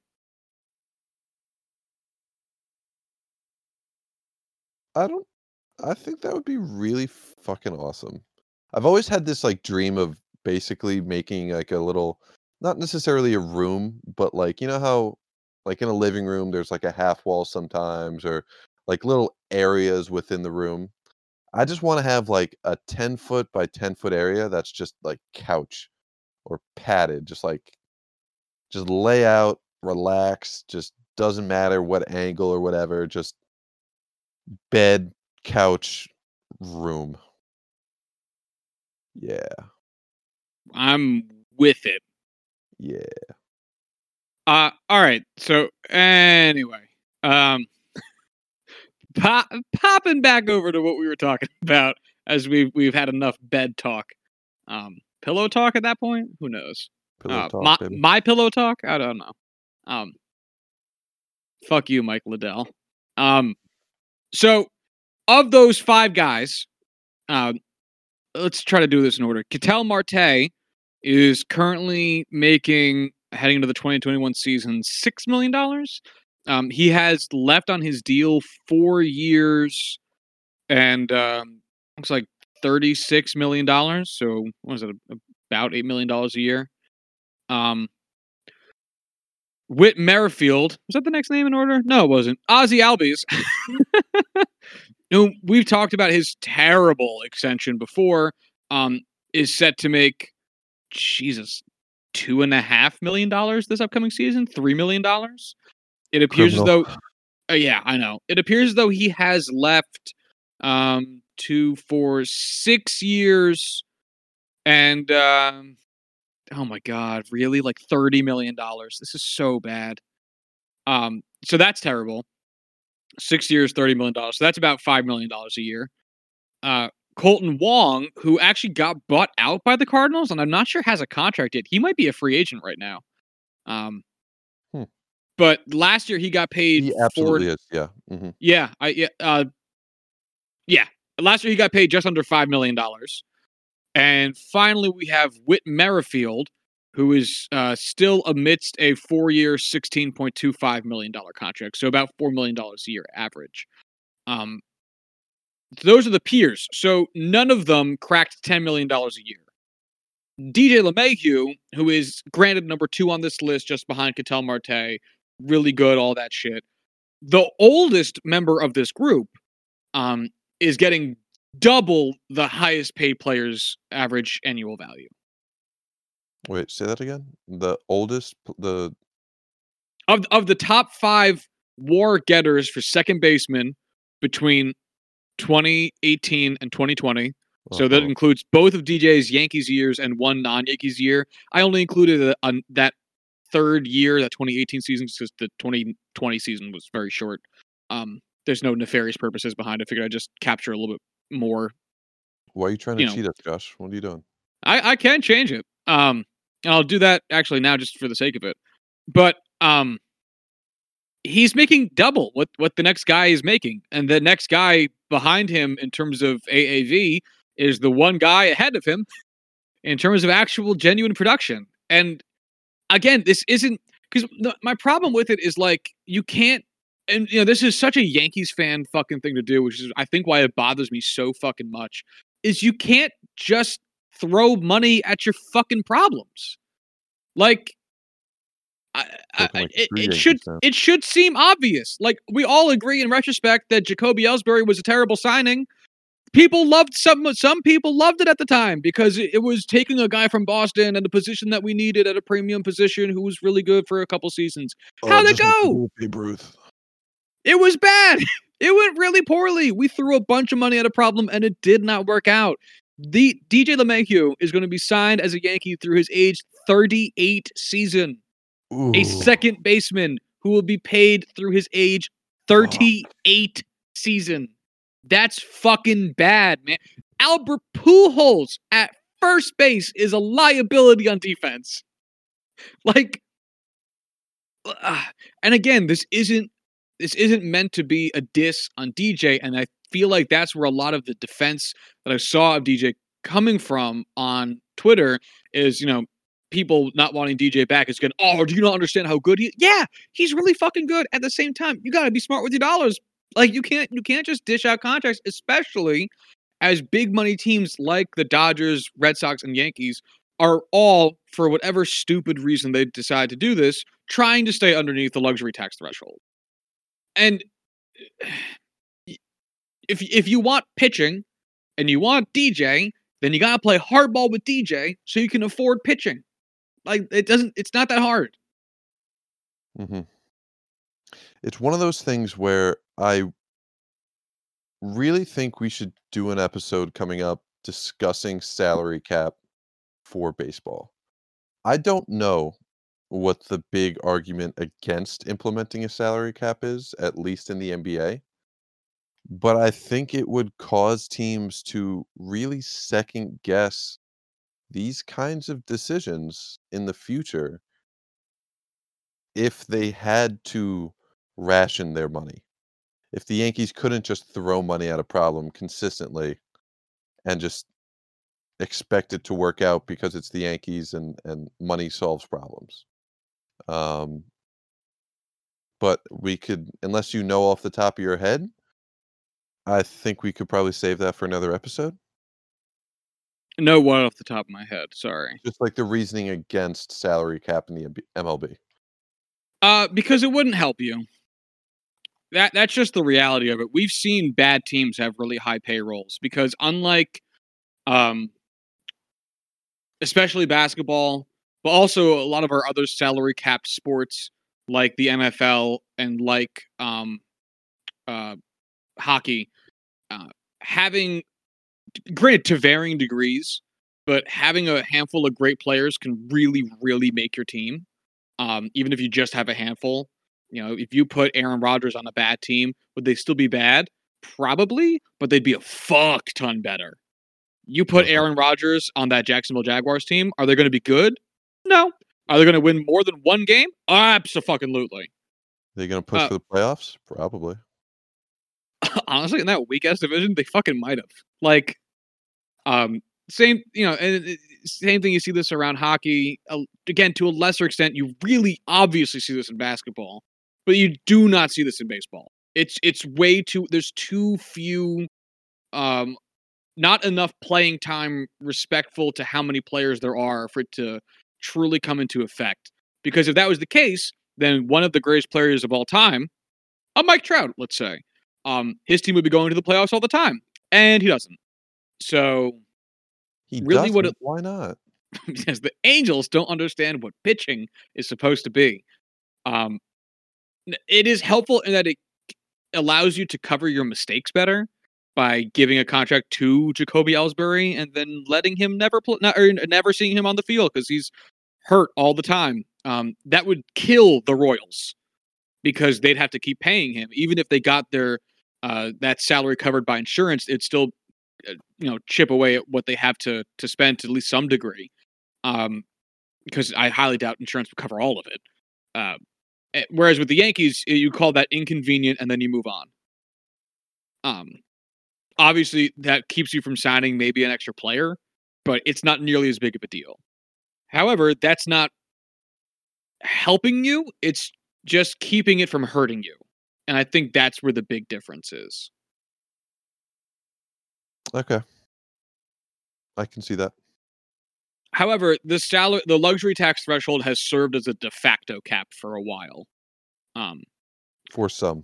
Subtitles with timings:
[4.97, 5.27] I don't.
[5.83, 8.23] I think that would be really fucking awesome.
[8.73, 12.19] I've always had this like dream of basically making like a little,
[12.61, 15.17] not necessarily a room, but like you know how,
[15.65, 18.45] like in a living room, there's like a half wall sometimes, or
[18.87, 20.89] like little areas within the room.
[21.53, 24.95] I just want to have like a 10 foot by 10 foot area that's just
[25.03, 25.89] like couch
[26.45, 27.63] or padded, just like
[28.69, 33.35] just lay out, relax, just doesn't matter what angle or whatever, just
[34.69, 36.07] bed, couch,
[36.59, 37.17] room.
[39.15, 39.47] Yeah.
[40.73, 42.01] I'm with it.
[42.77, 42.99] Yeah.
[44.45, 45.23] Uh all right.
[45.37, 46.87] So anyway,
[47.23, 47.65] um
[49.17, 53.37] pop, popping back over to what we were talking about as we've we've had enough
[53.41, 54.05] bed talk.
[54.67, 56.29] Um, pillow talk at that point?
[56.39, 56.89] Who knows?
[57.21, 58.81] Pillow uh, talk, my, my pillow talk?
[58.83, 59.31] I don't know.
[59.87, 60.13] Um,
[61.67, 62.67] fuck you, Mike Liddell.
[63.15, 63.55] Um,
[64.33, 64.67] so
[65.27, 66.65] of those five guys,
[67.29, 67.53] uh,
[68.35, 69.43] let's try to do this in order.
[69.49, 70.49] Ketel Marte
[71.03, 76.01] is currently making heading into the 2021 season six million dollars.
[76.47, 79.99] Um, he has left on his deal four years
[80.69, 81.61] and um,
[81.97, 82.25] looks like
[82.61, 84.15] thirty-six million dollars.
[84.17, 84.95] So what is it?
[85.51, 86.69] About eight million dollars a year.
[87.49, 87.87] Um,
[89.69, 91.81] Whit Merrifield was that the next name in order?
[91.83, 92.39] No, it wasn't.
[92.47, 93.23] Ozzie Albies.
[95.09, 98.33] you we've talked about his terrible extension before.
[98.69, 99.01] Um,
[99.33, 100.31] is set to make
[100.89, 101.61] Jesus
[102.13, 105.55] two and a half million dollars this upcoming season, three million dollars.
[106.11, 106.81] It appears Criminal.
[106.81, 108.19] as though, uh, yeah, I know.
[108.27, 110.13] It appears as though he has left
[110.61, 113.83] um, two, four, six years,
[114.65, 115.77] and um,
[116.53, 118.97] oh my god, really, like thirty million dollars.
[118.99, 119.99] This is so bad.
[120.87, 122.25] Um, so that's terrible.
[123.19, 124.37] Six years, thirty million dollars.
[124.37, 125.89] So that's about five million dollars a year.
[126.63, 130.83] Uh, Kolten Wong, who actually got bought out by the Cardinals, and I'm not sure
[130.83, 131.65] has a contract yet.
[131.67, 133.01] He might be a free agent right now.
[133.65, 134.03] Um,
[134.73, 134.83] Hmm.
[135.37, 136.83] but last year he got paid.
[136.83, 137.57] He four- absolutely is.
[137.71, 137.87] Yeah.
[138.09, 139.45] hmm yeah, I yeah, uh,
[140.67, 140.85] yeah.
[141.19, 143.23] Last year he got paid just under five million dollars,
[143.95, 146.49] and finally we have Whit Merrifield,
[146.97, 148.95] who is uh, still amidst a
[150.11, 153.65] point two five million dollar contract, so about four million dollars a year average.
[154.27, 154.59] Um,
[155.83, 156.67] those are the peers.
[156.73, 159.39] So none of them cracked ten million dollars a year.
[160.51, 164.99] DJ LeMahieu, who is granted number two on this list, just behind Ketel Marte,
[165.41, 166.63] really good, all that shit
[167.21, 169.27] the oldest member of this group
[169.93, 170.29] um,
[170.59, 171.15] is getting
[171.57, 175.07] double the highest paid player's average annual value.
[176.47, 177.25] Wait, say that again.
[177.47, 178.93] The oldest, the
[180.07, 183.75] Of of the top five war getters for second baseman
[184.21, 184.73] between
[185.37, 187.33] 2018 and 2020.
[187.73, 188.05] So that uh-huh.
[188.05, 191.27] includes both of DJ's Yankees years and one non-Yankees year.
[191.51, 192.93] I only included a, a, that
[193.51, 197.41] third year, that 2018 season, because the 2020 season was very short.
[197.89, 199.87] Um, there's no nefarious purposes behind it.
[199.87, 201.71] I figured I'd just capture a little bit more.
[202.53, 203.13] Why are you trying to know.
[203.13, 203.75] cheat us, Josh?
[203.77, 204.23] What are you doing?
[204.63, 205.65] I, I can change it.
[205.87, 206.25] Um,
[206.63, 208.57] and I'll do that actually now just for the sake of it.
[209.07, 209.99] But um,
[211.23, 215.49] he's making double what what the next guy is making, and the next guy behind
[215.49, 217.19] him in terms of AAV
[217.57, 219.05] is the one guy ahead of him
[219.83, 221.65] in terms of actual genuine production.
[221.89, 222.21] And
[222.89, 223.79] again, this isn't
[224.11, 224.29] because
[224.63, 226.63] my problem with it is like you can't.
[227.09, 229.91] And you know this is such a Yankees fan fucking thing to do, which is
[229.95, 232.03] I think why it bothers me so fucking much.
[232.43, 233.79] Is you can't just
[234.13, 236.57] throw money at your fucking problems.
[237.35, 237.73] Like,
[238.95, 241.97] I, I, Spoken like a it, it should it should seem obvious.
[241.99, 245.67] Like we all agree in retrospect that Jacoby Ellsbury was a terrible signing.
[246.33, 249.99] People loved some some people loved it at the time because it, it was taking
[249.99, 253.21] a guy from Boston and a position that we needed at a premium position who
[253.21, 254.73] was really good for a couple seasons.
[255.05, 255.61] How'd it go?
[255.63, 256.55] old Babe Ruth.
[257.43, 258.19] It was bad.
[258.59, 259.71] It went really poorly.
[259.71, 262.57] We threw a bunch of money at a problem and it did not work out.
[262.99, 267.51] The DJ LeMahieu is going to be signed as a Yankee through his age 38
[267.55, 268.19] season.
[268.95, 272.09] A second baseman who will be paid through his age
[272.47, 273.63] 38
[273.95, 274.49] season.
[275.03, 276.77] That's fucking bad, man.
[277.19, 281.83] Albert Pujols at first base is a liability on defense.
[282.83, 283.21] Like,
[284.65, 285.03] uh,
[285.43, 286.51] and again, this isn't
[286.99, 290.65] this isn't meant to be a diss on DJ, and I feel like that's where
[290.65, 291.73] a lot of the defense
[292.05, 295.19] that I saw of DJ coming from on Twitter
[295.53, 296.05] is, you know,
[296.51, 299.51] people not wanting DJ back is going, oh, do you not understand how good he?
[299.57, 301.07] Yeah, he's really fucking good.
[301.11, 302.99] At the same time, you got to be smart with your dollars.
[303.35, 306.09] Like you can't you can't just dish out contracts, especially
[306.61, 310.01] as big money teams like the Dodgers, Red Sox, and Yankees
[310.39, 315.13] are all, for whatever stupid reason they decide to do this, trying to stay underneath
[315.13, 316.19] the luxury tax threshold.
[317.15, 317.43] And
[318.21, 318.29] eh,
[319.87, 321.23] if if you want pitching
[321.77, 325.79] and you want DJ, then you gotta play hardball with DJ so you can afford
[325.83, 326.23] pitching.
[326.85, 328.35] Like it doesn't it's not that hard.
[329.79, 330.01] Mm-hmm.
[331.43, 333.23] It's one of those things where I
[334.81, 339.33] really think we should do an episode coming up discussing salary cap
[340.03, 340.93] for baseball.
[341.65, 342.55] I don't know
[343.09, 348.21] what the big argument against implementing a salary cap is, at least in the NBA.
[349.29, 353.99] But I think it would cause teams to really second guess
[354.71, 357.61] these kinds of decisions in the future
[359.35, 360.93] if they had to
[361.37, 362.43] ration their money.
[363.13, 366.39] If the Yankees couldn't just throw money at a problem consistently
[367.25, 367.67] and just
[368.59, 372.85] expect it to work out because it's the Yankees and and money solves problems.
[373.67, 374.25] Um,
[375.79, 378.49] but we could, unless you know off the top of your head,
[379.67, 381.97] I think we could probably save that for another episode.
[383.59, 384.87] No one off the top of my head.
[384.93, 385.39] Sorry.
[385.45, 388.55] Just like the reasoning against salary cap in the MLB.
[389.61, 391.05] Uh, because it wouldn't help you.
[392.31, 393.67] That that's just the reality of it.
[393.73, 397.21] We've seen bad teams have really high payrolls because unlike,
[397.87, 398.29] um,
[400.01, 401.27] especially basketball,
[401.63, 404.31] but also a lot of our other salary capped sports
[404.67, 407.21] like the NFL and like um,
[408.07, 408.35] uh,
[408.99, 409.49] hockey,
[410.11, 410.27] uh,
[410.61, 411.23] having
[412.13, 413.61] granted to varying degrees,
[414.05, 417.85] but having a handful of great players can really, really make your team.
[418.39, 420.09] Um, even if you just have a handful.
[420.49, 423.47] You know, if you put Aaron Rodgers on a bad team, would they still be
[423.47, 423.87] bad?
[424.21, 426.97] Probably, but they'd be a fuck ton better.
[427.65, 431.15] You put Aaron Rodgers on that Jacksonville Jaguars team, are they going to be good?
[431.65, 431.91] No.
[432.29, 433.67] Are they going to win more than one game?
[433.89, 435.01] Absolutely.
[435.01, 435.05] Are
[435.75, 436.95] They're gonna push Uh, for the playoffs?
[437.05, 437.55] Probably.
[439.07, 441.09] honestly, in that weak ass division, they fucking might have.
[441.41, 441.77] Like,
[442.65, 445.13] um, same, you know, and same thing.
[445.13, 446.39] You see this around hockey.
[446.49, 450.23] Uh, again, to a lesser extent, you really obviously see this in basketball,
[450.65, 452.31] but you do not see this in baseball.
[452.55, 453.67] It's it's way too.
[453.69, 455.07] There's too few,
[455.73, 456.15] um,
[456.77, 460.99] not enough playing time respectful to how many players there are for it to
[461.41, 462.71] truly come into effect.
[463.03, 466.29] Because if that was the case, then one of the greatest players of all time,
[466.95, 468.01] a Mike Trout, let's say,
[468.45, 471.37] um, his team would be going to the playoffs all the time, and he doesn't.
[472.01, 472.53] So,
[473.47, 474.77] He Really, it- Why not?
[475.25, 478.83] because the Angels don't understand what pitching is supposed to be,
[479.45, 479.79] um,
[480.87, 481.95] it is helpful in that it
[482.73, 484.67] allows you to cover your mistakes better
[485.15, 489.93] by giving a contract to Jacoby Ellsbury and then letting him never play, or never
[489.93, 491.09] seeing him on the field because he's
[491.63, 492.63] hurt all the time.
[492.85, 494.93] Um, that would kill the Royals
[495.63, 498.19] because they'd have to keep paying him, even if they got their
[498.67, 500.49] uh, that salary covered by insurance.
[500.49, 500.89] It'd still,
[501.47, 504.29] uh, you know, chip away at what they have to to spend to at least
[504.29, 504.91] some degree.
[505.43, 505.83] Um,
[506.43, 508.41] because I highly doubt insurance would cover all of it.
[508.95, 509.15] Uh,
[509.73, 512.85] eh, whereas with the Yankees, you call that inconvenient and then you move on.
[514.23, 514.49] Um,
[515.37, 518.17] obviously that keeps you from signing maybe an extra player,
[518.65, 520.19] but it's not nearly as big of a deal.
[520.87, 521.91] However, that's not
[523.21, 524.51] helping you, it's
[524.85, 526.35] just keeping it from hurting you.
[526.87, 528.91] And I think that's where the big difference is.
[531.33, 531.61] Okay.
[533.17, 533.73] I can see that.
[534.93, 539.15] However, the salary the luxury tax threshold has served as a de facto cap for
[539.15, 539.67] a while.
[540.35, 540.61] Um
[541.31, 541.83] For some.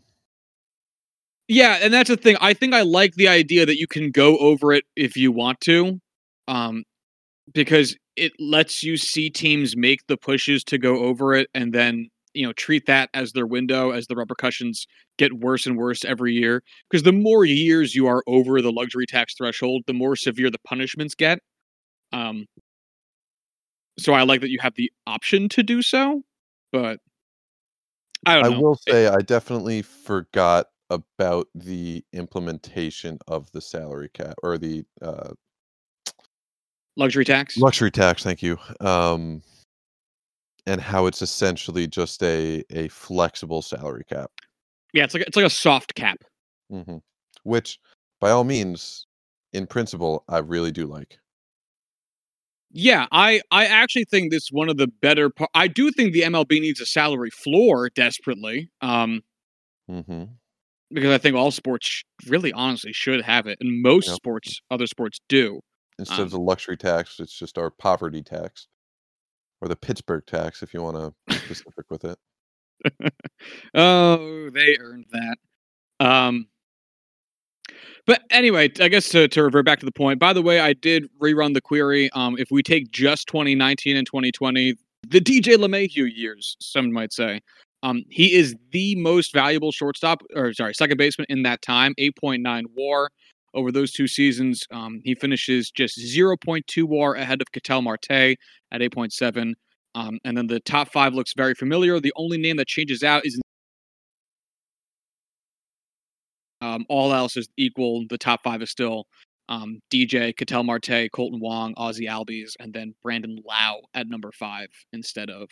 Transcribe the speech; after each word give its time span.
Yeah, 1.50 1.80
and 1.82 1.94
that's 1.94 2.10
the 2.10 2.18
thing. 2.18 2.38
I 2.40 2.54
think 2.54 2.74
I 2.74 2.82
like 2.82 3.16
the 3.16 3.28
idea 3.28 3.66
that 3.66 3.78
you 3.78 3.88
can 3.88 4.12
go 4.12 4.38
over 4.38 4.72
it 4.72 4.86
if 4.96 5.18
you 5.18 5.32
want 5.32 5.60
to, 5.62 6.00
um, 6.48 6.84
because 7.54 7.98
it 8.16 8.32
lets 8.40 8.84
you 8.84 8.96
see 8.98 9.30
teams 9.30 9.76
make 9.76 10.08
the 10.08 10.18
pushes 10.18 10.64
to 10.66 10.78
go 10.78 11.04
over 11.04 11.34
it, 11.34 11.50
and 11.54 11.74
then 11.74 12.10
you 12.34 12.46
know 12.46 12.54
treat 12.54 12.86
that 12.88 13.10
as 13.14 13.32
their 13.34 13.46
window 13.46 13.92
as 13.92 14.08
the 14.08 14.16
repercussions 14.16 14.88
get 15.18 15.34
worse 15.34 15.66
and 15.66 15.78
worse 15.78 16.04
every 16.04 16.34
year. 16.34 16.64
Because 16.90 17.04
the 17.04 17.12
more 17.12 17.46
years 17.46 17.96
you 17.96 18.08
are 18.08 18.24
over 18.28 18.62
the 18.62 18.72
luxury 18.72 19.06
tax 19.06 19.36
threshold, 19.36 19.84
the 19.88 19.94
more 19.94 20.16
severe 20.16 20.50
the 20.50 20.60
punishments 20.66 21.16
get. 21.16 21.40
Um, 22.12 22.46
so 23.98 24.14
I 24.14 24.24
like 24.24 24.42
that 24.42 24.50
you 24.50 24.60
have 24.62 24.76
the 24.76 24.92
option 25.06 25.50
to 25.50 25.64
do 25.64 25.82
so, 25.82 26.24
but 26.72 27.00
I 28.26 28.36
don't 28.42 28.54
I 28.54 28.58
will 28.58 28.76
say 28.76 29.08
I 29.08 29.20
definitely 29.20 29.82
forgot 29.82 30.68
about 30.90 31.48
the 31.56 32.04
implementation 32.14 33.18
of 33.28 33.52
the 33.52 33.62
salary 33.62 34.10
cap 34.14 34.36
or 34.44 34.58
the 34.58 34.86
uh, 35.02 35.34
luxury 36.96 37.26
tax. 37.26 37.58
luxury 37.58 37.92
tax. 37.92 38.24
Thank 38.24 38.42
you. 38.42 38.58
Um, 38.80 39.42
and 40.66 40.82
how 40.82 41.06
it's 41.08 41.22
essentially 41.22 41.88
just 41.88 42.22
a 42.24 42.64
a 42.72 42.88
flexible 42.90 43.62
salary 43.62 44.04
cap, 44.06 44.32
yeah, 44.94 45.04
it's 45.04 45.14
like 45.14 45.24
it's 45.24 45.36
like 45.36 45.46
a 45.46 45.50
soft 45.50 45.96
cap. 45.96 46.24
hmm 46.70 46.98
which 47.44 47.80
by 48.22 48.30
all 48.32 48.44
means, 48.46 49.06
in 49.52 49.68
principle, 49.68 50.24
I 50.30 50.38
really 50.40 50.72
do 50.72 50.88
like. 50.88 51.20
Yeah, 52.76 53.06
I 53.12 53.42
I 53.52 53.66
actually 53.66 54.06
think 54.06 54.32
this 54.32 54.50
one 54.50 54.70
of 54.70 54.78
the 54.78 54.88
better. 54.88 55.30
par- 55.30 55.50
I 55.54 55.68
do 55.68 55.92
think 55.92 56.14
the 56.14 56.24
MLB 56.24 56.60
needs 56.60 56.82
a 56.82 56.86
salary 56.88 57.30
floor 57.30 57.90
desperately, 57.90 58.70
um, 58.82 59.22
hmm 59.88 60.38
because 60.90 61.12
I 61.12 61.18
think 61.18 61.36
all 61.36 61.52
sports 61.52 62.04
really, 62.28 62.54
honestly, 62.54 62.94
should 62.94 63.22
have 63.22 63.48
it, 63.48 63.58
and 63.62 63.82
most 63.82 64.14
Yep. 64.14 64.14
sports, 64.14 64.62
other 64.70 64.88
sports, 64.88 65.20
do. 65.28 65.60
Instead 65.98 66.22
Um, 66.22 66.26
of 66.26 66.32
the 66.32 66.40
luxury 66.40 66.78
tax, 66.78 67.20
it's 67.20 67.34
just 67.38 67.58
our 67.58 67.72
poverty 67.72 68.22
tax, 68.22 68.68
or 69.64 69.70
the 69.70 69.76
Pittsburgh 69.78 70.26
tax, 70.28 70.62
if 70.62 70.74
you 70.74 70.82
want 70.82 70.98
to 70.98 71.38
specific 71.38 71.86
with 71.90 72.04
it. 72.04 72.18
Oh, 73.74 74.50
they 74.50 74.78
earned 74.80 75.06
that. 75.12 76.06
Um, 76.06 76.48
but 78.06 78.24
anyway, 78.30 78.72
I 78.80 78.90
guess 78.90 79.08
to, 79.10 79.28
to 79.30 79.44
revert 79.44 79.66
back 79.66 79.80
to 79.80 79.86
the 79.86 79.92
point. 79.92 80.20
By 80.20 80.34
the 80.34 80.42
way, 80.42 80.60
I 80.60 80.74
did 80.74 81.08
rerun 81.22 81.54
the 81.54 81.62
query. 81.62 82.10
Um, 82.12 82.36
if 82.38 82.52
we 82.52 82.62
take 82.62 82.92
just 82.92 83.28
2019 83.28 83.96
and 83.96 84.06
2020, 84.06 84.76
the 85.08 85.22
DJ 85.22 85.56
LeMahieu 85.56 86.10
years, 86.14 86.58
some 86.60 86.92
might 86.92 87.14
say, 87.14 87.42
um, 87.84 88.04
he 88.10 88.34
is 88.34 88.56
the 88.72 88.96
most 88.96 89.34
valuable 89.34 89.72
shortstop, 89.72 90.24
or 90.36 90.54
sorry, 90.54 90.74
second 90.74 90.98
baseman 90.98 91.26
in 91.30 91.44
that 91.44 91.62
time. 91.62 91.94
8.9 92.00 92.64
WAR 92.76 93.10
over 93.54 93.72
those 93.72 93.92
two 93.92 94.08
seasons. 94.08 94.66
Um, 94.72 95.02
he 95.04 95.16
finishes 95.16 95.72
just 95.72 96.00
0.2 96.00 96.84
WAR 96.84 97.16
ahead 97.16 97.42
of 97.42 97.52
Ketel 97.52 97.82
Marte 97.82 98.10
at 98.10 98.82
8.7. 98.82 99.54
Um, 99.96 100.20
and 100.24 100.36
then 100.36 100.48
the 100.48 100.60
top 100.60 100.92
five 100.92 101.14
looks 101.14 101.34
very 101.36 101.54
familiar. 101.54 102.00
The 102.00 102.14
only 102.16 102.38
name 102.38 102.58
that 102.58 102.68
changes 102.68 103.04
out 103.04 103.26
is 103.26 103.40
um, 106.62 106.86
all 106.90 107.14
else 107.14 107.38
is 107.38 107.48
equal. 107.58 108.06
The 108.10 108.18
top 108.18 108.42
five 108.44 108.62
is 108.62 108.72
still 108.72 109.06
um, 109.50 109.80
DJ, 109.92 110.36
Ketel 110.36 110.64
Marte, 110.64 111.10
Kolten 111.12 111.40
Wong, 111.40 111.74
Ozzie 111.78 112.08
Albies, 112.08 112.54
and 112.60 112.74
then 112.74 112.96
Brandon 113.04 113.40
Lowe 113.46 113.82
at 113.94 114.08
number 114.08 114.32
five 114.32 114.68
instead 114.94 115.30
of 115.30 115.50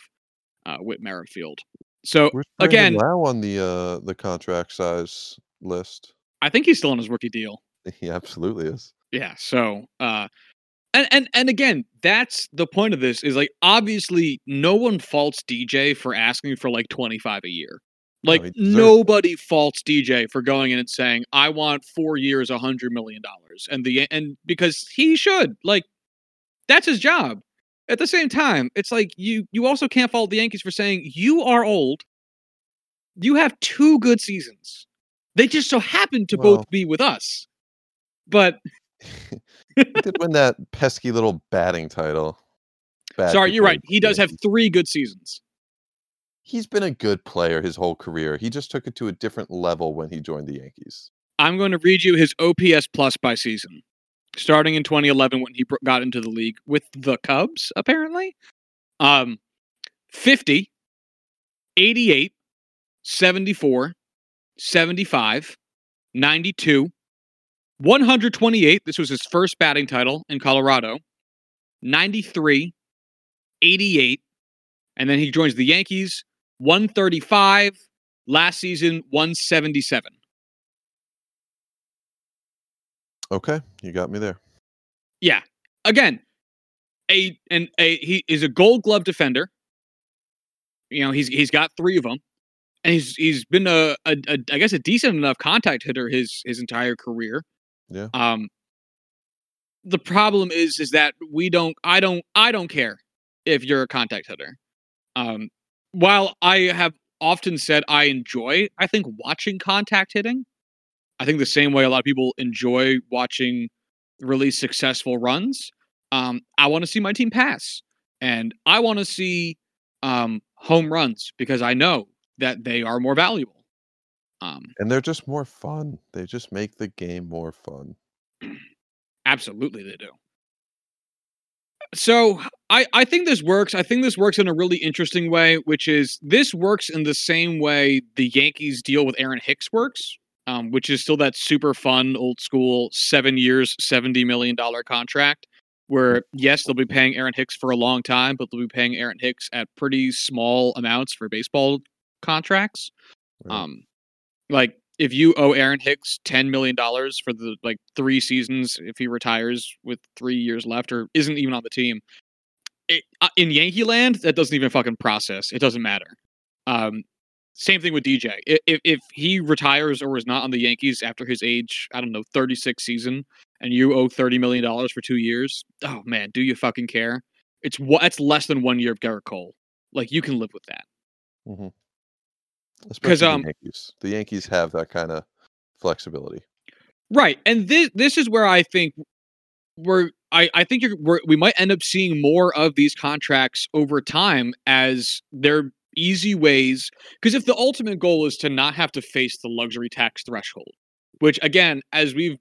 uh, 0.66 0.78
Whit 0.78 1.00
Merrifield. 1.00 1.58
So 2.04 2.30
Where's 2.30 2.46
again, 2.58 2.94
Lowe 2.94 3.24
on 3.26 3.40
the 3.40 3.58
uh, 3.62 4.04
the 4.04 4.14
contract 4.14 4.72
size 4.72 5.38
list? 5.60 6.14
I 6.40 6.48
think 6.48 6.66
he's 6.66 6.78
still 6.78 6.90
on 6.90 6.98
his 6.98 7.08
rookie 7.08 7.28
deal. 7.28 7.62
He 8.00 8.10
absolutely 8.10 8.66
is. 8.66 8.92
Yeah. 9.10 9.34
So, 9.36 9.86
uh, 10.00 10.28
and 10.94 11.08
and 11.10 11.28
and 11.34 11.48
again, 11.48 11.84
that's 12.02 12.48
the 12.52 12.66
point 12.66 12.94
of 12.94 13.00
this 13.00 13.22
is 13.22 13.36
like 13.36 13.50
obviously 13.62 14.40
no 14.46 14.74
one 14.74 14.98
faults 14.98 15.42
DJ 15.42 15.96
for 15.96 16.14
asking 16.14 16.56
for 16.56 16.70
like 16.70 16.88
twenty 16.88 17.18
five 17.18 17.42
a 17.44 17.48
year. 17.48 17.80
Like 18.24 18.44
it. 18.44 18.54
nobody 18.56 19.34
faults 19.34 19.82
DJ 19.82 20.30
for 20.30 20.42
going 20.42 20.70
in 20.70 20.78
and 20.78 20.88
saying 20.88 21.24
I 21.32 21.48
want 21.48 21.84
four 21.84 22.16
years, 22.16 22.50
a 22.50 22.58
hundred 22.58 22.92
million 22.92 23.20
dollars, 23.22 23.66
and 23.70 23.84
the 23.84 24.06
and 24.10 24.36
because 24.46 24.86
he 24.94 25.16
should 25.16 25.56
like 25.64 25.84
that's 26.68 26.86
his 26.86 27.00
job. 27.00 27.40
At 27.88 27.98
the 27.98 28.06
same 28.06 28.28
time, 28.28 28.70
it's 28.76 28.92
like 28.92 29.12
you 29.16 29.44
you 29.50 29.66
also 29.66 29.88
can't 29.88 30.10
fault 30.10 30.30
the 30.30 30.36
Yankees 30.36 30.62
for 30.62 30.70
saying 30.70 31.10
you 31.14 31.42
are 31.42 31.64
old. 31.64 32.02
You 33.16 33.34
have 33.34 33.58
two 33.60 33.98
good 33.98 34.20
seasons. 34.20 34.86
They 35.34 35.48
just 35.48 35.68
so 35.68 35.80
happen 35.80 36.26
to 36.28 36.36
Well- 36.36 36.58
both 36.58 36.70
be 36.70 36.84
with 36.84 37.00
us. 37.00 37.46
But 38.32 38.58
He 39.76 39.84
did 39.84 40.16
win 40.20 40.32
that 40.32 40.56
pesky 40.72 41.12
little 41.12 41.42
batting 41.50 41.88
title. 41.88 42.38
Sorry, 43.16 43.52
you're 43.52 43.64
right. 43.64 43.80
He 43.84 44.00
does 44.00 44.16
have 44.16 44.30
three 44.42 44.70
good 44.70 44.88
seasons. 44.88 45.42
He's 46.42 46.66
been 46.66 46.82
a 46.82 46.90
good 46.90 47.24
player 47.24 47.62
his 47.62 47.76
whole 47.76 47.94
career. 47.94 48.36
He 48.36 48.50
just 48.50 48.70
took 48.70 48.86
it 48.86 48.96
to 48.96 49.08
a 49.08 49.12
different 49.12 49.50
level 49.50 49.94
when 49.94 50.10
he 50.10 50.20
joined 50.20 50.48
the 50.48 50.58
Yankees. 50.58 51.10
I'm 51.38 51.56
going 51.56 51.72
to 51.72 51.78
read 51.78 52.02
you 52.02 52.16
his 52.16 52.34
OPS 52.38 52.86
plus 52.92 53.16
by 53.16 53.34
season, 53.34 53.82
starting 54.36 54.74
in 54.74 54.82
2011 54.82 55.40
when 55.40 55.54
he 55.54 55.64
got 55.84 56.02
into 56.02 56.20
the 56.20 56.28
league 56.28 56.56
with 56.66 56.84
the 56.96 57.18
Cubs. 57.18 57.72
Apparently, 57.76 58.36
um, 58.98 59.38
50, 60.10 60.70
88, 61.76 62.32
74, 63.02 63.94
75, 64.58 65.56
92, 66.14 66.92
128. 67.82 68.82
This 68.86 68.98
was 68.98 69.08
his 69.08 69.22
first 69.22 69.58
batting 69.58 69.86
title 69.86 70.24
in 70.28 70.38
Colorado. 70.38 70.98
93, 71.82 72.72
88, 73.60 74.20
and 74.96 75.10
then 75.10 75.18
he 75.18 75.30
joins 75.30 75.56
the 75.56 75.64
Yankees. 75.64 76.24
135. 76.58 77.76
Last 78.28 78.60
season, 78.60 79.02
177. 79.10 80.12
Okay, 83.32 83.60
you 83.82 83.90
got 83.90 84.10
me 84.10 84.20
there. 84.20 84.38
Yeah. 85.20 85.40
Again, 85.84 86.20
a 87.10 87.36
and 87.50 87.68
a 87.78 87.96
he 87.96 88.24
is 88.28 88.44
a 88.44 88.48
Gold 88.48 88.82
Glove 88.84 89.02
defender. 89.02 89.48
You 90.90 91.04
know, 91.04 91.10
he's 91.10 91.26
he's 91.26 91.50
got 91.50 91.72
three 91.76 91.96
of 91.96 92.04
them, 92.04 92.18
and 92.84 92.92
he's 92.92 93.16
he's 93.16 93.44
been 93.44 93.66
a, 93.66 93.96
a, 94.04 94.16
a 94.28 94.38
I 94.52 94.58
guess 94.58 94.72
a 94.72 94.78
decent 94.78 95.16
enough 95.16 95.38
contact 95.38 95.82
hitter 95.82 96.08
his 96.08 96.42
his 96.44 96.60
entire 96.60 96.94
career. 96.94 97.42
Yeah. 97.92 98.08
Um. 98.14 98.48
The 99.84 99.98
problem 99.98 100.50
is 100.52 100.78
is 100.78 100.90
that 100.90 101.14
we 101.32 101.50
don't 101.50 101.74
I 101.84 102.00
don't 102.00 102.24
I 102.34 102.52
don't 102.52 102.68
care 102.68 102.98
if 103.44 103.64
you're 103.64 103.82
a 103.82 103.88
contact 103.88 104.26
hitter. 104.28 104.56
Um. 105.16 105.48
While 105.92 106.36
I 106.42 106.58
have 106.74 106.94
often 107.20 107.58
said 107.58 107.84
I 107.88 108.04
enjoy 108.04 108.68
I 108.78 108.86
think 108.86 109.06
watching 109.18 109.58
contact 109.58 110.12
hitting. 110.14 110.44
I 111.20 111.24
think 111.26 111.38
the 111.38 111.46
same 111.46 111.72
way 111.72 111.84
a 111.84 111.90
lot 111.90 112.00
of 112.00 112.04
people 112.04 112.34
enjoy 112.38 112.96
watching 113.10 113.68
really 114.20 114.50
successful 114.50 115.18
runs. 115.18 115.70
Um, 116.12 116.42
I 116.58 116.66
want 116.68 116.84
to 116.84 116.86
see 116.90 117.00
my 117.00 117.12
team 117.12 117.30
pass, 117.30 117.82
and 118.20 118.54
I 118.66 118.80
want 118.80 118.98
to 119.00 119.04
see 119.04 119.58
um, 120.02 120.42
home 120.56 120.92
runs 120.92 121.32
because 121.38 121.62
I 121.62 121.74
know 121.74 122.08
that 122.38 122.64
they 122.64 122.82
are 122.82 123.00
more 123.00 123.14
valuable. 123.14 123.61
Um, 124.42 124.74
And 124.78 124.90
they're 124.90 125.00
just 125.00 125.28
more 125.28 125.44
fun. 125.44 125.98
They 126.12 126.24
just 126.24 126.50
make 126.50 126.76
the 126.76 126.88
game 126.88 127.28
more 127.28 127.52
fun. 127.52 127.94
absolutely, 129.24 129.84
they 129.84 129.96
do. 129.96 130.08
So 131.94 132.40
I, 132.70 132.86
I 132.92 133.04
think 133.04 133.26
this 133.26 133.42
works. 133.42 133.74
I 133.74 133.82
think 133.82 134.02
this 134.02 134.16
works 134.18 134.38
in 134.38 134.48
a 134.48 134.54
really 134.54 134.78
interesting 134.78 135.30
way, 135.30 135.56
which 135.58 135.86
is 135.86 136.18
this 136.22 136.54
works 136.54 136.88
in 136.88 137.04
the 137.04 137.14
same 137.14 137.60
way 137.60 138.00
the 138.16 138.28
Yankees 138.34 138.82
deal 138.82 139.04
with 139.06 139.14
Aaron 139.18 139.40
Hicks 139.42 139.70
works, 139.72 140.16
um, 140.46 140.70
which 140.70 140.90
is 140.90 141.02
still 141.02 141.18
that 141.18 141.36
super 141.36 141.74
fun, 141.74 142.16
old 142.16 142.40
school, 142.40 142.88
seven 142.92 143.36
years, 143.36 143.76
$70 143.80 144.24
million 144.26 144.56
contract, 144.86 145.46
where, 145.86 146.22
yes, 146.32 146.64
they'll 146.64 146.74
be 146.74 146.86
paying 146.86 147.14
Aaron 147.14 147.34
Hicks 147.36 147.54
for 147.54 147.70
a 147.70 147.76
long 147.76 148.02
time, 148.02 148.36
but 148.36 148.48
they'll 148.50 148.62
be 148.62 148.68
paying 148.68 148.96
Aaron 148.96 149.18
Hicks 149.20 149.48
at 149.52 149.68
pretty 149.76 150.10
small 150.12 150.72
amounts 150.76 151.12
for 151.12 151.28
baseball 151.28 151.80
contracts. 152.22 152.90
Right. 153.44 153.54
Um, 153.54 153.82
like 154.52 154.76
if 154.98 155.12
you 155.12 155.34
owe 155.36 155.52
Aaron 155.52 155.80
Hicks 155.80 156.20
ten 156.24 156.50
million 156.50 156.76
dollars 156.76 157.18
for 157.18 157.32
the 157.32 157.56
like 157.62 157.78
three 157.96 158.20
seasons, 158.20 158.78
if 158.80 158.98
he 158.98 159.08
retires 159.08 159.74
with 159.82 159.98
three 160.16 160.36
years 160.36 160.66
left 160.66 160.92
or 160.92 161.08
isn't 161.14 161.38
even 161.38 161.54
on 161.54 161.62
the 161.64 161.70
team, 161.70 162.00
it, 162.88 163.04
uh, 163.20 163.28
in 163.36 163.50
Yankee 163.50 163.84
land, 163.84 164.16
that 164.16 164.36
doesn't 164.36 164.54
even 164.54 164.70
fucking 164.70 164.96
process. 164.96 165.52
It 165.52 165.58
doesn't 165.58 165.82
matter. 165.82 166.06
Um, 166.66 167.02
same 167.54 167.80
thing 167.80 167.92
with 167.92 168.04
DJ. 168.04 168.38
If 168.46 168.80
if 168.84 169.00
he 169.12 169.40
retires 169.40 170.02
or 170.02 170.16
is 170.16 170.26
not 170.26 170.44
on 170.44 170.50
the 170.50 170.60
Yankees 170.60 171.02
after 171.02 171.24
his 171.26 171.42
age, 171.42 171.88
I 171.94 172.00
don't 172.00 172.12
know, 172.12 172.24
thirty 172.32 172.54
six 172.54 172.84
season, 172.84 173.24
and 173.60 173.72
you 173.72 173.94
owe 173.94 174.08
thirty 174.08 174.38
million 174.38 174.64
dollars 174.64 174.92
for 174.92 175.00
two 175.00 175.16
years, 175.16 175.64
oh 175.84 176.02
man, 176.04 176.30
do 176.32 176.42
you 176.42 176.54
fucking 176.54 176.86
care? 176.86 177.22
It's 177.62 177.78
what 177.78 178.02
that's 178.02 178.20
less 178.20 178.46
than 178.46 178.62
one 178.62 178.78
year 178.78 178.92
of 178.92 179.00
Gerrit 179.00 179.24
Cole. 179.24 179.54
Like 179.92 180.12
you 180.12 180.22
can 180.22 180.38
live 180.38 180.50
with 180.54 180.64
that. 180.66 180.84
hmm 181.46 181.68
Especially 182.90 183.26
um, 183.26 183.42
the 183.42 183.48
Yankees. 183.48 183.92
The 184.00 184.08
Yankees 184.10 184.46
have 184.46 184.72
that 184.72 184.88
kind 184.88 185.10
of 185.10 185.24
flexibility. 185.80 186.42
Right. 187.10 187.38
And 187.44 187.68
this 187.68 187.90
this 187.94 188.16
is 188.16 188.28
where 188.28 188.46
I 188.46 188.62
think 188.62 188.94
we're 189.76 190.10
I, 190.30 190.48
I 190.54 190.64
think 190.64 190.82
you're 190.82 190.96
we're, 190.98 191.20
we 191.26 191.36
might 191.36 191.54
end 191.58 191.70
up 191.72 191.82
seeing 191.82 192.20
more 192.20 192.56
of 192.56 192.74
these 192.74 192.94
contracts 192.94 193.68
over 193.74 194.00
time 194.00 194.54
as 194.66 195.20
they're 195.30 195.70
easy 195.94 196.34
ways 196.34 196.90
because 197.20 197.34
if 197.34 197.44
the 197.44 197.54
ultimate 197.54 197.98
goal 197.98 198.24
is 198.26 198.36
to 198.38 198.48
not 198.48 198.74
have 198.74 198.90
to 198.92 199.02
face 199.02 199.38
the 199.38 199.48
luxury 199.48 199.90
tax 199.90 200.22
threshold, 200.24 200.72
which 201.20 201.38
again, 201.42 201.82
as 201.92 202.14
we've 202.14 202.38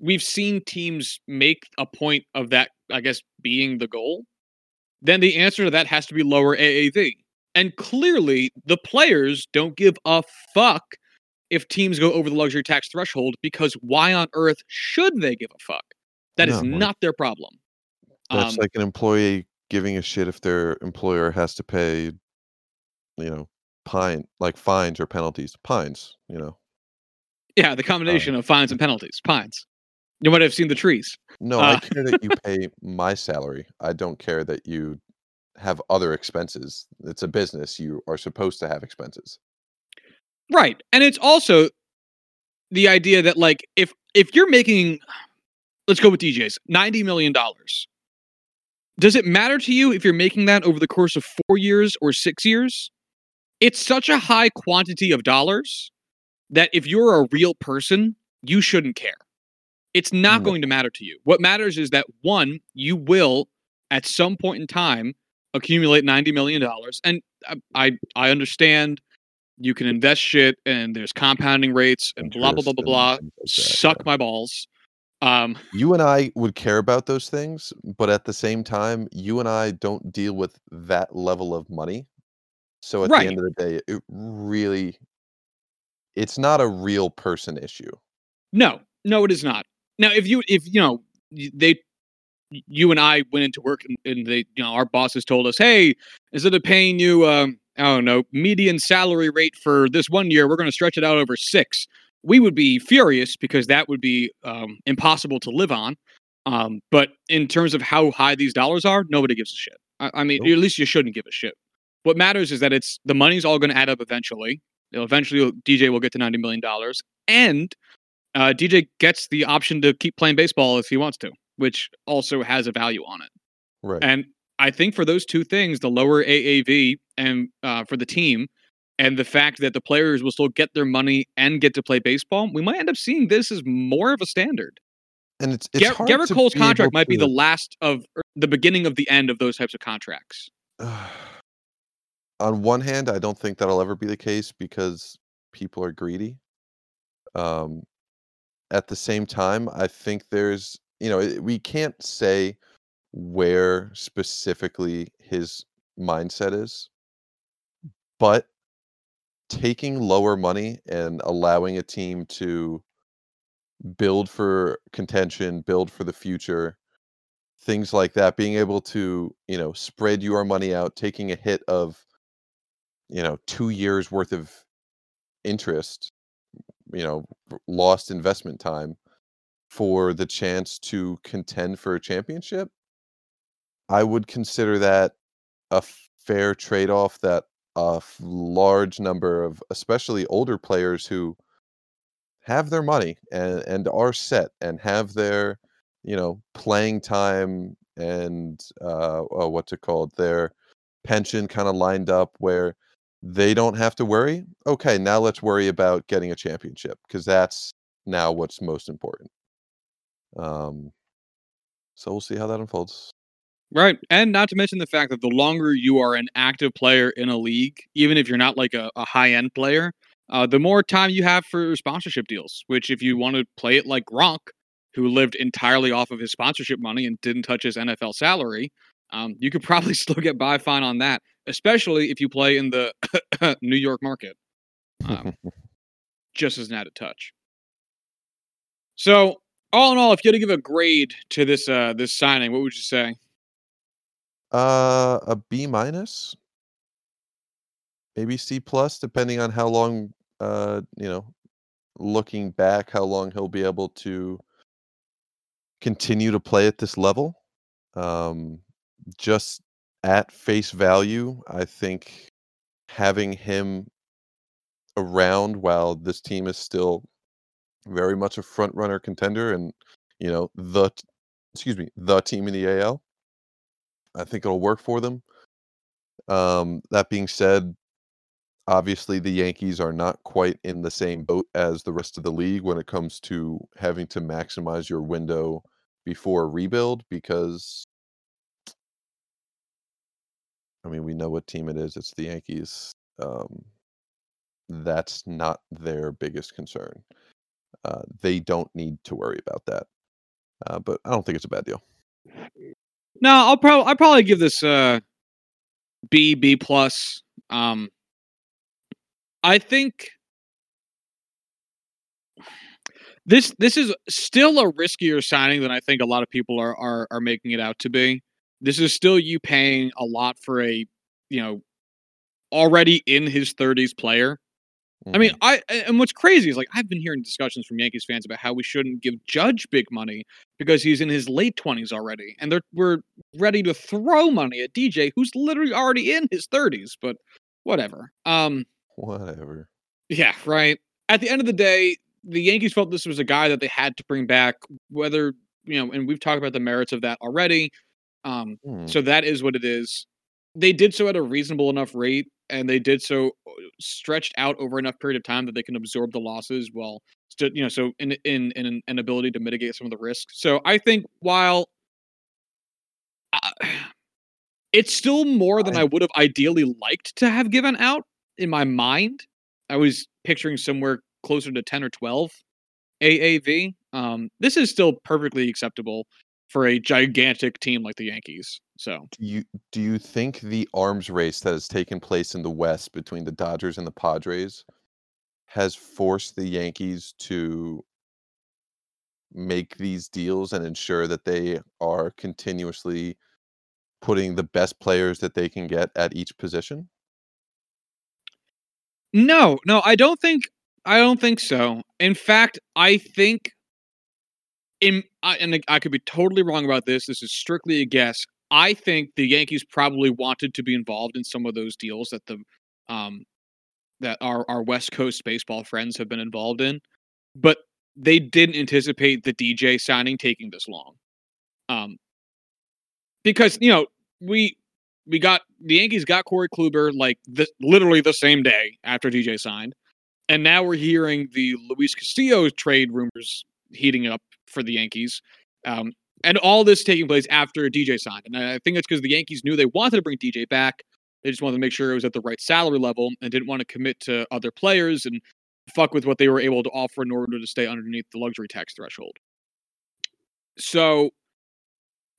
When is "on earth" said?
14.14-14.58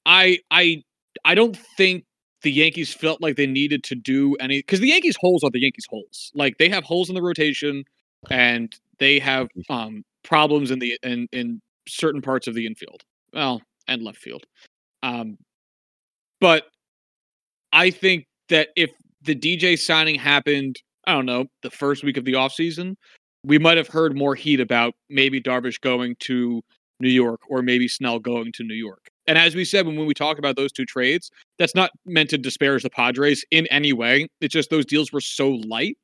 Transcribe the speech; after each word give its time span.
I 0.06 0.40
I 0.52 0.84
I 1.26 1.36
don't 1.36 1.58
think 1.78 2.06
the 2.42 2.52
Yankees 2.52 2.94
felt 2.94 3.22
like 3.22 3.36
they 3.36 3.48
needed 3.48 3.84
to 3.86 3.96
do 3.96 4.36
any 4.36 4.60
because 4.60 4.80
the 4.80 4.88
Yankees 4.88 5.18
holes 5.20 5.44
are 5.44 5.50
the 5.50 5.60
Yankees 5.60 5.86
holes. 5.90 6.32
Like 6.34 6.58
they 6.58 6.70
have 6.70 6.84
holes 6.84 7.10
in 7.10 7.16
the 7.16 7.22
rotation, 7.22 7.84
and 8.30 8.74
they 9.00 9.20
have 9.20 9.48
um 9.70 10.04
problems 10.24 10.72
in 10.72 10.80
the 10.80 10.98
in 11.04 11.28
in 11.32 11.62
certain 11.90 12.22
parts 12.22 12.48
of 12.48 12.54
the 12.56 12.66
infield. 12.66 13.04
Well, 13.34 13.62
and 13.88 14.04
left 14.04 14.18
field. 14.18 14.46
Um, 15.04 15.38
but 16.40 16.64
I 17.72 17.90
think 17.90 18.26
that 18.50 18.70
if 18.76 18.92
the 19.22 19.36
DJ 19.36 19.78
signing 19.78 20.16
happened, 20.16 20.78
I 21.06 21.14
don't 21.14 21.26
know, 21.26 21.46
the 21.64 21.72
first 21.72 22.04
week 22.04 22.18
of 22.18 22.26
the 22.26 22.34
offseason, 22.34 22.96
we 23.44 23.58
might 23.58 23.78
have 23.78 23.88
heard 23.88 24.18
more 24.18 24.36
heat 24.36 24.60
about 24.60 24.94
maybe 25.10 25.42
Darvish 25.42 25.80
going 25.80 26.16
to 26.22 26.62
New 27.00 27.10
York 27.10 27.40
or 27.50 27.62
maybe 27.62 27.88
Snell 27.88 28.20
going 28.20 28.52
to 28.54 28.64
New 28.64 28.76
York. 28.76 29.08
And 29.28 29.38
as 29.38 29.56
we 29.56 29.64
said, 29.64 29.86
when, 29.86 29.96
when 29.96 30.08
we 30.08 30.14
talk 30.14 30.38
about 30.38 30.56
those 30.56 30.72
two 30.72 30.86
trades, 30.86 31.30
that's 31.58 31.76
not 31.76 31.92
meant 32.06 32.30
to 32.32 32.38
disparage 32.38 32.84
the 32.84 32.90
Padres 32.90 33.46
in 33.52 33.68
any 33.68 33.94
way. 33.94 34.28
It's 34.42 34.54
just 34.54 34.70
those 34.70 34.86
deals 34.86 35.12
were 35.12 35.22
so 35.22 35.50
light 35.50 35.98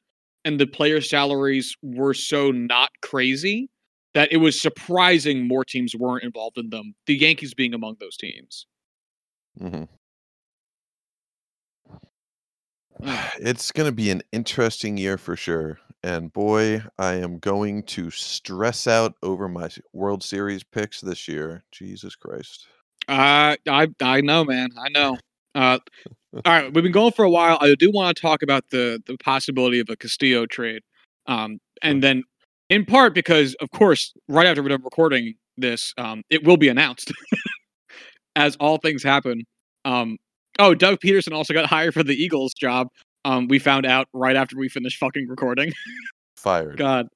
and 0.46 0.60
the 0.60 0.68
player 0.68 1.02
salaries 1.02 1.76
were 1.82 2.14
so 2.14 2.52
not 2.52 2.90
crazy 3.02 3.68
that 4.16 4.32
it 4.32 4.38
was 4.38 4.59
surprising 4.59 5.47
more 5.47 5.63
teams 5.63 5.93
weren't 5.93 6.24
involved 6.24 6.57
in 6.57 6.70
them. 6.70 6.95
The 7.05 7.16
Yankees 7.16 7.53
being 7.53 7.74
among 7.76 7.97
those 7.99 8.18
teams. 8.18 8.66
Mm-hmm. 9.61 9.84
It's 13.38 13.74
going 13.74 13.89
to 13.89 13.95
be 13.95 14.09
an 14.09 14.22
interesting 14.32 14.95
year 14.95 15.18
for 15.18 15.36
sure. 15.36 15.78
And 16.01 16.32
boy, 16.32 16.82
I 16.97 17.16
am 17.16 17.39
going 17.39 17.84
to 17.84 18.09
stress 18.09 18.88
out 18.88 19.16
over 19.22 19.49
my 19.49 19.68
World 19.91 20.24
Series 20.24 20.63
picks 20.63 21.01
this 21.01 21.28
year. 21.28 21.66
Jesus 21.74 22.16
Christ. 22.16 22.68
Uh, 23.09 23.57
I 23.68 23.88
I 24.01 24.22
know, 24.22 24.45
man. 24.45 24.70
I 24.80 24.88
know. 24.89 25.18
Uh, 25.53 25.80
all 26.34 26.41
right, 26.45 26.74
we've 26.74 26.84
been 26.84 26.93
going 26.93 27.11
for 27.11 27.26
a 27.26 27.30
while. 27.30 27.57
I 27.59 27.76
do 27.76 27.91
want 27.91 28.16
to 28.16 28.22
talk 28.22 28.41
about 28.43 28.70
the 28.70 29.03
the 29.05 29.18
possibility 29.18 29.80
of 29.80 29.89
a 29.89 29.97
Castillo 29.97 30.45
trade. 30.45 30.84
Um, 31.28 31.59
and 31.82 32.01
then 32.01 32.24
in 32.70 32.86
part 32.86 33.13
because, 33.13 33.55
of 33.55 33.70
course, 33.72 34.13
right 34.28 34.47
after 34.47 34.61
we're 34.63 34.70
done 34.70 34.84
recording 34.84 35.36
this, 35.57 35.93
um, 35.97 36.24
it 36.30 36.43
will 36.43 36.57
be 36.57 36.70
announced 36.70 37.11
as 38.36 38.55
all 38.57 38.78
things 38.78 39.03
happen. 39.03 39.43
Um, 39.84 40.18
oh, 40.59 40.74
Doug 40.74 40.99
Pederson 40.99 41.34
also 41.34 41.53
got 41.53 41.66
hired 41.66 41.93
for 41.93 42.03
the 42.03 42.16
Eagles 42.16 42.53
job. 42.53 42.88
Um, 43.24 43.47
we 43.47 43.59
found 43.59 43.86
out 43.86 44.07
right 44.13 44.36
after 44.36 44.57
we 44.57 44.70
finished 44.70 44.97
fucking 44.97 45.28
recording. 45.28 45.72
Fired. 46.38 46.78
God. 46.78 47.07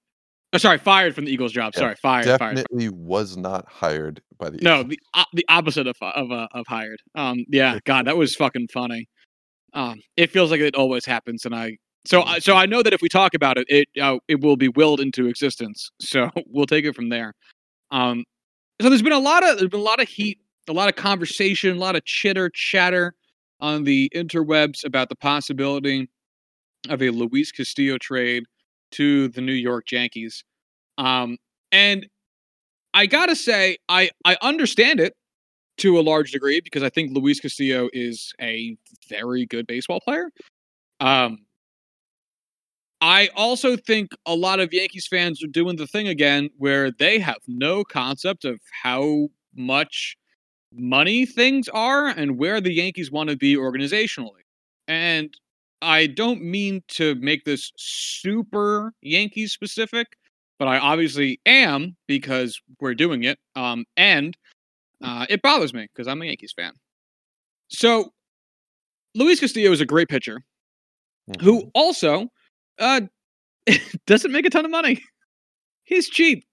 Oh, 0.51 0.57
sorry, 0.57 0.79
fired 0.79 1.13
from 1.13 1.25
the 1.25 1.31
Eagles 1.31 1.51
job. 1.51 1.73
Yeah, 1.75 1.81
sorry, 1.81 1.95
fired. 2.01 2.25
Definitely 2.25 2.87
Fired. 2.87 2.95
was 2.95 3.37
not 3.37 3.65
hired 3.69 4.19
by 4.39 4.49
the 4.49 4.57
No, 4.63 4.81
the 4.81 4.97
uh, 5.13 5.25
the 5.33 5.45
opposite 5.47 5.85
of 5.85 5.95
of 6.01 6.31
uh, 6.31 6.47
of 6.53 6.65
hired. 6.67 6.99
Um, 7.13 7.45
yeah, 7.49 7.77
God, 7.85 8.07
that 8.07 8.17
was 8.17 8.35
fucking 8.35 8.69
funny. 8.73 9.07
Um, 9.73 10.01
it 10.17 10.31
feels 10.31 10.49
like 10.49 10.61
it 10.61 10.73
always 10.73 11.05
happens, 11.05 11.45
and 11.45 11.53
I 11.53 11.77
so 12.05 12.23
so 12.39 12.55
I 12.55 12.65
know 12.65 12.81
that 12.81 12.93
if 12.93 13.01
we 13.01 13.09
talk 13.09 13.33
about 13.33 13.57
it, 13.57 13.65
it 13.69 13.87
uh, 14.01 14.19
it 14.27 14.41
will 14.41 14.57
be 14.57 14.69
willed 14.69 14.99
into 14.99 15.27
existence. 15.27 15.91
So 16.01 16.29
we'll 16.47 16.65
take 16.65 16.85
it 16.85 16.95
from 16.95 17.09
there. 17.09 17.33
Um, 17.91 18.23
so 18.81 18.89
there's 18.89 19.01
been 19.01 19.11
a 19.11 19.19
lot 19.19 19.47
of 19.47 19.59
there's 19.59 19.69
been 19.69 19.79
a 19.79 19.83
lot 19.83 20.01
of 20.01 20.07
heat, 20.07 20.39
a 20.67 20.73
lot 20.73 20.89
of 20.89 20.95
conversation, 20.95 21.75
a 21.75 21.79
lot 21.79 21.95
of 21.95 22.05
chitter 22.05 22.49
chatter 22.49 23.13
on 23.59 23.83
the 23.83 24.09
interwebs 24.15 24.85
about 24.85 25.09
the 25.09 25.15
possibility 25.15 26.09
of 26.89 27.01
a 27.01 27.09
Luis 27.09 27.51
Castillo 27.51 27.97
trade 27.97 28.43
to 28.91 29.27
the 29.29 29.41
New 29.41 29.53
York 29.53 29.91
Yankees. 29.91 30.43
Um, 30.97 31.37
and 31.71 32.07
I 32.93 33.05
gotta 33.05 33.35
say, 33.35 33.77
I 33.89 34.09
I 34.25 34.37
understand 34.41 34.99
it 34.99 35.13
to 35.77 35.99
a 35.99 36.01
large 36.01 36.31
degree 36.31 36.61
because 36.61 36.83
I 36.83 36.89
think 36.89 37.11
Luis 37.15 37.39
Castillo 37.39 37.89
is 37.93 38.33
a 38.41 38.77
very 39.09 39.45
good 39.45 39.67
baseball 39.67 39.99
player. 40.01 40.29
Um, 40.99 41.39
I 43.01 43.29
also 43.35 43.77
think 43.77 44.11
a 44.25 44.35
lot 44.35 44.59
of 44.59 44.73
Yankees 44.73 45.07
fans 45.07 45.43
are 45.43 45.47
doing 45.47 45.77
the 45.77 45.87
thing 45.87 46.07
again 46.07 46.49
where 46.57 46.91
they 46.91 47.19
have 47.19 47.37
no 47.47 47.83
concept 47.83 48.43
of 48.45 48.59
how 48.83 49.29
much 49.55 50.17
money 50.73 51.25
things 51.25 51.69
are 51.69 52.07
and 52.07 52.37
where 52.37 52.61
the 52.61 52.73
Yankees 52.73 53.11
want 53.11 53.29
to 53.29 53.37
be 53.37 53.55
organizationally. 53.55 54.43
And 54.87 55.33
I 55.81 56.07
don't 56.07 56.43
mean 56.43 56.83
to 56.89 57.15
make 57.15 57.45
this 57.45 57.71
super 57.77 58.93
Yankees 59.01 59.53
specific, 59.53 60.07
but 60.59 60.67
I 60.67 60.79
obviously 60.79 61.39
am 61.45 61.95
because 62.07 62.59
we're 62.81 62.95
doing 62.95 63.23
it. 63.23 63.39
Um, 63.55 63.85
and 63.97 64.37
uh, 65.03 65.25
it 65.29 65.41
bothers 65.41 65.73
me 65.73 65.87
because 65.93 66.07
I'm 66.07 66.21
a 66.21 66.25
Yankees 66.25 66.53
fan. 66.55 66.73
So, 67.69 68.13
Luis 69.15 69.39
Castillo 69.39 69.71
is 69.71 69.81
a 69.81 69.85
great 69.85 70.07
pitcher 70.09 70.41
Mhm. 71.29 71.41
who 71.41 71.71
also 71.73 72.29
uh, 72.79 73.01
doesn't 74.05 74.31
make 74.31 74.45
a 74.45 74.49
ton 74.49 74.65
of 74.65 74.71
money. 74.71 75.03
He's 75.83 76.09
cheap, 76.09 76.45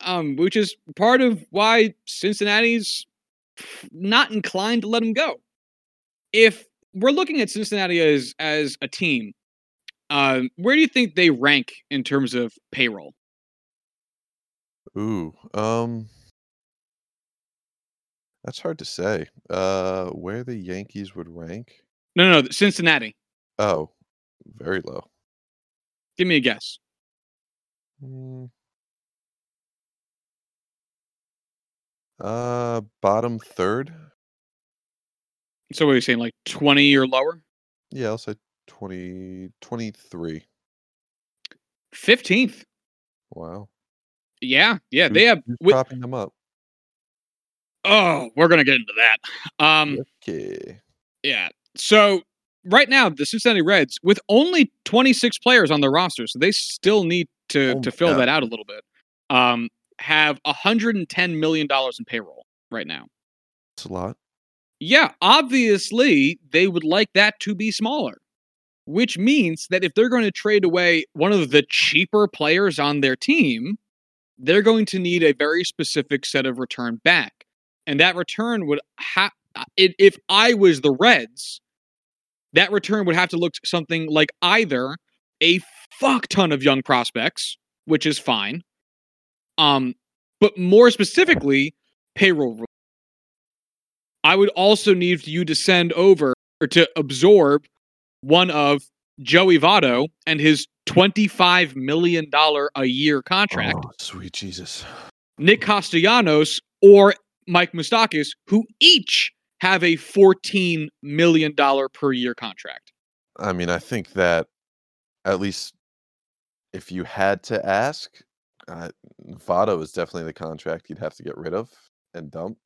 um, 0.00 0.36
which 0.36 0.56
is 0.56 0.74
part 0.96 1.20
of 1.20 1.44
why 1.50 1.94
Cincinnati's 2.06 3.06
not 3.90 4.30
inclined 4.30 4.82
to 4.82 4.88
let 4.88 5.02
him 5.02 5.12
go. 5.12 5.36
If 6.32 6.64
we're 6.94 7.10
looking 7.10 7.40
at 7.40 7.50
Cincinnati 7.50 8.00
as 8.00 8.34
as 8.38 8.76
a 8.80 8.88
team, 8.88 9.32
uh, 10.10 10.42
where 10.56 10.74
do 10.74 10.80
you 10.80 10.88
think 10.88 11.14
they 11.14 11.30
rank 11.30 11.72
in 11.90 12.04
terms 12.04 12.34
of 12.34 12.52
payroll? 12.70 13.14
Ooh, 14.98 15.32
um, 15.54 16.08
that's 18.44 18.60
hard 18.60 18.78
to 18.78 18.84
say. 18.84 19.26
Uh, 19.48 20.10
where 20.10 20.44
the 20.44 20.56
Yankees 20.56 21.14
would 21.14 21.28
rank? 21.28 21.72
No, 22.16 22.30
no, 22.30 22.40
no, 22.40 22.48
Cincinnati. 22.50 23.16
Oh, 23.58 23.90
very 24.58 24.80
low. 24.84 25.04
Give 26.18 26.26
me 26.26 26.36
a 26.36 26.40
guess. 26.40 26.78
Mm. 28.02 28.50
Uh, 32.20 32.82
bottom 33.00 33.38
third. 33.38 33.92
So 35.72 35.86
what 35.86 35.92
are 35.92 35.94
you 35.96 36.00
saying, 36.00 36.18
like 36.18 36.34
twenty 36.44 36.94
or 36.96 37.06
lower? 37.06 37.40
Yeah, 37.90 38.08
I'll 38.08 38.18
say 38.18 38.34
20, 38.68 39.50
23. 39.60 40.44
Fifteenth. 41.92 42.64
Wow. 43.34 43.68
Yeah, 44.40 44.78
yeah. 44.90 45.08
They 45.08 45.24
have. 45.24 45.42
who's 45.46 45.56
wi- 45.60 45.72
propping 45.74 46.00
them 46.00 46.14
up. 46.14 46.32
oh, 47.84 48.30
we're 48.36 48.48
gonna 48.48 48.64
get 48.64 48.76
into 48.76 48.92
that. 48.96 49.64
Um, 49.64 49.98
Okay. 50.22 50.80
Yeah. 51.22 51.48
So 51.76 52.22
right 52.64 52.88
now, 52.88 53.08
the 53.08 53.26
Cincinnati 53.26 53.62
Reds, 53.62 53.98
with 54.02 54.18
only 54.28 54.70
26 54.84 55.38
players 55.38 55.70
on 55.70 55.80
their 55.80 55.90
roster, 55.90 56.26
so 56.26 56.38
they 56.38 56.52
still 56.52 57.04
need 57.04 57.28
to 57.48 57.74
Oh 57.76 57.80
to 57.80 57.90
fill 57.90 58.08
God. 58.08 58.18
that 58.18 58.28
out 58.28 58.42
a 58.42 58.46
little 58.46 58.64
bit. 58.64 58.82
Um, 59.30 59.68
have 59.98 60.40
110 60.44 61.38
million 61.40 61.66
dollars 61.66 61.98
in 61.98 62.04
payroll 62.04 62.46
right 62.70 62.86
now. 62.86 63.06
It's 63.76 63.84
a 63.84 63.92
lot. 63.92 64.16
Yeah, 64.80 65.12
obviously 65.20 66.38
they 66.50 66.66
would 66.66 66.82
like 66.84 67.12
that 67.14 67.38
to 67.40 67.54
be 67.54 67.70
smaller, 67.70 68.18
which 68.86 69.16
means 69.16 69.68
that 69.70 69.84
if 69.84 69.94
they're 69.94 70.08
going 70.08 70.24
to 70.24 70.32
trade 70.32 70.64
away 70.64 71.04
one 71.12 71.32
of 71.32 71.50
the 71.50 71.62
cheaper 71.68 72.26
players 72.26 72.78
on 72.80 73.00
their 73.00 73.14
team, 73.14 73.78
they're 74.38 74.62
going 74.62 74.86
to 74.86 74.98
need 74.98 75.22
a 75.22 75.32
very 75.34 75.62
specific 75.62 76.26
set 76.26 76.46
of 76.46 76.58
return 76.58 76.96
back. 77.04 77.44
And 77.86 78.00
that 78.00 78.16
return 78.16 78.66
would 78.66 78.80
have, 78.98 79.30
if 79.76 80.16
I 80.28 80.54
was 80.54 80.80
the 80.80 80.92
Reds, 80.92 81.60
that 82.54 82.70
return 82.72 83.06
would 83.06 83.14
have 83.16 83.28
to 83.30 83.36
look 83.36 83.54
something 83.64 84.08
like 84.08 84.30
either 84.42 84.96
a 85.42 85.60
fuck 85.98 86.26
ton 86.28 86.52
of 86.52 86.62
young 86.62 86.82
prospects, 86.82 87.56
which 87.86 88.06
is 88.06 88.18
fine, 88.18 88.62
um, 89.58 89.94
but 90.40 90.56
more 90.58 90.90
specifically, 90.90 91.74
payroll. 92.14 92.64
I 94.24 94.36
would 94.36 94.50
also 94.50 94.94
need 94.94 95.26
you 95.26 95.44
to 95.44 95.54
send 95.54 95.92
over 95.94 96.34
or 96.60 96.66
to 96.68 96.88
absorb 96.96 97.64
one 98.20 98.50
of 98.50 98.82
Joey 99.20 99.58
Votto 99.58 100.08
and 100.26 100.40
his 100.40 100.66
$25 100.86 101.74
million 101.76 102.30
a 102.76 102.84
year 102.84 103.22
contract, 103.22 103.78
Oh, 103.84 103.90
sweet 104.00 104.32
Jesus. 104.32 104.84
Nick 105.38 105.60
Castellanos 105.60 106.60
or 106.80 107.14
Mike 107.48 107.72
Moustakas, 107.72 108.28
who 108.46 108.64
each 108.80 109.32
have 109.62 109.84
a 109.84 109.94
$14 109.96 110.88
million 111.04 111.54
per 111.92 112.10
year 112.12 112.34
contract. 112.34 112.90
I 113.38 113.52
mean, 113.52 113.70
I 113.70 113.78
think 113.78 114.10
that 114.14 114.48
at 115.24 115.38
least 115.38 115.74
if 116.72 116.90
you 116.90 117.04
had 117.04 117.44
to 117.44 117.64
ask, 117.64 118.10
uh, 118.66 118.88
Votto 119.46 119.80
is 119.80 119.92
definitely 119.92 120.24
the 120.24 120.32
contract 120.32 120.86
you'd 120.90 120.98
have 120.98 121.14
to 121.14 121.22
get 121.22 121.38
rid 121.38 121.54
of 121.54 121.70
and 122.12 122.28
dump. 122.28 122.58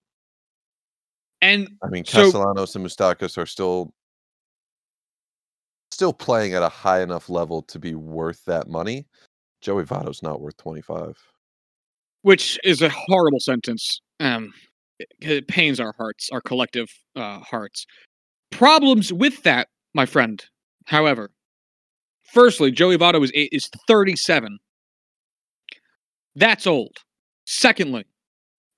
And 1.43 1.69
I 1.85 1.89
mean, 1.89 2.07
So- 2.07 2.31
Castellanos 2.33 2.75
and 2.77 2.87
Moustakas 2.87 3.37
are 3.37 3.45
still 3.45 3.93
still 5.91 6.15
playing 6.15 6.55
at 6.55 6.63
a 6.63 6.69
high 6.71 7.03
enough 7.03 7.29
level 7.29 7.61
to 7.63 7.79
be 7.79 7.95
worth 7.95 8.43
that 8.47 8.69
money. 8.69 9.07
Joey 9.61 9.85
Votto's 9.85 10.23
not 10.23 10.41
worth 10.41 10.57
25. 10.57 11.15
which 12.23 12.59
is 12.65 12.81
a 12.83 12.89
horrible 12.89 13.39
sentence. 13.39 14.01
Um, 14.19 14.53
it, 14.99 15.49
pains 15.49 15.81
our 15.81 15.95
hearts, 15.97 16.29
our 16.33 16.41
collective 16.41 16.89
uh, 17.15 17.41
hearts. 17.41 17.87
Problems 18.51 19.13
with 19.13 19.43
that, 19.43 19.69
my 19.95 20.07
friend. 20.07 20.45
However, 20.87 21.31
firstly, 22.33 22.71
Joey 22.71 22.97
Votto 22.97 23.23
is 23.23 23.33
is 23.35 23.71
37. 23.89 24.59
That's 26.35 26.67
old. 26.67 26.99
Secondly, 27.47 28.05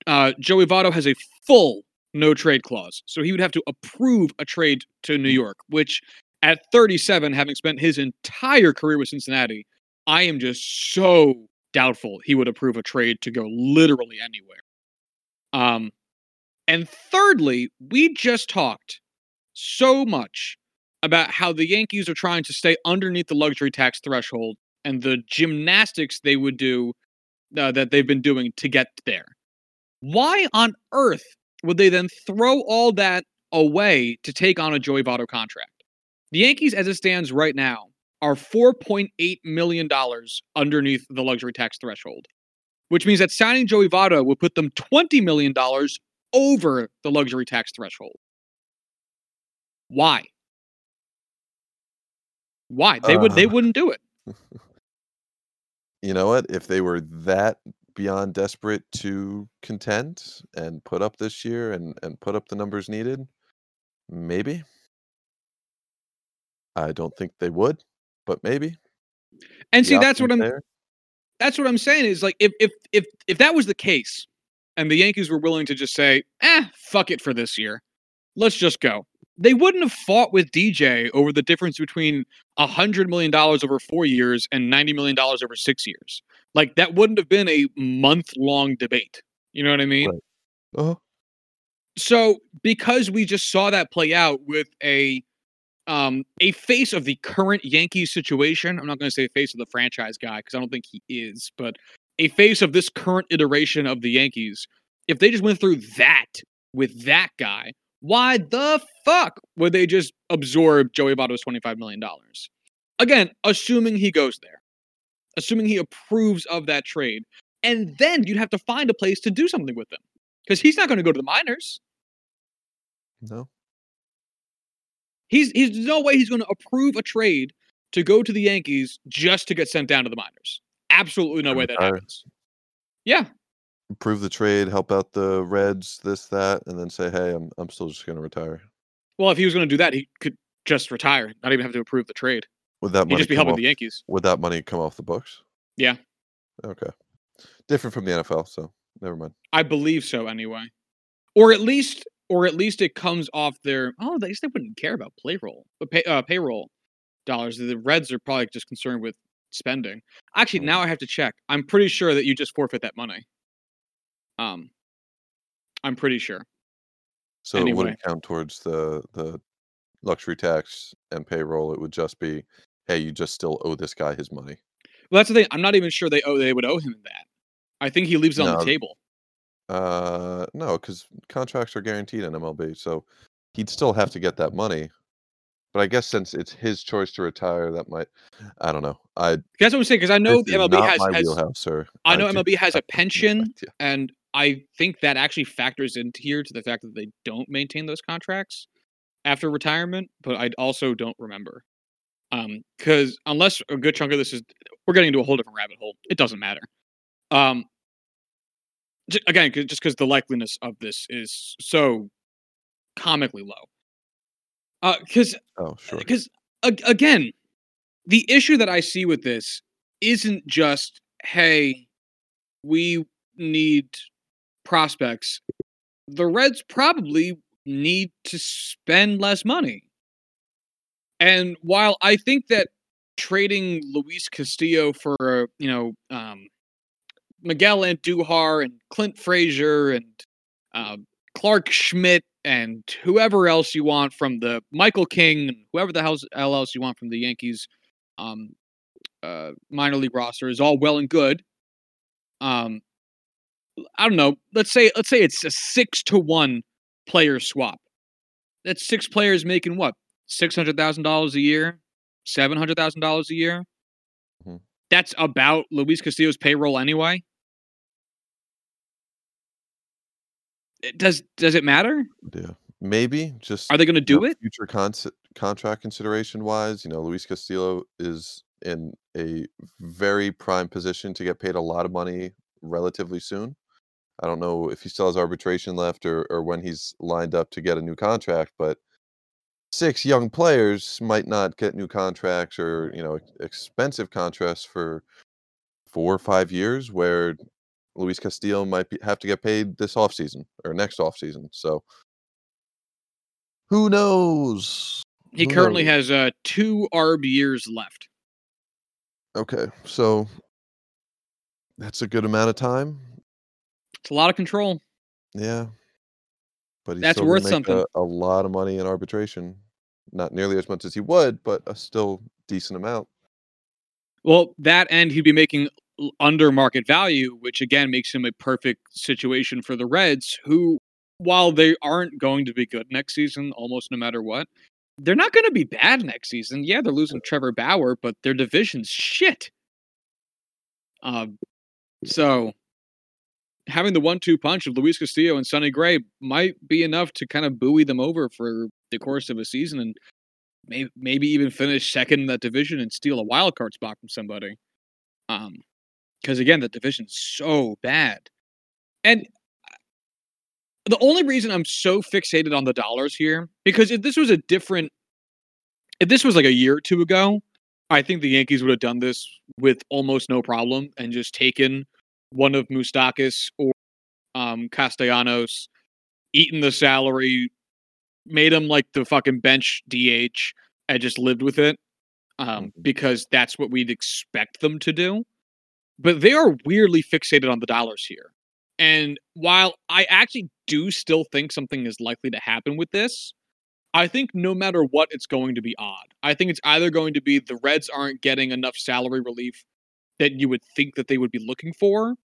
uh, 0.07 0.33
Joey 0.39 0.65
Votto 0.65 0.91
has 0.91 1.07
a 1.07 1.15
full 1.45 1.83
no 2.13 2.33
trade 2.33 2.63
clause, 2.63 3.03
so 3.05 3.21
he 3.21 3.31
would 3.31 3.41
have 3.41 3.51
to 3.51 3.63
approve 3.67 4.31
a 4.39 4.45
trade 4.45 4.83
to 5.03 5.17
New 5.17 5.29
York. 5.29 5.57
Which, 5.67 6.01
at 6.41 6.61
37, 6.71 7.33
having 7.33 7.55
spent 7.55 7.79
his 7.79 7.97
entire 7.97 8.73
career 8.73 8.97
with 8.97 9.09
Cincinnati, 9.09 9.65
I 10.07 10.23
am 10.23 10.39
just 10.39 10.93
so 10.93 11.35
doubtful 11.73 12.19
he 12.25 12.35
would 12.35 12.47
approve 12.47 12.77
a 12.77 12.83
trade 12.83 13.21
to 13.21 13.31
go 13.31 13.47
literally 13.51 14.17
anywhere. 14.23 14.57
Um, 15.53 15.91
and 16.69 16.87
thirdly, 16.87 17.69
we 17.89 18.13
just 18.13 18.47
talked 18.47 19.01
so 19.53 20.05
much 20.05 20.55
about 21.01 21.31
how 21.31 21.51
the 21.51 21.67
Yankees 21.67 22.07
are 22.07 22.13
trying 22.13 22.43
to 22.43 22.53
stay 22.53 22.77
underneath 22.85 23.25
the 23.25 23.33
luxury 23.33 23.71
tax 23.71 23.99
threshold 23.99 24.55
and 24.85 25.01
the 25.01 25.17
gymnastics 25.27 26.19
they 26.19 26.35
would 26.35 26.57
do 26.57 26.93
uh, 27.57 27.71
that 27.71 27.89
they've 27.89 28.05
been 28.05 28.21
doing 28.21 28.51
to 28.57 28.69
get 28.69 28.85
there. 29.07 29.25
Why 30.01 30.45
on 30.53 30.75
earth 30.93 31.23
would 31.63 31.77
they 31.77 31.89
then 31.89 32.07
throw 32.27 32.61
all 32.61 32.91
that 32.93 33.23
away 33.51 34.19
to 34.21 34.31
take 34.31 34.59
on 34.59 34.75
a 34.75 34.79
Joey 34.79 35.01
Votto 35.01 35.25
contract? 35.25 35.71
The 36.31 36.39
Yankees, 36.39 36.75
as 36.75 36.87
it 36.87 36.93
stands 36.93 37.31
right 37.31 37.55
now, 37.55 37.87
are 38.21 38.35
$4.8 38.35 39.39
million 39.43 39.89
underneath 40.55 41.03
the 41.09 41.23
luxury 41.23 41.51
tax 41.51 41.79
threshold, 41.81 42.27
which 42.89 43.07
means 43.07 43.17
that 43.21 43.31
signing 43.31 43.65
Joey 43.65 43.89
Votto 43.89 44.23
would 44.23 44.39
put 44.39 44.53
them 44.53 44.69
$20 44.69 45.23
million 45.23 45.51
over 46.33 46.89
the 47.03 47.11
luxury 47.11 47.45
tax 47.45 47.71
threshold. 47.73 48.17
Why? 49.89 50.25
Why? 52.69 52.99
They 52.99 53.17
would 53.17 53.35
they 53.35 53.45
Uh, 53.45 53.47
wouldn't 53.47 53.75
do 53.75 53.91
it. 53.91 54.01
you 56.03 56.13
know 56.13 56.27
what? 56.27 56.47
If 56.49 56.67
they 56.67 56.81
were 56.81 57.01
that 57.01 57.59
beyond 57.95 58.33
desperate 58.35 58.83
to 58.97 59.49
contend 59.63 60.23
and 60.57 60.83
put 60.85 61.01
up 61.03 61.17
this 61.17 61.45
year 61.45 61.73
and 61.73 61.97
and 62.03 62.19
put 62.21 62.35
up 62.35 62.49
the 62.49 62.55
numbers 62.57 62.89
needed, 62.89 63.27
maybe. 64.09 64.63
I 66.75 66.93
don't 66.93 67.15
think 67.17 67.33
they 67.39 67.51
would, 67.51 67.83
but 68.27 68.43
maybe. 68.43 68.77
And 69.73 69.85
The 69.85 69.87
see, 69.87 69.97
that's 69.97 70.21
what 70.21 70.31
I'm 70.31 70.47
there. 70.47 70.61
that's 71.39 71.57
what 71.59 71.67
I'm 71.67 71.79
saying 71.79 72.05
is 72.05 72.23
like 72.23 72.37
if 72.39 72.53
if 72.61 72.71
if 72.93 73.05
if 73.27 73.39
that 73.39 73.55
was 73.55 73.67
the 73.67 73.75
case 73.75 74.27
and 74.79 74.89
the 74.89 74.95
Yankees 74.95 75.29
were 75.29 75.37
willing 75.37 75.65
to 75.65 75.75
just 75.75 75.93
say, 75.93 76.23
"Eh, 76.41 76.65
fuck 76.73 77.11
it 77.11 77.19
for 77.19 77.33
this 77.33 77.57
year. 77.57 77.81
Let's 78.37 78.55
just 78.55 78.79
go." 78.79 79.05
They 79.37 79.53
wouldn't 79.53 79.83
have 79.83 79.91
fought 79.91 80.31
with 80.31 80.51
DJ 80.51 81.09
over 81.13 81.31
the 81.31 81.41
difference 81.41 81.77
between 81.77 82.25
$100 82.57 83.07
million 83.07 83.33
over 83.35 83.79
4 83.79 84.05
years 84.05 84.47
and 84.51 84.71
$90 84.71 84.95
million 84.95 85.17
over 85.19 85.55
6 85.55 85.87
years. 85.87 86.23
Like 86.55 86.75
that 86.75 86.95
wouldn't 86.95 87.19
have 87.19 87.29
been 87.29 87.47
a 87.47 87.65
month-long 87.77 88.75
debate. 88.75 89.21
You 89.53 89.63
know 89.63 89.71
what 89.71 89.81
I 89.81 89.85
mean? 89.85 90.09
Right. 90.09 90.19
Uh-huh. 90.77 90.95
So, 91.97 92.39
because 92.63 93.11
we 93.11 93.25
just 93.25 93.51
saw 93.51 93.69
that 93.69 93.91
play 93.91 94.13
out 94.13 94.39
with 94.45 94.67
a 94.83 95.23
um 95.87 96.23
a 96.39 96.51
face 96.51 96.93
of 96.93 97.03
the 97.03 97.15
current 97.23 97.65
Yankees 97.65 98.13
situation, 98.13 98.79
I'm 98.79 98.85
not 98.87 98.99
going 98.99 99.09
to 99.09 99.13
say 99.13 99.27
face 99.29 99.53
of 99.53 99.59
the 99.59 99.65
franchise 99.71 100.17
guy 100.17 100.39
because 100.39 100.55
I 100.55 100.59
don't 100.59 100.69
think 100.69 100.85
he 100.89 101.01
is, 101.07 101.51
but 101.57 101.75
a 102.19 102.27
face 102.29 102.61
of 102.61 102.73
this 102.73 102.89
current 102.89 103.27
iteration 103.31 103.87
of 103.87 104.01
the 104.01 104.11
Yankees. 104.11 104.67
If 105.07 105.19
they 105.19 105.31
just 105.31 105.43
went 105.43 105.59
through 105.59 105.77
that 105.97 106.27
with 106.73 107.05
that 107.05 107.29
guy, 107.39 107.73
why 108.01 108.37
the 108.37 108.81
fuck 109.03 109.39
would 109.57 109.73
they 109.73 109.87
just 109.87 110.13
absorb 110.29 110.93
Joey 110.93 111.15
Votto's 111.15 111.43
$25 111.43 111.77
million? 111.77 112.01
Again, 112.99 113.31
assuming 113.43 113.95
he 113.95 114.11
goes 114.11 114.39
there, 114.43 114.61
assuming 115.37 115.65
he 115.65 115.77
approves 115.77 116.45
of 116.45 116.67
that 116.67 116.85
trade. 116.85 117.23
And 117.63 117.97
then 117.97 118.25
you'd 118.25 118.37
have 118.37 118.49
to 118.51 118.59
find 118.59 118.89
a 118.89 118.93
place 118.93 119.19
to 119.21 119.31
do 119.31 119.47
something 119.47 119.75
with 119.75 119.91
him 119.91 119.99
because 120.45 120.61
he's 120.61 120.77
not 120.77 120.87
going 120.87 120.97
to 120.97 121.03
go 121.03 121.11
to 121.11 121.17
the 121.17 121.23
minors. 121.23 121.81
No. 123.21 123.49
He's 125.27 125.51
he's 125.51 125.71
there's 125.71 125.85
no 125.85 126.01
way 126.01 126.17
he's 126.17 126.29
going 126.29 126.41
to 126.41 126.47
approve 126.47 126.95
a 126.95 127.01
trade 127.01 127.53
to 127.91 128.03
go 128.03 128.23
to 128.23 128.31
the 128.31 128.41
Yankees 128.41 128.99
just 129.07 129.47
to 129.49 129.55
get 129.55 129.67
sent 129.67 129.87
down 129.87 130.05
to 130.05 130.09
the 130.09 130.15
minors. 130.15 130.61
Absolutely 130.89 131.43
no 131.43 131.53
way 131.53 131.65
that 131.65 131.81
happens. 131.81 132.23
Yeah, 133.05 133.25
Approve 133.91 134.21
the 134.21 134.29
trade, 134.29 134.67
help 134.67 134.91
out 134.91 135.13
the 135.13 135.43
Reds, 135.43 135.99
this, 136.03 136.27
that, 136.27 136.61
and 136.67 136.77
then 136.77 136.89
say, 136.89 137.09
"Hey, 137.09 137.31
I'm 137.31 137.49
I'm 137.57 137.69
still 137.69 137.87
just 137.87 138.05
gonna 138.05 138.21
retire." 138.21 138.61
well, 139.19 139.29
if 139.29 139.37
he 139.37 139.45
was 139.45 139.53
going 139.53 139.67
to 139.67 139.71
do 139.71 139.77
that, 139.77 139.93
he 139.93 140.07
could 140.19 140.35
just 140.65 140.89
retire, 140.89 141.33
not 141.43 141.51
even 141.51 141.63
have 141.63 141.73
to 141.73 141.79
approve 141.79 142.07
the 142.07 142.13
trade. 142.13 142.47
Would 142.81 142.93
that 142.93 142.99
He'd 142.99 143.09
money 143.09 143.17
just 143.17 143.29
be 143.29 143.35
helping 143.35 143.51
off 143.51 143.57
the 143.57 143.63
Yankees. 143.63 144.03
would 144.07 144.23
that 144.23 144.39
money 144.39 144.61
come 144.63 144.79
off 144.79 144.95
the 144.95 145.03
books? 145.03 145.43
Yeah. 145.75 145.97
Okay. 146.63 146.89
Different 147.67 147.93
from 147.93 148.05
the 148.05 148.11
NFL, 148.11 148.47
so 148.47 148.71
never 149.01 149.17
mind. 149.17 149.33
I 149.51 149.63
believe 149.63 150.05
so 150.05 150.27
anyway. 150.27 150.65
Or 151.35 151.51
at 151.51 151.59
least 151.59 152.07
or 152.29 152.45
at 152.45 152.55
least 152.55 152.81
it 152.81 152.95
comes 152.95 153.29
off 153.33 153.57
their 153.63 153.93
oh, 153.99 154.17
they 154.17 154.29
they 154.29 154.47
wouldn't 154.53 154.77
care 154.77 154.93
about 154.93 155.13
payroll, 155.25 155.65
but 155.79 155.91
pay, 155.91 156.03
uh, 156.03 156.21
payroll 156.21 156.69
dollars. 157.25 157.57
The 157.57 157.75
Reds 157.75 158.11
are 158.11 158.19
probably 158.19 158.47
just 158.53 158.67
concerned 158.67 159.01
with 159.01 159.15
spending. 159.51 160.01
Actually, 160.35 160.61
Mm. 160.61 160.65
now 160.65 160.79
I 160.81 160.87
have 160.87 160.99
to 160.99 161.07
check. 161.07 161.35
I'm 161.49 161.63
pretty 161.63 161.87
sure 161.87 162.13
that 162.13 162.25
you 162.25 162.35
just 162.35 162.55
forfeit 162.55 162.81
that 162.81 162.95
money. 162.97 163.25
Um, 164.37 164.69
I'm 165.83 165.95
pretty 165.95 166.19
sure. 166.19 166.45
So 167.43 167.57
it 167.65 167.75
wouldn't 167.75 168.01
count 168.01 168.23
towards 168.23 168.59
the 168.59 169.03
the 169.13 169.39
luxury 170.01 170.35
tax 170.35 170.93
and 171.11 171.25
payroll. 171.25 171.73
It 171.73 171.79
would 171.81 171.91
just 171.91 172.19
be, 172.19 172.43
"Hey, 172.87 172.97
you 172.99 173.11
just 173.11 173.33
still 173.33 173.59
owe 173.65 173.75
this 173.75 173.93
guy 173.93 174.15
his 174.15 174.31
money." 174.31 174.57
Well, 175.09 175.19
that's 175.19 175.29
the 175.29 175.35
thing. 175.35 175.47
I'm 175.51 175.61
not 175.61 175.75
even 175.75 175.89
sure 175.89 176.09
they 176.09 176.21
owe 176.23 176.37
they 176.37 176.53
would 176.53 176.65
owe 176.65 176.77
him 176.77 176.95
that. 177.03 177.25
I 177.81 177.89
think 177.89 178.07
he 178.07 178.17
leaves 178.17 178.39
it 178.39 178.45
on 178.45 178.59
the 178.59 178.65
table. 178.65 178.97
Uh, 179.69 180.45
no, 180.53 180.77
because 180.77 181.07
contracts 181.29 181.75
are 181.75 181.81
guaranteed 181.81 182.23
in 182.23 182.33
MLB, 182.33 182.73
so 182.75 183.05
he'd 183.53 183.69
still 183.69 183.93
have 183.93 184.11
to 184.11 184.19
get 184.19 184.35
that 184.37 184.53
money. 184.53 184.89
But 185.73 185.81
I 185.81 185.87
guess 185.87 186.07
since 186.07 186.33
it's 186.33 186.51
his 186.51 186.83
choice 186.83 187.11
to 187.13 187.21
retire, 187.21 187.71
that 187.71 187.89
might 187.89 188.07
I 188.59 188.71
don't 188.71 188.81
know. 188.81 188.97
I 189.15 189.37
That's 189.59 189.73
what 189.73 189.79
I'm 189.79 189.83
saying 189.83 189.99
because 189.99 190.09
I 190.09 190.17
know 190.17 190.43
MLB 190.43 190.81
has, 190.87 190.99
my 190.99 191.13
has 191.13 191.23
wheelhouse, 191.23 191.59
sir. 191.59 191.85
I 192.05 192.15
know 192.15 192.31
do 192.31 192.39
MLB 192.39 192.55
has 192.57 192.75
a 192.75 192.79
no 192.79 192.81
pension, 192.89 193.53
and 193.79 194.11
I 194.33 194.63
think 194.77 194.99
that 195.01 195.17
actually 195.17 195.43
factors 195.43 195.95
into 195.95 196.21
here 196.21 196.43
to 196.43 196.53
the 196.53 196.63
fact 196.63 196.81
that 196.81 196.95
they 196.95 197.09
don't 197.23 197.47
maintain 197.49 197.85
those 197.85 198.01
contracts 198.01 198.67
after 199.25 199.51
retirement. 199.51 200.09
But 200.23 200.37
I 200.37 200.49
also 200.57 200.95
don't 200.95 201.15
remember, 201.19 201.63
um, 202.31 202.63
because 202.77 203.19
unless 203.27 203.61
a 203.69 203.77
good 203.77 203.95
chunk 203.95 204.11
of 204.11 204.17
this 204.17 204.33
is 204.33 204.41
we're 204.87 204.93
getting 204.95 205.09
into 205.09 205.19
a 205.19 205.23
whole 205.23 205.37
different 205.37 205.55
rabbit 205.55 205.77
hole. 205.79 205.93
It 206.09 206.17
doesn't 206.17 206.39
matter. 206.39 206.61
Um, 207.29 207.65
again, 209.27 209.51
just 209.51 209.81
because 209.81 209.95
the 209.95 210.07
likeliness 210.07 210.57
of 210.63 210.75
this 210.79 211.05
is 211.09 211.55
so 211.59 212.09
comically 212.95 213.43
low. 213.43 213.69
Uh, 214.81 214.95
because 215.05 215.35
Oh, 215.57 215.75
sure. 215.79 215.99
because 215.99 216.29
again, 216.63 217.31
the 218.05 218.25
issue 218.31 218.57
that 218.57 218.69
I 218.69 218.79
see 218.79 219.05
with 219.05 219.23
this 219.23 219.61
isn't 220.01 220.47
just 220.47 221.01
hey, 221.25 221.87
we 222.63 223.05
need 223.37 223.89
prospects. 224.63 225.41
The 226.07 226.25
Reds 226.25 226.63
probably 226.67 227.37
need 227.65 228.11
to 228.25 228.39
spend 228.39 229.19
less 229.19 229.43
money. 229.43 229.83
And 231.19 231.57
while 231.61 231.97
I 232.01 232.15
think 232.15 232.47
that 232.47 232.69
trading 233.17 233.81
Luis 233.93 234.29
Castillo 234.29 234.93
for 234.93 235.15
uh, 235.21 235.47
you 235.59 235.69
know 235.69 235.93
um, 236.09 236.47
Miguel 237.41 237.79
Andujar 237.81 238.63
and 238.63 238.73
Clint 238.89 239.17
Frazier 239.17 239.91
and 239.91 240.05
uh, 240.73 240.97
Clarke 241.35 241.69
Schmidt 241.69 242.23
and 242.43 242.83
whoever 243.03 243.47
else 243.47 243.75
you 243.75 243.83
want 243.83 244.13
from 244.13 244.39
the 244.39 244.61
Michael 244.71 245.05
King 245.05 245.65
whoever 245.73 245.91
the 245.91 246.01
hell 246.01 246.17
else 246.33 246.73
you 246.73 246.81
want 246.81 246.97
from 246.97 247.09
the 247.09 247.19
Yankees 247.19 247.67
um, 248.17 248.49
uh, 249.23 249.51
minor 249.69 249.95
league 249.97 250.15
roster 250.15 250.49
is 250.49 250.59
all 250.59 250.77
well 250.77 250.97
and 250.97 251.09
good. 251.09 251.43
Um, 252.41 252.81
I 253.97 254.07
don't 254.07 254.17
know. 254.17 254.35
Let's 254.53 254.71
say 254.71 254.91
let's 254.95 255.09
say 255.09 255.21
it's 255.21 255.43
a 255.43 255.51
six 255.51 256.03
to 256.03 256.19
one 256.19 256.61
player 257.07 257.39
swap. 257.39 257.79
That's 258.65 258.85
six 258.87 259.07
players 259.07 259.45
making 259.45 259.77
what 259.77 259.93
six 260.27 260.55
hundred 260.55 260.77
thousand 260.77 261.03
dollars 261.03 261.35
a 261.35 261.41
year, 261.41 261.79
seven 262.25 262.57
hundred 262.57 262.77
thousand 262.77 263.01
dollars 263.01 263.29
a 263.29 263.35
year. 263.35 263.63
Mhm. 264.45 264.59
That's 264.89 265.13
about 265.17 265.65
Luis 265.71 266.01
Castillo's 266.01 266.37
payroll 266.37 266.77
anyway. 266.77 267.23
Does 270.97 271.23
does 271.37 271.55
it 271.55 271.63
matter? 271.63 272.05
Yeah. 272.33 272.51
Maybe 272.81 273.33
just 273.39 273.71
Are 273.71 273.77
they 273.77 273.85
going 273.85 273.95
to 273.95 273.99
you 274.01 274.05
do 274.05 274.19
know, 274.21 274.25
it? 274.27 274.37
future 274.39 274.65
cons- 274.65 275.07
contract 275.35 275.81
consideration 275.81 276.43
wise, 276.43 276.85
you 276.85 276.91
know, 276.91 277.01
Luis 277.01 277.25
Castillo 277.25 277.83
is 277.99 278.43
in 278.65 278.93
a 279.17 279.45
very 279.81 280.31
prime 280.31 280.67
position 280.67 281.13
to 281.13 281.23
get 281.23 281.39
paid 281.39 281.55
a 281.55 281.61
lot 281.61 281.85
of 281.85 281.91
money 281.91 282.31
relatively 282.61 283.19
soon. 283.19 283.55
I 284.21 284.27
don't 284.27 284.39
know 284.39 284.69
if 284.69 284.81
he 284.81 284.89
still 284.89 285.07
has 285.07 285.17
arbitration 285.17 285.75
left 285.75 286.05
or, 286.05 286.25
or 286.29 286.43
when 286.43 286.61
he's 286.61 286.93
lined 286.99 287.35
up 287.35 287.49
to 287.51 287.61
get 287.61 287.77
a 287.77 287.81
new 287.81 287.95
contract, 287.95 288.51
but 288.57 288.77
six 289.71 290.05
young 290.05 290.29
players 290.29 290.99
might 291.01 291.27
not 291.27 291.57
get 291.57 291.75
new 291.75 291.87
contracts 291.87 292.59
or 292.59 292.91
you 292.95 293.03
know 293.03 293.19
expensive 293.41 294.09
contracts 294.09 294.63
for 294.63 295.03
four 295.91 296.13
or 296.13 296.19
five 296.19 296.51
years, 296.51 296.91
where 296.91 297.35
Luis 297.99 298.19
Castillo 298.19 298.65
might 298.65 298.89
be, 298.89 298.97
have 299.03 299.19
to 299.19 299.27
get 299.27 299.43
paid 299.43 299.77
this 299.77 299.95
offseason 299.95 300.45
or 300.63 300.73
next 300.73 300.99
offseason. 300.99 301.49
So 301.51 301.83
who 303.69 303.89
knows? 303.89 305.03
He 305.33 305.43
Who 305.43 305.49
currently 305.49 305.83
knows? 305.83 306.09
has 306.09 306.11
uh, 306.11 306.31
two 306.43 306.87
ARB 306.93 307.25
years 307.25 307.67
left. 307.67 308.07
Okay, 309.35 309.67
so 309.83 310.27
that's 311.77 312.01
a 312.01 312.07
good 312.07 312.25
amount 312.25 312.49
of 312.49 312.55
time. 312.55 312.99
It's 314.01 314.09
a 314.09 314.13
lot 314.13 314.29
of 314.29 314.35
control. 314.35 314.81
Yeah, 315.35 315.67
but 316.85 316.93
he's 316.93 317.01
That's 317.01 317.17
still 317.17 317.27
worth 317.27 317.43
make 317.43 317.51
something. 317.51 317.77
A, 317.77 317.99
a 317.99 318.01
lot 318.01 318.45
of 318.45 318.51
money 318.51 318.79
in 318.79 318.87
arbitration. 318.87 319.55
Not 320.11 320.33
nearly 320.33 320.57
as 320.57 320.67
much 320.67 320.85
as 320.85 320.93
he 320.95 321.01
would, 321.01 321.43
but 321.43 321.61
a 321.67 321.75
still 321.75 322.23
decent 322.47 322.77
amount. 322.77 323.07
Well, 324.23 324.55
that 324.57 324.87
and 324.89 325.11
he'd 325.11 325.21
be 325.21 325.31
making 325.31 325.69
under 326.19 326.51
market 326.51 326.87
value, 326.87 327.37
which 327.39 327.61
again 327.61 327.91
makes 327.91 328.13
him 328.13 328.25
a 328.25 328.31
perfect 328.33 328.81
situation 328.91 329.61
for 329.61 329.75
the 329.75 329.85
Reds, 329.85 330.39
who, 330.43 330.79
while 331.17 331.51
they 331.51 331.75
aren't 331.81 332.19
going 332.19 332.45
to 332.45 332.53
be 332.53 332.65
good 332.65 332.87
next 332.91 333.15
season, 333.15 333.51
almost 333.53 333.91
no 333.91 333.97
matter 333.97 334.21
what, 334.21 334.47
they're 334.97 335.15
not 335.15 335.31
going 335.31 335.45
to 335.45 335.51
be 335.51 335.63
bad 335.63 336.03
next 336.03 336.29
season. 336.29 336.63
Yeah, 336.63 336.81
they're 336.81 336.93
losing 336.93 337.21
Trevor 337.23 337.51
Bauer, 337.51 337.97
but 338.01 338.15
their 338.23 338.33
division's 338.33 338.89
shit. 338.89 339.51
Um, 341.01 341.37
so 342.05 342.53
having 343.67 343.93
the 343.93 343.99
one-two 343.99 344.37
punch 344.37 344.67
of 344.67 344.77
Luis 344.77 344.97
Castillo 344.97 345.37
and 345.37 345.47
Sonny 345.47 345.69
Gray 345.69 345.99
might 346.19 346.55
be 346.67 346.83
enough 346.83 347.11
to 347.13 347.27
kind 347.27 347.45
of 347.45 347.59
buoy 347.59 347.83
them 347.83 347.99
over 347.99 348.29
for 348.29 348.67
the 348.91 348.99
course 348.99 349.29
of 349.29 349.37
a 349.37 349.45
season 349.45 349.79
and 349.79 349.95
maybe 350.67 350.89
maybe 350.95 351.27
even 351.27 351.49
finish 351.49 351.91
second 351.91 352.19
in 352.21 352.25
that 352.27 352.41
division 352.41 352.79
and 352.79 352.91
steal 352.91 353.19
a 353.19 353.23
wild 353.23 353.55
card 353.55 353.73
spot 353.73 353.97
from 353.99 354.09
somebody. 354.09 354.57
Um, 355.29 355.57
because 356.21 356.39
again, 356.39 356.59
the 356.59 356.69
division's 356.69 357.15
so 357.17 357.77
bad, 357.81 358.29
and 359.03 359.27
the 360.85 360.97
only 361.01 361.23
reason 361.23 361.51
I'm 361.51 361.65
so 361.65 362.01
fixated 362.01 362.55
on 362.55 362.63
the 362.63 362.73
dollars 362.73 363.15
here 363.15 363.47
because 363.63 363.91
if 363.91 364.01
this 364.01 364.17
was 364.17 364.29
a 364.29 364.37
different, 364.37 364.91
if 365.99 366.09
this 366.09 366.23
was 366.23 366.35
like 366.35 366.45
a 366.45 366.51
year 366.51 366.75
or 366.77 366.81
two 366.81 367.01
ago, 367.01 367.41
I 367.89 368.01
think 368.01 368.21
the 368.21 368.29
Yankees 368.29 368.63
would 368.63 368.69
have 368.71 368.79
done 368.79 368.99
this 368.99 369.27
with 369.59 369.81
almost 369.89 370.29
no 370.29 370.41
problem 370.41 370.89
and 370.97 371.11
just 371.11 371.33
taken 371.35 371.85
one 372.31 372.55
of 372.55 372.67
Moustakas 372.69 373.51
or 373.57 373.71
um, 374.35 374.69
Castellanos, 374.69 375.67
eaten 376.33 376.61
the 376.61 376.71
salary, 376.71 377.51
made 378.25 378.53
him 378.53 378.67
like 378.67 378.85
the 378.93 379.05
fucking 379.05 379.39
bench 379.39 379.83
DH, 379.87 380.53
and 380.87 381.01
just 381.01 381.17
lived 381.19 381.41
with 381.41 381.59
it 381.59 381.77
um, 382.39 382.65
Mhm. 382.65 382.73
because 382.81 383.27
that's 383.31 383.59
what 383.59 383.71
we'd 383.71 383.89
expect 383.89 384.61
them 384.61 384.79
to 384.79 384.93
do. 384.93 385.23
But 385.99 386.21
they 386.21 386.33
are 386.33 386.55
weirdly 386.65 387.03
fixated 387.03 387.51
on 387.51 387.59
the 387.59 387.65
dollars 387.65 388.05
here. 388.05 388.31
And 388.79 389.19
while 389.33 389.75
I 389.89 390.05
actually 390.05 390.49
do 390.65 390.89
still 390.89 391.25
think 391.25 391.51
something 391.51 391.85
is 391.85 391.99
likely 391.99 392.29
to 392.29 392.39
happen 392.39 392.77
with 392.77 392.89
this, 392.91 393.33
I 393.93 394.07
think 394.07 394.29
no 394.33 394.55
matter 394.55 394.83
what, 394.83 395.09
it's 395.11 395.25
going 395.25 395.55
to 395.55 395.61
be 395.61 395.75
odd. 395.77 396.05
I 396.23 396.33
think 396.33 396.51
it's 396.51 396.61
either 396.63 396.89
going 396.89 397.13
to 397.15 397.21
be 397.21 397.39
the 397.39 397.59
Reds 397.61 397.89
aren't 397.89 398.21
getting 398.21 398.51
enough 398.51 398.77
salary 398.77 399.19
relief 399.19 399.65
that 400.19 400.33
you 400.33 400.47
would 400.47 400.63
think 400.75 400.95
that 400.95 401.07
they 401.07 401.17
would 401.17 401.31
be 401.31 401.39
looking 401.39 401.73
for, 401.73 402.15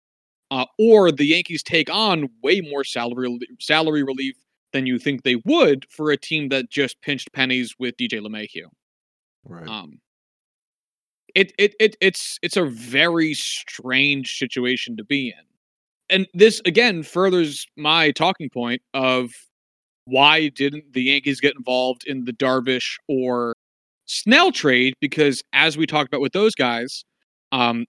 uh, 0.51 0.67
or 0.79 1.11
the 1.11 1.27
Yankees 1.27 1.63
take 1.63 1.89
on 1.91 2.29
way 2.43 2.61
more 2.61 2.85
salary 2.85 3.39
salary 3.61 4.03
relief 4.03 4.37
than 4.73 4.87
you 4.87 4.99
think 4.99 5.23
they 5.23 5.37
would 5.45 5.87
for 5.91 6.11
a 6.11 6.17
team 6.17 6.49
that 6.51 6.71
just 6.71 7.01
pinched 7.01 7.33
pennies 7.33 7.75
with 7.79 7.97
DJ 7.97 8.21
LeMahieu. 8.21 8.67
Right. 9.45 9.69
Um, 9.69 10.01
it, 11.35 11.53
it 11.59 11.75
it 11.81 11.97
it's 12.01 12.39
it's 12.43 12.57
a 12.57 12.65
very 12.65 13.35
strange 13.35 14.39
situation 14.39 14.97
to 14.97 15.05
be 15.05 15.29
in, 15.29 15.45
and 16.09 16.29
this 16.35 16.61
again 16.65 17.03
furthers 17.03 17.67
my 17.77 18.11
talking 18.13 18.49
point 18.51 18.83
of 18.95 19.33
why 20.07 20.49
didn't 20.49 20.93
the 20.93 21.03
Yankees 21.05 21.41
get 21.41 21.55
involved 21.57 22.05
in 22.07 22.25
the 22.25 22.33
Darvish 22.33 22.99
or 23.09 23.55
Snell 24.07 24.53
trade? 24.53 24.95
Because 25.01 25.43
as 25.53 25.77
we 25.77 25.87
talked 25.87 26.09
about 26.09 26.21
with 26.21 26.33
those 26.33 26.55
guys, 26.55 27.05
um, 27.53 27.87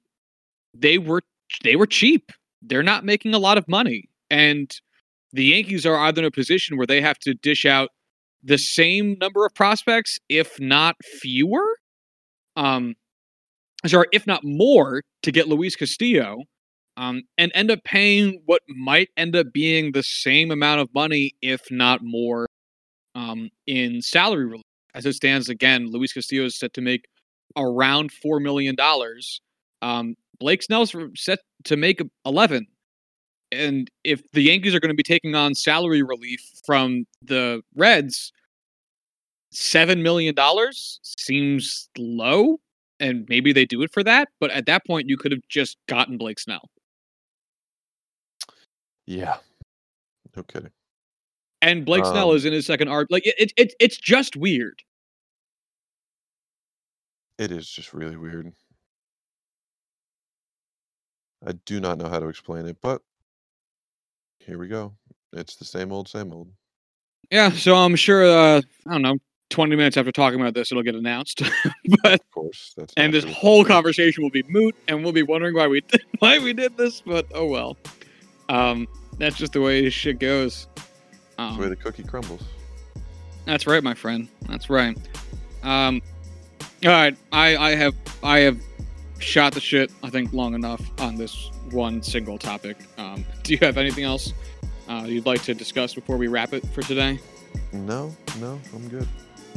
they 0.73 0.97
were 0.97 1.21
they 1.63 1.75
were 1.75 1.87
cheap. 1.87 2.31
They're 2.61 2.83
not 2.83 3.05
making 3.05 3.33
a 3.33 3.39
lot 3.39 3.57
of 3.57 3.67
money, 3.67 4.05
and 4.29 4.71
the 5.33 5.45
Yankees 5.45 5.85
are 5.85 5.97
either 5.97 6.21
in 6.21 6.25
a 6.25 6.31
position 6.31 6.77
where 6.77 6.87
they 6.87 7.01
have 7.01 7.19
to 7.19 7.33
dish 7.33 7.65
out 7.65 7.89
the 8.43 8.57
same 8.57 9.17
number 9.19 9.45
of 9.45 9.53
prospects, 9.53 10.17
if 10.29 10.59
not 10.59 10.95
fewer. 11.03 11.77
Um, 12.55 12.95
sorry, 13.89 14.07
if 14.11 14.25
not 14.25 14.43
more, 14.43 15.01
to 15.23 15.31
get 15.31 15.47
Luis 15.47 15.75
Castillo, 15.75 16.43
um, 16.97 17.23
and 17.37 17.51
end 17.55 17.71
up 17.71 17.83
paying 17.83 18.41
what 18.45 18.61
might 18.69 19.09
end 19.17 19.35
up 19.35 19.47
being 19.53 19.91
the 19.91 20.03
same 20.03 20.51
amount 20.51 20.81
of 20.81 20.93
money, 20.93 21.33
if 21.41 21.61
not 21.69 22.01
more, 22.03 22.47
um, 23.15 23.49
in 23.67 24.01
salary 24.01 24.45
relief. 24.45 24.63
As 24.93 25.05
it 25.05 25.13
stands, 25.13 25.49
again, 25.49 25.91
Luis 25.91 26.13
Castillo 26.13 26.45
is 26.45 26.57
set 26.57 26.73
to 26.73 26.81
make 26.81 27.05
around 27.57 28.11
four 28.11 28.39
million 28.39 28.75
dollars. 28.75 29.41
Um, 29.81 30.15
Blake 30.39 30.63
Snell's 30.63 30.95
set 31.15 31.39
to 31.65 31.77
make 31.77 32.01
eleven. 32.25 32.67
And 33.51 33.89
if 34.03 34.21
the 34.31 34.41
Yankees 34.41 34.73
are 34.73 34.79
going 34.79 34.89
to 34.89 34.95
be 34.95 35.03
taking 35.03 35.35
on 35.35 35.53
salary 35.53 36.01
relief 36.01 36.41
from 36.65 37.05
the 37.21 37.61
Reds, 37.75 38.31
seven 39.51 40.01
million 40.01 40.33
dollars 40.33 40.99
seems 41.03 41.89
low 41.97 42.57
and 42.99 43.25
maybe 43.29 43.53
they 43.53 43.65
do 43.65 43.81
it 43.81 43.91
for 43.93 44.03
that. 44.03 44.29
But 44.39 44.51
at 44.51 44.65
that 44.67 44.85
point, 44.85 45.09
you 45.09 45.17
could 45.17 45.31
have 45.31 45.41
just 45.49 45.77
gotten 45.87 46.17
Blake 46.17 46.39
Snell. 46.39 46.69
Yeah. 49.05 49.37
No 50.35 50.43
kidding. 50.43 50.71
And 51.61 51.85
Blake 51.85 52.05
Snell 52.05 52.31
Um, 52.31 52.35
is 52.35 52.45
in 52.45 52.53
his 52.53 52.65
second 52.65 52.89
arc. 52.89 53.07
Like 53.09 53.25
it, 53.25 53.53
it, 53.57 53.73
it's 53.79 53.97
just 53.97 54.35
weird. 54.35 54.81
It 57.37 57.51
is 57.51 57.69
just 57.69 57.93
really 57.93 58.17
weird. 58.17 58.51
I 61.45 61.53
do 61.65 61.79
not 61.79 61.97
know 61.97 62.07
how 62.07 62.19
to 62.19 62.27
explain 62.27 62.65
it, 62.65 62.77
but 62.81 63.01
here 64.39 64.57
we 64.57 64.67
go. 64.67 64.93
It's 65.33 65.55
the 65.55 65.65
same 65.65 65.91
old, 65.91 66.07
same 66.07 66.31
old. 66.31 66.49
Yeah, 67.31 67.49
so 67.49 67.75
I'm 67.75 67.95
sure. 67.95 68.25
Uh, 68.25 68.61
I 68.87 68.91
don't 68.91 69.01
know. 69.01 69.17
Twenty 69.49 69.75
minutes 69.75 69.95
after 69.95 70.11
talking 70.11 70.41
about 70.41 70.53
this, 70.53 70.71
it'll 70.71 70.83
get 70.83 70.95
announced. 70.95 71.41
but 72.03 72.13
Of 72.15 72.31
course, 72.31 72.73
that's 72.75 72.93
and 72.97 73.13
this 73.13 73.23
whole 73.25 73.63
conversation 73.63 74.23
will 74.23 74.31
be 74.31 74.43
moot, 74.49 74.75
and 74.87 75.03
we'll 75.03 75.13
be 75.13 75.23
wondering 75.23 75.55
why 75.55 75.67
we 75.67 75.81
did, 75.87 76.01
why 76.19 76.39
we 76.39 76.51
did 76.53 76.75
this. 76.77 77.01
But 77.01 77.27
oh 77.33 77.45
well. 77.45 77.77
Um, 78.49 78.87
that's 79.17 79.37
just 79.37 79.53
the 79.53 79.61
way 79.61 79.89
shit 79.89 80.19
goes. 80.19 80.67
That's 80.75 80.89
Um, 81.37 81.55
the 81.57 81.61
way 81.63 81.69
the 81.69 81.75
cookie 81.75 82.03
crumbles. 82.03 82.41
That's 83.45 83.65
right, 83.67 83.83
my 83.83 83.93
friend. 83.93 84.27
That's 84.47 84.69
right. 84.69 84.97
Um, 85.63 86.01
all 86.83 86.91
right, 86.91 87.15
I, 87.31 87.55
I 87.57 87.75
have 87.75 87.95
I 88.23 88.39
have 88.39 88.59
shot 89.19 89.53
the 89.53 89.61
shit. 89.61 89.91
I 90.03 90.09
think 90.09 90.33
long 90.33 90.53
enough 90.55 90.81
on 90.99 91.15
this 91.15 91.49
one 91.71 92.01
single 92.03 92.37
topic. 92.37 92.77
Um, 92.97 93.25
do 93.43 93.53
you 93.53 93.59
have 93.61 93.77
anything 93.77 94.03
else 94.03 94.33
uh, 94.89 95.05
you'd 95.07 95.25
like 95.25 95.43
to 95.43 95.53
discuss 95.53 95.93
before 95.93 96.17
we 96.17 96.27
wrap 96.27 96.53
it 96.53 96.65
for 96.69 96.81
today? 96.81 97.19
No, 97.71 98.15
no, 98.39 98.59
I'm 98.73 98.87
good. 98.89 99.07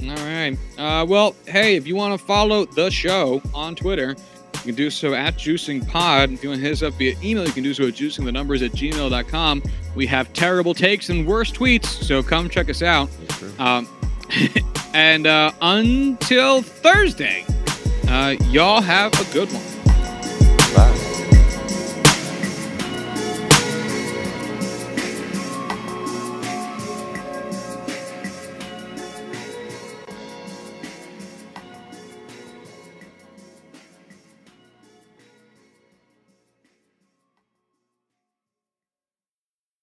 All 0.03 0.15
right. 0.17 0.57
Uh, 0.77 1.05
well, 1.05 1.35
hey, 1.47 1.77
if 1.77 1.87
you 1.87 1.97
want 1.97 2.19
to 2.19 2.25
follow 2.25 2.65
the 2.65 2.91
show 2.91 3.43
on 3.55 3.75
Twitter, 3.75 4.17
you 4.55 4.61
can 4.61 4.75
do 4.75 4.91
so 4.91 5.15
at 5.15 5.35
Juicing 5.35 5.87
Pod. 5.89 6.31
If 6.31 6.43
you 6.43 6.51
want 6.51 6.61
to 6.61 6.65
hit 6.65 6.73
us 6.73 6.83
up 6.83 6.95
via 6.95 7.15
email, 7.23 7.47
you 7.47 7.53
can 7.53 7.63
do 7.65 7.75
so 7.75 7.85
at 7.85 7.95
juicing 7.95 8.25
the 8.25 8.33
numbers 8.33 8.63
at 8.63 8.73
gmail.com. 8.73 9.63
We 9.95 10.07
have 10.07 10.33
terrible 10.33 10.75
takes 10.75 11.09
and 11.11 11.27
worse 11.27 11.51
tweets, 11.53 11.87
so 11.87 12.23
come 12.23 12.49
check 12.49 12.69
us 12.69 12.83
out. 12.83 13.09
Um, 13.59 13.89
and 14.95 15.27
uh, 15.27 15.53
until 15.61 16.63
Thursday, 16.63 17.45
uh, 18.09 18.37
y'all 18.51 18.81
have 18.81 19.13
a 19.15 19.33
good 19.33 19.49
one. 19.51 21.08